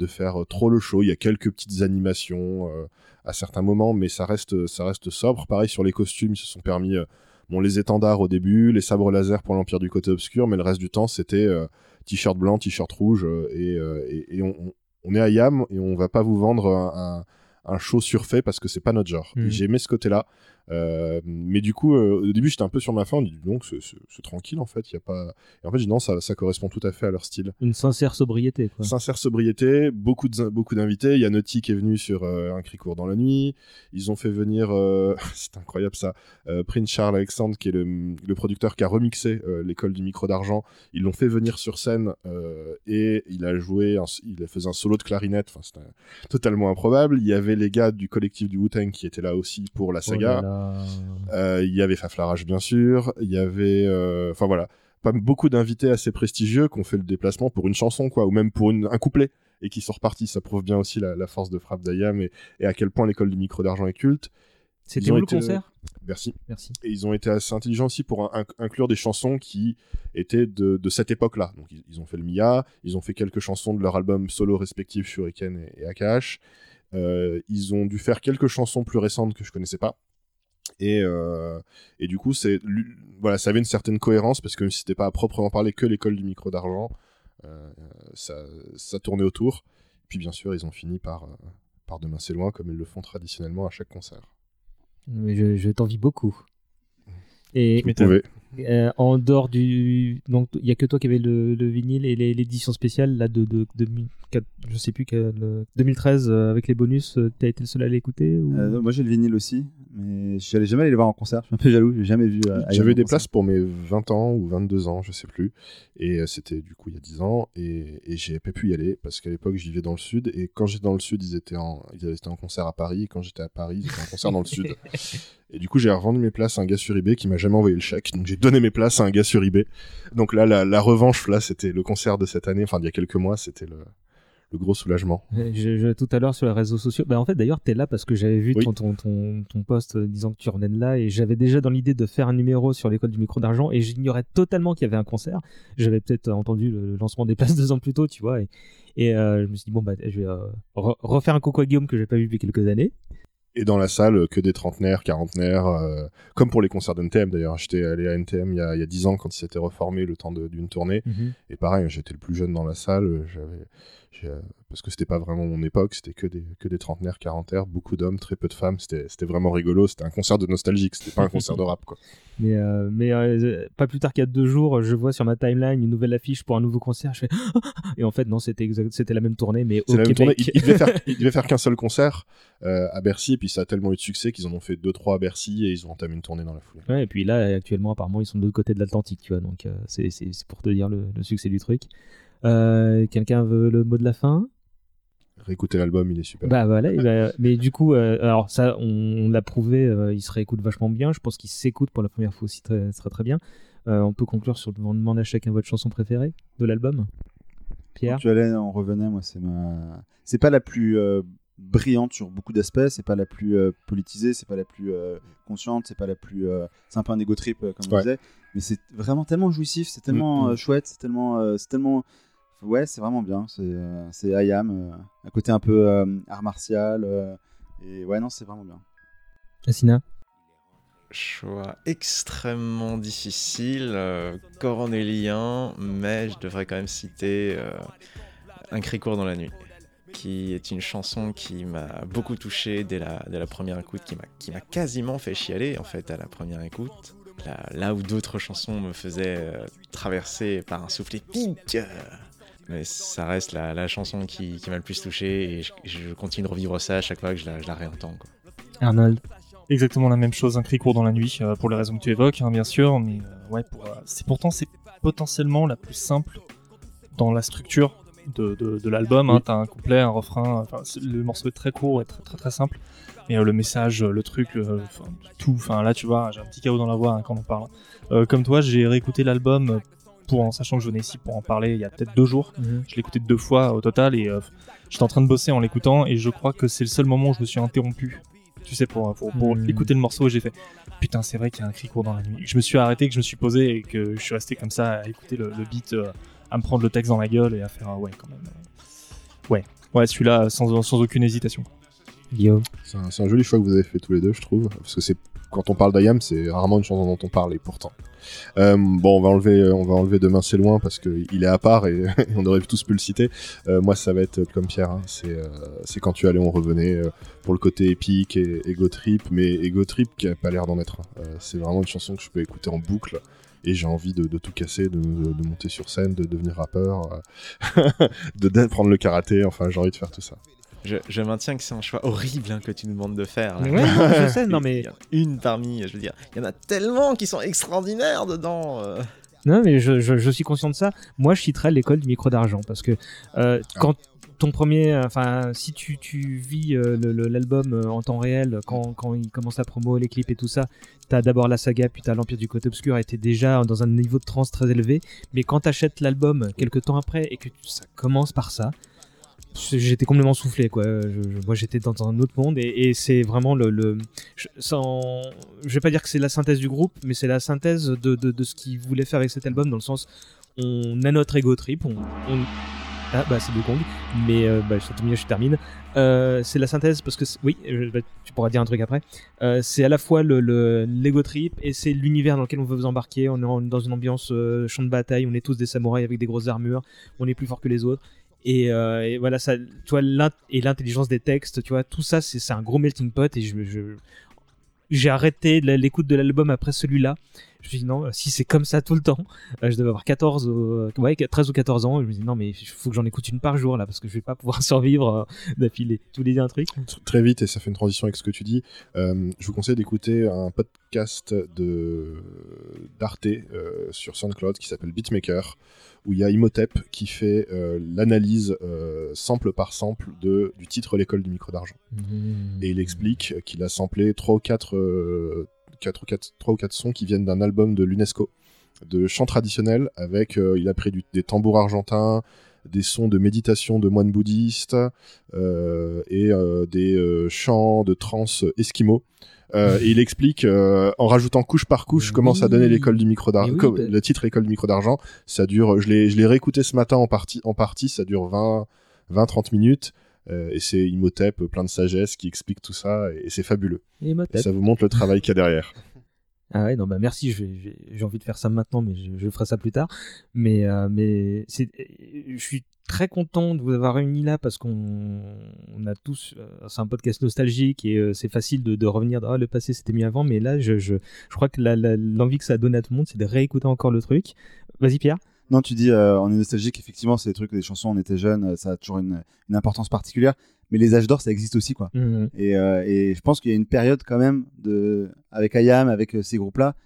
[0.00, 1.02] de faire euh, trop le show.
[1.02, 2.86] Il y a quelques petites animations euh,
[3.24, 5.46] à certains moments, mais ça reste, ça reste sobre.
[5.46, 7.04] Pareil sur les costumes, ils se sont permis euh,
[7.48, 10.62] bon, les étendards au début, les sabres laser pour l'Empire du côté obscur, mais le
[10.62, 11.66] reste du temps, c'était euh,
[12.06, 14.72] t-shirt blanc, t-shirt rouge, et, euh, et, et on,
[15.04, 17.24] on- est à Yam et on va pas vous vendre un,
[17.66, 19.32] un, un show surfait parce que c'est pas notre genre.
[19.36, 20.26] Et J'ai aimé ce côté-là.
[20.70, 23.18] Euh, mais du coup, euh, au début, j'étais un peu sur ma fin.
[23.18, 23.80] On dit donc, c'est-
[24.22, 24.90] tranquille en fait.
[24.90, 25.34] Il y a pas.
[25.64, 27.52] Et en fait, non, ça, ça correspond tout à fait à leur style.
[27.60, 28.84] Une sincère sobriété, quoi.
[28.84, 31.14] Sincère sobriété, beaucoup de beaucoup d'invités.
[31.14, 33.54] Il y a Naughty qui est venu sur euh, un cri court dans la nuit.
[33.92, 36.14] Ils ont fait venir, euh, c'est incroyable ça,
[36.48, 40.02] euh, Prince Charles Alexandre qui est le, le producteur qui a remixé euh, l'école du
[40.02, 40.62] micro d'argent.
[40.92, 44.66] Ils l'ont fait venir sur scène euh, et il a joué, un- il a fait
[44.66, 45.46] un solo de clarinette.
[45.48, 45.80] Enfin, c'était
[46.28, 47.18] totalement improbable.
[47.20, 50.00] Il y avait les gars du collectif du Wu-Tang qui étaient là aussi pour la
[50.02, 50.38] saga.
[50.40, 50.59] Oh là là.
[51.32, 54.68] Euh, il y avait Faflarage bien sûr, il y avait, euh, enfin voilà,
[55.02, 58.30] pas beaucoup d'invités assez prestigieux qui ont fait le déplacement pour une chanson quoi, ou
[58.30, 59.30] même pour une- un couplet
[59.62, 60.26] et qui sont repartis.
[60.26, 63.06] Ça prouve bien aussi la, la force de frappe d'Ayam et, et à quel point
[63.06, 64.30] l'école du micro d'argent est culte.
[64.84, 65.70] C'était où le été- concert?
[66.06, 66.34] Merci.
[66.48, 66.72] Merci.
[66.82, 69.76] Et ils ont été assez intelligents aussi pour in- inclure des chansons qui
[70.14, 71.52] étaient de, de cette époque-là.
[71.56, 74.28] Donc ils, ils ont fait le Mia, ils ont fait quelques chansons de leur album
[74.28, 76.40] solo respectif Shuriken et, et Akash.
[76.92, 79.96] Euh, ils ont dû faire quelques chansons plus récentes que je connaissais pas.
[80.78, 81.60] Et, euh,
[81.98, 82.60] et du coup, c'est
[83.20, 85.72] voilà, ça avait une certaine cohérence parce que même si c'était pas à proprement parler
[85.72, 86.90] que l'école du micro d'argent,
[87.44, 87.70] euh,
[88.14, 88.34] ça,
[88.76, 89.64] ça tournait autour.
[90.08, 91.36] Puis bien sûr, ils ont fini par, euh,
[91.86, 94.34] par Demain c'est loin, comme ils le font traditionnellement à chaque concert.
[95.06, 96.38] Mais je, je t'envie beaucoup.
[97.54, 97.82] Et.
[98.58, 100.20] Euh, en dehors du.
[100.28, 103.16] Donc, il y a que toi qui avais le, le vinyle et les- l'édition spéciale
[103.16, 107.16] là, de, de, de 2004, je sais plus, quel, euh, 2013 euh, avec les bonus.
[107.18, 108.56] euh, T'as été le seul à l'écouter ou...
[108.58, 111.42] Euh, moi j'ai le vinyle aussi, mais j'allais jamais aller les voir en concert.
[111.42, 112.40] Je suis un peu jaloux, j'ai jamais vu.
[112.48, 113.18] euh, J'avais des concert.
[113.18, 115.52] places pour mes 20 ans ou 22 ans, je sais plus.
[115.96, 117.48] Et euh, c'était du coup il y a 10 ans.
[117.56, 120.30] Et, et j'ai pas pu y aller parce qu'à l'époque, je vivais dans le sud.
[120.34, 123.04] Et quand j'étais dans le sud, ils étaient en, ils étaient en concert à Paris.
[123.04, 124.74] Et quand j'étais à Paris, ils étaient en concert dans le sud.
[125.52, 127.56] Et du coup, j'ai revendu mes places à un gars sur eBay qui m'a jamais
[127.56, 128.12] envoyé le chèque.
[128.14, 129.66] Donc j'ai donné mes places à un gars sur eBay.
[130.14, 132.64] Donc là, la, la revanche, là, c'était le concert de cette année.
[132.64, 133.76] Enfin, d'il y a quelques mois, c'était le,
[134.52, 135.22] le gros soulagement.
[135.32, 137.04] Je, je- tout à l'heure sur les réseaux sociaux.
[137.06, 138.64] Bah, en fait, d'ailleurs, t'es là parce que j'avais vu Oui.
[138.64, 141.60] ton, ton, ton, ton post euh, disant que tu revenais de là et j'avais déjà
[141.60, 144.86] dans l'idée de faire un numéro sur l'école du micro d'argent et j'ignorais totalement qu'il
[144.86, 145.38] y avait un concert.
[145.76, 148.40] J'avais peut-être euh, entendu le lancement des places deux ans plus tôt, tu vois.
[148.40, 148.48] Et,
[148.96, 150.38] et euh, je me suis dit, bon, bah, je vais euh,
[150.74, 152.92] re- refaire un coucou à Guillaume que j'ai pas vu depuis quelques années.
[153.56, 157.02] Et dans la salle, euh, que des trentenaires, quarantenaires, euh, comme pour les concerts de
[157.02, 157.58] NTM d'ailleurs.
[157.58, 159.58] J'étais allé à NTM il y a, il y a 10 ans quand il s'était
[159.58, 161.02] reformé le temps d'une tournée.
[161.04, 161.32] Mhm.
[161.50, 163.26] Et pareil, j'étais le plus jeune dans la salle.
[163.32, 163.64] J'avais, euh,
[164.68, 167.96] parce que c'était pas vraiment mon époque, c'était que des, que des trentenaires, quarantaires, beaucoup
[167.96, 168.78] d'hommes, très peu de femmes.
[168.78, 169.86] C'était, vraiment rigolo.
[169.86, 171.96] C'était un concert de nostalgique, c'était pas un concert de rap quoi.
[172.42, 175.26] Mais, euh, mais euh, pas plus tard qu'il y a deux jours, je vois sur
[175.26, 177.12] ma timeline une nouvelle affiche pour un nouveau concert.
[177.12, 177.28] Je fais
[177.98, 178.64] et en fait non, c'était
[179.12, 180.34] la même tournée, mais au tournée.
[180.38, 182.26] Il, il devait faire, il devait faire qu'un seul concert
[182.62, 184.76] euh, à Bercy, et puis ça a tellement eu de succès qu'ils en ont fait
[184.76, 186.82] deux trois à Bercy et ils ont entamé une tournée dans la foulée.
[186.88, 189.42] Ouais, et puis là, actuellement, apparemment, ils sont de l'autre côté de l'Atlantique, tu vois.
[189.42, 190.08] Donc, euh, c'est
[190.48, 191.82] pour te dire le, le succès du truc.
[192.44, 194.46] Euh, Quelqu'un veut le mot de la fin?
[195.38, 196.48] Réécoutez l'album, il est super.
[196.50, 200.20] Bah voilà, bah, mais du coup, euh, alors ça, on, on l'a prouvé, euh, il
[200.20, 201.12] se réécoute vachement bien.
[201.12, 203.38] Je pense qu'il s'écoute pour la première fois aussi très, très, très bien.
[203.88, 207.06] Euh, on peut conclure sur on demande à chacun votre chanson préférée de l'album?
[207.94, 208.18] Pierre?
[208.18, 210.02] Tu allais, on revenait, moi, c'est ma.
[210.24, 211.22] C'est pas la plus euh,
[211.58, 215.18] brillante sur beaucoup d'aspects, c'est pas la plus euh, politisée, c'est pas la plus euh,
[215.46, 216.48] consciente, c'est pas la plus.
[216.48, 218.02] euh, C'est un peu un ego trip, euh, comme on Ouais.
[218.02, 218.18] disait,
[218.54, 220.50] mais c'est vraiment tellement jouissif, c'est tellement Mm, mm.
[220.52, 221.38] euh, chouette, c'est tellement.
[221.40, 222.04] euh, c'est tellement.
[222.62, 224.96] Ouais, c'est vraiment bien, c'est euh, c'est Ayam, euh,
[225.26, 227.34] un côté un peu euh, art martial, euh,
[227.86, 228.78] et ouais, non, c'est vraiment bien.
[229.66, 230.00] Assina
[231.10, 237.72] Choix extrêmement difficile, euh, cornélien, mais je devrais quand même citer euh,
[238.70, 239.50] Un cri court dans la nuit,
[240.12, 244.02] qui est une chanson qui m'a beaucoup touché dès la, dès la première écoute,
[244.38, 247.16] qui m'a- quasiment fait chialer en fait à la première écoute.
[247.44, 251.78] Là, là où d'autres chansons me faisaient euh, traverser par un souffle épique.
[252.70, 256.14] Mais ça reste la, la chanson qui, qui m'a le plus touché et je, je
[256.14, 258.14] continue de revivre ça à chaque fois que je la, je la réentends.
[258.18, 258.30] quoi.
[258.80, 259.18] Arnold
[259.68, 262.02] Exactement la même chose, un cri court dans la nuit, euh, pour les raisons que
[262.02, 264.66] tu évoques, hein, bien sûr, mais euh, ouais, pour, euh, c'est pourtant c'est
[265.00, 266.40] potentiellement la plus simple
[267.16, 267.96] dans la structure
[268.34, 269.30] de, de, de l'album.
[269.30, 270.64] Hein, T'as un couplet, un refrain,
[271.00, 272.80] le morceau est très court et très très très simple,
[273.28, 274.48] mais euh, le message, le truc,
[275.38, 277.42] tout, enfin là tu vois, j'ai un petit chaos dans la voix hein, quand on
[277.42, 277.66] parle.
[278.26, 279.80] Comme toi, j'ai réécouté l'album
[280.30, 282.24] pour en sachant que je venais ici pour en parler il y a peut-être deux
[282.24, 282.52] jours.
[282.58, 282.84] Mhm.
[282.88, 284.40] Je l'ai écouté deux fois au total et euh,
[284.88, 287.30] j'étais en train de bosser en l'écoutant et je crois que c'est le seul moment
[287.30, 288.20] où je me suis interrompu.
[288.64, 289.68] Tu sais, pour, pour, pour Mhm.
[289.70, 290.52] écouter le morceau et j'ai fait
[291.00, 292.42] putain, c'est vrai qu'il y a un cri court dans la nuit.
[292.46, 294.70] Je me suis arrêté, que je me suis posé et que je suis resté comme
[294.70, 296.12] ça à écouter le, le beat, euh,
[296.50, 298.38] à me prendre le texte dans la gueule et à faire ah ouais, quand même.
[298.46, 299.64] euh, Ouais,
[299.94, 301.64] ouais, celui-là sans, sans aucune hésitation.
[302.32, 304.68] Guillaume C'est un, joli choix que vous avez fait tous les deux, je trouve.
[304.68, 305.16] Parce que c'est
[305.50, 307.90] quand on parle d'Ayam, c'est rarement une chanson dont on parle, et pourtant.
[308.58, 311.86] Euh, bon, on va enlever, on va Demain c'est loin parce qu'il est à part
[311.86, 312.04] et
[312.36, 313.30] on aurait tous pu le citer.
[313.68, 314.90] Euh, moi, ça va être comme Pierre.
[314.90, 315.46] hein, c'est, euh,
[316.00, 317.10] quand tu allais, on revenait euh,
[317.42, 320.78] pour le côté épique et Ego Trip, mais Ego Trip qui a pas l'air d'en
[320.78, 321.00] être.
[321.18, 323.20] Euh, c'est vraiment une chanson que je peux écouter en boucle.
[323.62, 324.98] Et j'ai envie de, tout casser, de,
[325.46, 327.20] monter sur scène, de devenir rappeur,
[327.76, 329.44] euh, de prendre le karaté.
[329.44, 330.36] Enfin, j'ai envie de faire tout ça.
[330.84, 333.60] Je, je maintiens que c'est un choix horrible hein, que tu nous demandes de faire.
[333.60, 333.68] là.
[333.70, 336.12] Ouais, non, je sais, non, mais- Il y en a une parmi, je veux dire,
[336.34, 338.80] il y en a tellement qui sont extraordinaires dedans.
[338.82, 339.02] euh.
[339.46, 340.90] Non, mais je, je, je suis conscient de ça.
[341.18, 342.96] Moi, je citerais l'école du micro d'argent parce que
[343.38, 343.94] euh, quand
[344.38, 346.96] ton premier, euh, enfin, si tu, tu vis euh,
[347.28, 350.48] l'album euh, en temps réel, quand, quand il commence la promo, les clips et tout
[350.48, 350.64] ça,
[351.10, 353.86] t'as d'abord la saga, puis t'as l'Empire du côté obscur, et t'es déjà dans un
[353.86, 355.02] niveau de trance très élevé.
[355.34, 358.70] Mais quand t'achètes l'album quelques temps après et que ça commence par ça,
[359.54, 360.84] j'étais complètement soufflé quoi.
[360.84, 363.98] Je- moi j'étais dans un autre monde et, c'est vraiment le,
[364.36, 365.22] je, sans,
[365.64, 368.14] je vais pas dire que c'est la synthèse du groupe mais c'est la synthèse de,
[368.14, 370.06] de, ce qu'ils voulaient faire avec cet album dans le sens
[370.58, 371.94] on a notre ego trip on,
[373.12, 373.78] ah bah c'est Kong
[374.26, 375.58] mais euh, bah, ça je termine.
[375.96, 377.56] Euh, c'est la synthèse parce que oui
[377.92, 379.00] bah, tu pourras dire un truc après.
[379.42, 382.76] Euh, c'est à la fois le le- trip et c'est l'univers dans lequel on veut
[382.76, 383.28] vous embarquer.
[383.28, 386.18] On est dans une ambiance euh, champ de bataille on est tous des samouraïs avec
[386.20, 386.82] des grosses armures
[387.18, 388.00] on est plus fort que les autres
[388.44, 389.54] et, euh, voilà ça
[390.00, 393.42] l'int- et l'intelligence des textes tu vois tout ça c'est un gros melting pot et
[393.42, 393.96] je,
[394.90, 397.14] j'ai arrêté l'écoute de l'album après celui-là.
[397.62, 399.18] Je me suis dit non, si c'est comme ça tout le temps,
[399.62, 402.00] euh, je devais avoir 14, euh, ouais, 13 ou 14 ans.
[402.00, 403.86] Et je me dis non, mais il faut que j'en écoute une par jour là
[403.86, 405.26] parce que je vais pas pouvoir survivre
[405.60, 405.68] euh.
[405.76, 408.22] Tu voulais dire un truc Tr- Très vite, et ça fait une transition avec ce
[408.22, 408.62] que tu dis.
[408.96, 412.14] euh, je vous conseille d'écouter un podcast de
[412.98, 413.26] d'Arte
[413.90, 415.56] sur SoundCloud qui s'appelle Beatmaker,
[416.06, 420.66] où il y a Imhotep qui fait euh, l'analyse euh, sample par sample de, du
[420.66, 421.74] titre L'école du micro d'argent.
[422.62, 425.46] Et il explique qu'il a samplé 3 ou 4, euh,
[425.80, 428.30] quatre ou quatre- trois ou quatre sons qui viennent d'un album de l'UNESCO,
[428.88, 432.22] de chants traditionnels, avec, euh, il a pris du- des tambours argentins,
[432.70, 434.76] des sons de méditation de moines bouddhistes,
[435.34, 439.02] euh, et euh, des chants de trance esquimaux.
[439.80, 443.52] Et il explique, en rajoutant couche par couche, comment ça donnait l'école du micro d'argent.
[443.52, 446.62] Oui, bah- Le titre École du micro d'argent, ça dure, je l'ai je l'ai réécouté
[446.62, 448.66] ce matin en partie, en partie ça dure 20
[449.10, 449.92] 20-30 minutes.
[450.28, 453.82] Euh, et c'est Imhotep, plein de sagesse, qui explique tout ça, et, c'est fabuleux.
[454.02, 454.36] Imhotep.
[454.36, 455.72] Et ça vous montre le travail qu'il y a derrière.
[456.52, 459.46] Ah ouais, non, bah merci, j'ai envie de faire ça maintenant, mais je, je ferai
[459.46, 459.86] ça plus tard.
[460.34, 461.70] Mais, euh, mais c'est,
[462.26, 465.22] je suis très content de vous avoir réunis là parce qu'on
[465.68, 469.20] on a tous, euh, c'est un podcast nostalgique et euh, c'est facile de, de revenir,
[469.22, 472.44] ah le passé c'était mieux avant, mais là je, je, je crois que l'envie que
[472.44, 474.34] ça donne à tout le monde, c'est de réécouter encore le truc.
[474.80, 475.18] Vas-y Pierre.
[475.50, 478.16] Non, tu dis, euh, on est nostalgique, effectivement, c'est des trucs, des chansons, on était
[478.16, 480.34] jeunes, euh, ça a toujours une, une importance particulière.
[480.70, 481.90] Mais les âges d'or, ça existe aussi, quoi.
[482.34, 485.88] Et, euh, et je pense qu'il y a une période quand même, de, avec Ayam,
[485.88, 486.76] avec euh, ces groupes-là,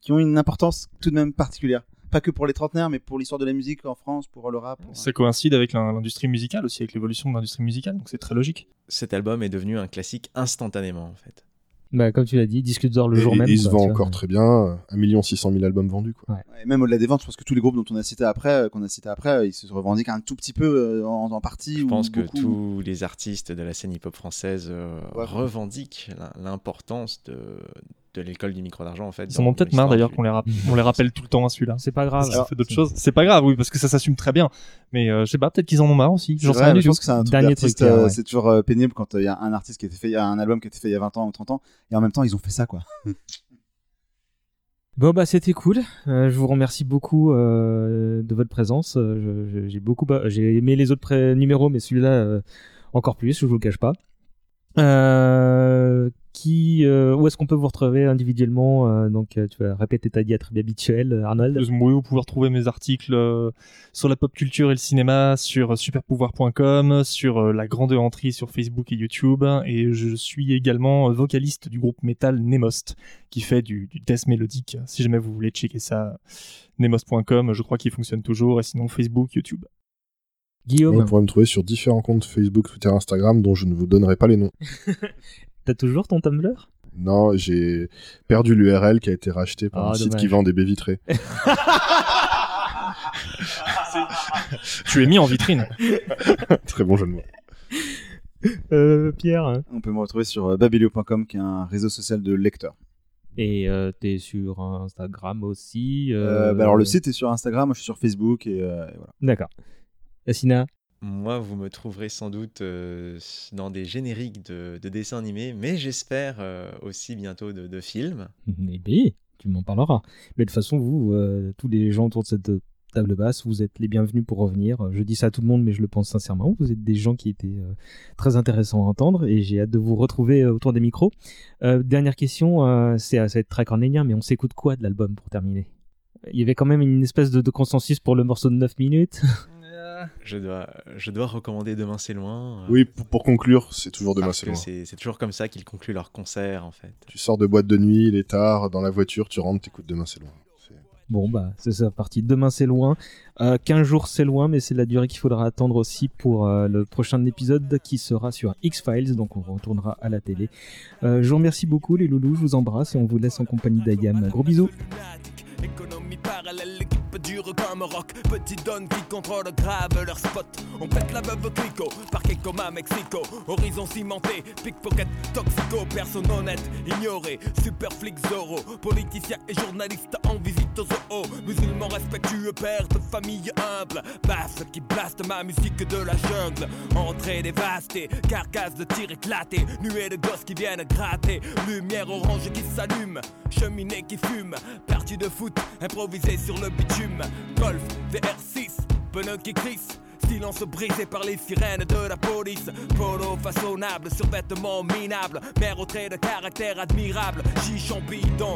[0.00, 1.82] qui ont une importance tout de même particulière.
[2.12, 4.58] Pas que pour les trentenaires, mais pour l'histoire de la musique en France, pour le
[4.58, 4.80] rap.
[4.80, 8.18] pour- Ça coïncide avec l'in- l'industrie musicale aussi, avec l'évolution de l'industrie musicale, donc c'est
[8.18, 8.68] très logique.
[8.86, 11.44] Cet album est devenu un classique instantanément, en fait.
[11.92, 13.48] Bah, comme tu l'as dit, disque d'or le Et- jour et même.
[13.48, 16.14] il se quoi, vend encore très bien, 1 600 000 albums vendus.
[16.14, 16.38] Quoi.
[16.62, 18.24] Et même au-delà des ventes, je pense que tous les groupes dont on a cité
[18.24, 21.06] après, euh, qu'on a cité après, euh, ils se revendiquent un tout petit peu euh,
[21.06, 21.78] en, en partie.
[21.78, 25.24] Je ou pense que tous les artistes de la scène hip-hop française euh, Ouais.
[25.24, 27.36] revendiquent l'im- l'importance de,
[28.16, 29.24] de l'école du micro d'argent, en fait.
[29.32, 30.30] Ils en ont peut-être marre d'ailleurs qu'on les,
[30.70, 31.76] on les rappelle tout le temps à celui-là.
[31.78, 32.28] C'est pas grave.
[32.28, 32.92] Ont fait d'autres choses.
[32.96, 34.50] C'est pas grave, oui, parce que ça s'assume très bien.
[34.92, 36.38] Mais euh, je sais pas, peut-être qu'ils en ont marre aussi.
[36.40, 38.10] J'en sais rien je pense que c'est un truc Dernier truc, euh, ouais.
[38.10, 40.12] c'est toujours euh, pénible quand il y a un artiste qui a été fait, il
[40.12, 41.50] y a un album qui a été fait il y a 20 ans ou 30
[41.50, 42.80] ans, et en même temps ils ont fait ça quoi.
[44.96, 45.80] Bon bah c'était cool.
[46.06, 48.96] Euh, je vous remercie beaucoup euh, de votre présence.
[48.96, 52.40] Euh, j'ai beaucoup, j'ai aimé les autres numéros, mais celui-là euh,
[52.94, 53.38] encore plus.
[53.38, 53.92] Je vous le cache pas.
[54.78, 59.74] Euh, qui, euh, où est-ce qu'on peut vous retrouver individuellement euh, Donc euh, tu vas
[59.74, 61.56] répéter ta diatribe habituelle, Arnold.
[61.56, 63.16] Oui, vous pouvez retrouver mes articles
[63.94, 68.92] sur la pop culture et le cinéma, sur superpouvoir.com, sur la grande entrée sur Facebook
[68.92, 69.44] et YouTube.
[69.64, 72.96] Et je suis également vocaliste du groupe metal Nemost,
[73.30, 74.76] qui fait du, du death mélodique.
[74.84, 76.18] Si jamais vous voulez checker ça,
[76.78, 78.60] nemost.com, je crois qu'il fonctionne toujours.
[78.60, 79.64] Et sinon, Facebook, YouTube.
[80.66, 83.86] Guillaume, Vous pourrez me trouver sur différents comptes Facebook, Twitter, Instagram, dont je ne vous
[83.86, 84.50] donnerai pas les noms.
[85.64, 86.68] t'as toujours ton Tumblr?
[86.98, 87.88] Non, j'ai
[88.26, 90.98] perdu l'URL qui a été racheté par Ah, un site qui vend des baies vitrées.
[94.86, 95.68] tu es mis en vitrine.
[96.66, 97.22] Très bon jeu de mots.
[98.72, 99.62] euh, Pierre?
[99.72, 102.74] On peut me retrouver sur euh, babelio.com qui est un réseau social de lecteurs.
[103.38, 106.12] Et euh, t'es sur Instagram aussi.
[106.14, 108.62] Euh, euh, bah alors le site est sur Instagram, moi je suis sur Facebook et,
[108.62, 109.12] euh, et voilà.
[109.20, 109.50] D'accord.
[110.26, 110.66] Yassina.
[111.02, 113.18] Moi, vous me trouverez sans doute euh,
[113.52, 118.28] dans des génériques de, de dessins animés, mais j'espère euh, aussi bientôt de, de films.
[118.48, 120.00] Eh bien, tu m'en parleras.
[120.36, 122.50] Mais de toute façon, vous, euh, tous les gens autour de cette
[122.94, 124.90] table basse, vous êtes les bienvenus pour revenir.
[124.90, 126.56] Je dis ça à tout le monde, mais je le pense sincèrement.
[126.58, 127.58] Vous êtes des gens qui étaient
[128.16, 131.10] très intéressants à entendre et j'ai hâte de vous retrouver autour des micros.
[131.60, 135.28] Dernière question, c'est, ça va être très cornélien, mais on s'écoute quoi de l'album pour
[135.28, 135.66] terminer?
[136.32, 138.78] Il y avait quand même une espèce de, de consensus pour le morceau de 9
[138.78, 139.20] minutes.
[140.22, 142.62] Je dois, je dois recommander Demain c'est loin.
[142.62, 144.54] euh, Oui, pour, pour conclure, c'est toujours demain c'est loin.
[144.54, 146.92] c'est c'est toujours comme ça qu'ils concluent leur concert, en fait.
[147.06, 149.86] Tu sors de boîte de nuit, il est tard, dans la voiture, tu rentres, t'écoutes
[149.86, 150.30] demain c'est loin.
[151.08, 152.20] Bon, bah, c'est ça, parti.
[152.20, 152.96] Demain, c'est loin.
[153.40, 156.66] Euh, 15 jours, c'est loin, mais c'est la durée qu'il faudra attendre aussi pour euh,
[156.66, 160.50] le prochain épisode qui sera sur X-Files, donc on retournera à la télé.
[161.04, 163.44] Euh, je vous remercie beaucoup, les loulous, je vous embrasse et on vous laisse en
[163.44, 164.26] compagnie d'Ayam.
[164.30, 164.68] Gros bisous.
[167.22, 168.12] Dure comme rock.
[168.28, 170.46] Petit donne qui contrôle grave leur spot.
[170.80, 173.22] On pète la veuve Clico, parquet comme à Mexico.
[173.46, 177.38] Horizon cimenté, pickpocket, toxico, personne honnête, ignoré.
[177.62, 181.22] Super flic Zorro, politicien et journaliste en visite aux zoo.
[181.46, 184.02] Musulmans respectueux, père de famille humble.
[184.26, 186.68] Basse qui blaste ma musique de la jungle.
[186.94, 189.64] Entrée dévastée, carcasse de tir éclaté.
[189.80, 191.40] Nuée de gosses qui viennent gratter.
[191.66, 194.54] Lumière orange qui s'allume, cheminée qui fume.
[194.86, 197.05] Partie de foot, improvisé sur le bitume.
[197.60, 198.78] Golf, VR6,
[199.12, 200.00] pneus qui crissent.
[200.28, 202.70] Silence brisé par les sirènes de la police.
[202.96, 205.40] Polo façonnable, survêtement minable.
[205.60, 207.42] Mère au trait de caractère admirable.
[207.64, 208.54] Chichon bidon,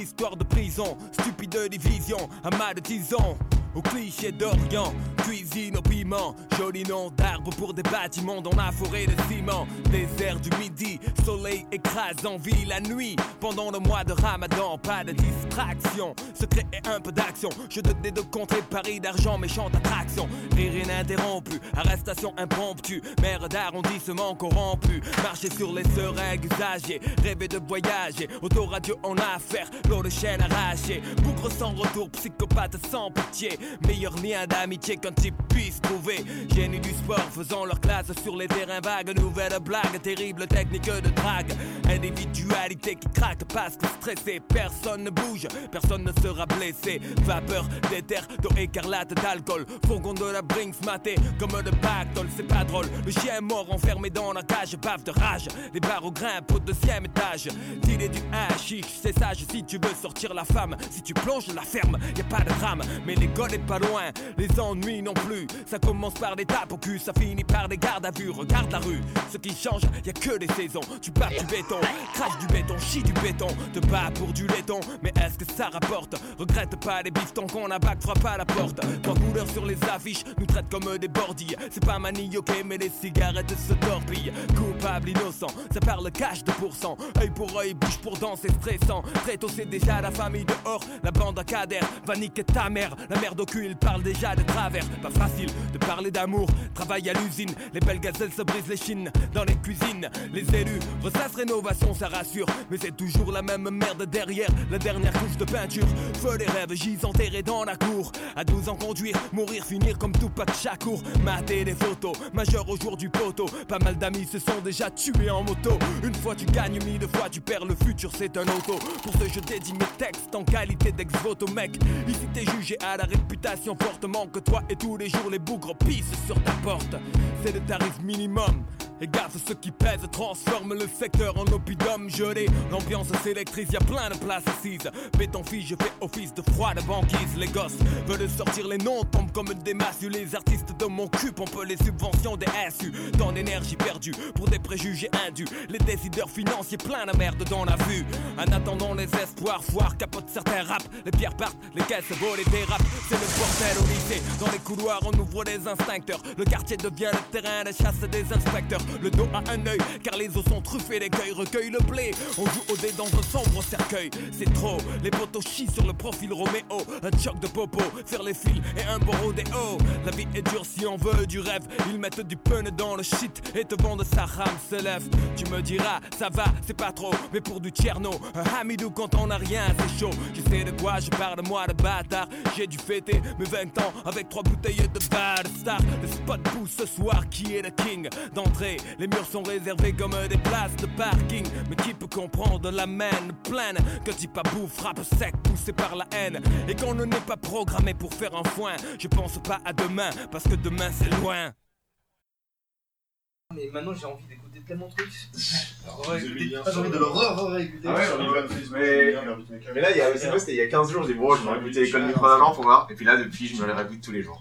[0.00, 0.96] histoire de prison.
[1.12, 3.36] Stupide division, amas de tisons.
[3.74, 4.92] Au cliché d'Orient,
[5.24, 9.66] cuisine au piment, joli nom d'arbre pour des bâtiments dans la forêt de ciment.
[9.90, 13.16] Désert du midi, soleil écrase en vie la nuit.
[13.40, 16.14] Pendant le mois de ramadan, pas de distraction.
[16.34, 17.48] Secret et un peu d'action.
[17.70, 20.28] Je te des deux contrées, Paris d'argent, méchante attraction.
[20.54, 23.00] Rire ininterrompu, arrestation impromptue.
[23.22, 25.00] Mère d'arrondissement corrompu.
[25.22, 28.28] Marcher sur les seringues usagées, rêver de voyager.
[28.42, 31.00] Autoradio en affaire, l'eau de chaîne arrachée.
[31.22, 33.58] Bougre sans retour, psychopathe sans pitié.
[33.86, 36.24] Meilleur lien d'amitié qu'un type puisse trouver.
[36.54, 39.18] Génie du sport, faisant leur classe sur les terrains vagues.
[39.18, 41.52] Nouvelle blague, terrible technique de drague.
[41.88, 47.00] Individualité qui craque parce que stressé, personne ne bouge, personne ne sera blessé.
[47.22, 49.66] Vapeur d'éther, d'eau écarlate, d'alcool.
[49.86, 52.86] Fourgon de la Brinks maté comme le pactole, c'est pas drôle.
[53.04, 55.48] Le chien mort enfermé dans la cage, bave de rage.
[55.72, 57.48] Les barreaux grimpent au deuxième étage.
[57.82, 60.76] T'il est du hashish, c'est sage si tu veux sortir la femme.
[60.90, 62.82] Si tu plonges la ferme, y a pas de drame.
[63.06, 65.46] Mais l'école pas loin, les ennuis non plus.
[65.66, 68.30] Ça commence par des tapes au cul, ça finit par des gardes à vue.
[68.30, 69.00] Regarde la rue,
[69.30, 70.80] ce qui change, y a que des saisons.
[71.00, 71.80] Tu bats du béton,
[72.14, 73.48] crache du béton, chie du béton.
[73.72, 76.14] Te bats pour du laiton, mais est-ce que ça rapporte?
[76.38, 78.80] Regrette pas les bifetons qu'on abac, frappe à la porte.
[79.02, 81.56] Trois couleurs sur les affiches nous traitent comme des bordilles.
[81.70, 84.32] C'est pas manioqué, mais les cigarettes se torpillent.
[84.56, 86.96] Coupable, innocent, ça parle cash de pourcent.
[87.20, 89.02] Œil pour œil, bouche pour dent, c'est stressant.
[89.24, 90.82] Très tôt, c'est déjà la famille dehors.
[91.02, 92.94] La bande à Kader va niquer ta mère.
[93.08, 94.84] La mère au il parle déjà de travers.
[95.00, 96.48] Pas facile de parler d'amour.
[96.74, 99.10] Travail à l'usine, les belles gazelles se brisent les chines.
[99.32, 102.46] Dans les cuisines, les élus ressassent rénovation, ça rassure.
[102.70, 104.48] Mais c'est toujours la même merde derrière.
[104.70, 105.86] La dernière couche de peinture.
[106.20, 108.12] Feu les rêves, gis enterrés dans la cour.
[108.36, 111.02] À 12 ans, conduire, mourir, finir comme tout pas de chacour.
[111.24, 113.46] Mater des photos, majeur au jour du poteau.
[113.68, 115.78] Pas mal d'amis se sont déjà tués en moto.
[116.02, 117.64] Une fois tu gagnes, mille fois tu perds.
[117.64, 118.78] Le futur, c'est un auto.
[119.02, 121.78] Pour ce, je dédie mes textes en qualité d'ex-voto, mec.
[122.08, 125.74] Ici, t'es jugé à la réputation fortement que toi et tous les jours les bougres
[125.74, 126.96] pissent sur ta porte.
[127.42, 128.62] C'est le tarif minimum.
[129.02, 132.46] Et garde ce qui pèse, transforme le secteur en oppidum gelé.
[132.70, 134.88] L'ambiance s'électrise, y a plein de places assises.
[135.18, 137.36] Béton fille, je fais office de froide banquise.
[137.36, 140.02] Les gosses veulent sortir les noms, tombent comme des masses.
[140.02, 142.92] Les artistes de mon cul pompent les subventions des SU.
[143.18, 145.48] Dans l'énergie perdue pour des préjugés indus.
[145.68, 148.04] Les décideurs financiers plein de merde dans la vue.
[148.38, 150.82] En attendant les espoirs, foire capote certains rap.
[151.04, 152.84] Les pierres partent, les caisses volent et dérapent.
[153.22, 154.22] Le bordel au lycée.
[154.40, 156.18] Dans les couloirs, on ouvre des instincteurs.
[156.36, 158.80] Le quartier devient le terrain de chasse des inspecteurs.
[159.00, 162.10] Le dos à un œil, car les os sont truffés, l'écueil recueille le blé.
[162.36, 164.10] On joue au dé dans un sombre cercueil.
[164.36, 166.82] C'est trop, les poteaux chient sur le profil Roméo.
[167.00, 169.78] Un choc de popo, faire les fils et un beau rodéo.
[170.04, 171.62] La vie est dure si on veut du rêve.
[171.90, 175.08] Ils mettent du pun dans le shit et te vendent sa rame se lève.
[175.36, 179.14] Tu me diras, ça va, c'est pas trop, mais pour du tierno, un hamidou quand
[179.14, 180.10] on a rien, c'est chaud.
[180.34, 182.26] Je sais de quoi je parle, moi de bâtard.
[182.56, 185.78] J'ai dû fêter mes 20 ans avec trois bouteilles de bad star.
[186.00, 190.14] Le spot pousse ce soir, qui est le king d'entrée les murs sont réservés comme
[190.28, 191.44] des places de parking.
[191.68, 193.10] Mais qui peut comprendre la main
[193.42, 193.78] pleine?
[194.04, 196.40] Que type à bout frappe sec, poussé par la haine.
[196.68, 198.76] Et qu'on ne n'est pas programmé pour faire un foin.
[198.98, 201.52] Je pense pas à demain, parce que demain c'est loin.
[203.54, 205.12] Mais maintenant j'ai envie d'écouter tellement de trucs.
[205.34, 207.88] J'ai envie de le re-re-écouter.
[207.88, 209.14] Ah ouais, mais,
[209.74, 211.18] mais là, il y a, c'est vrai, c'était il y a 15 jours, j'ai dit
[211.18, 212.86] bon, je vais écouter l'école micro d'agent pour voir.
[212.90, 214.40] Et puis là, depuis, je me les réécoute tous les jours.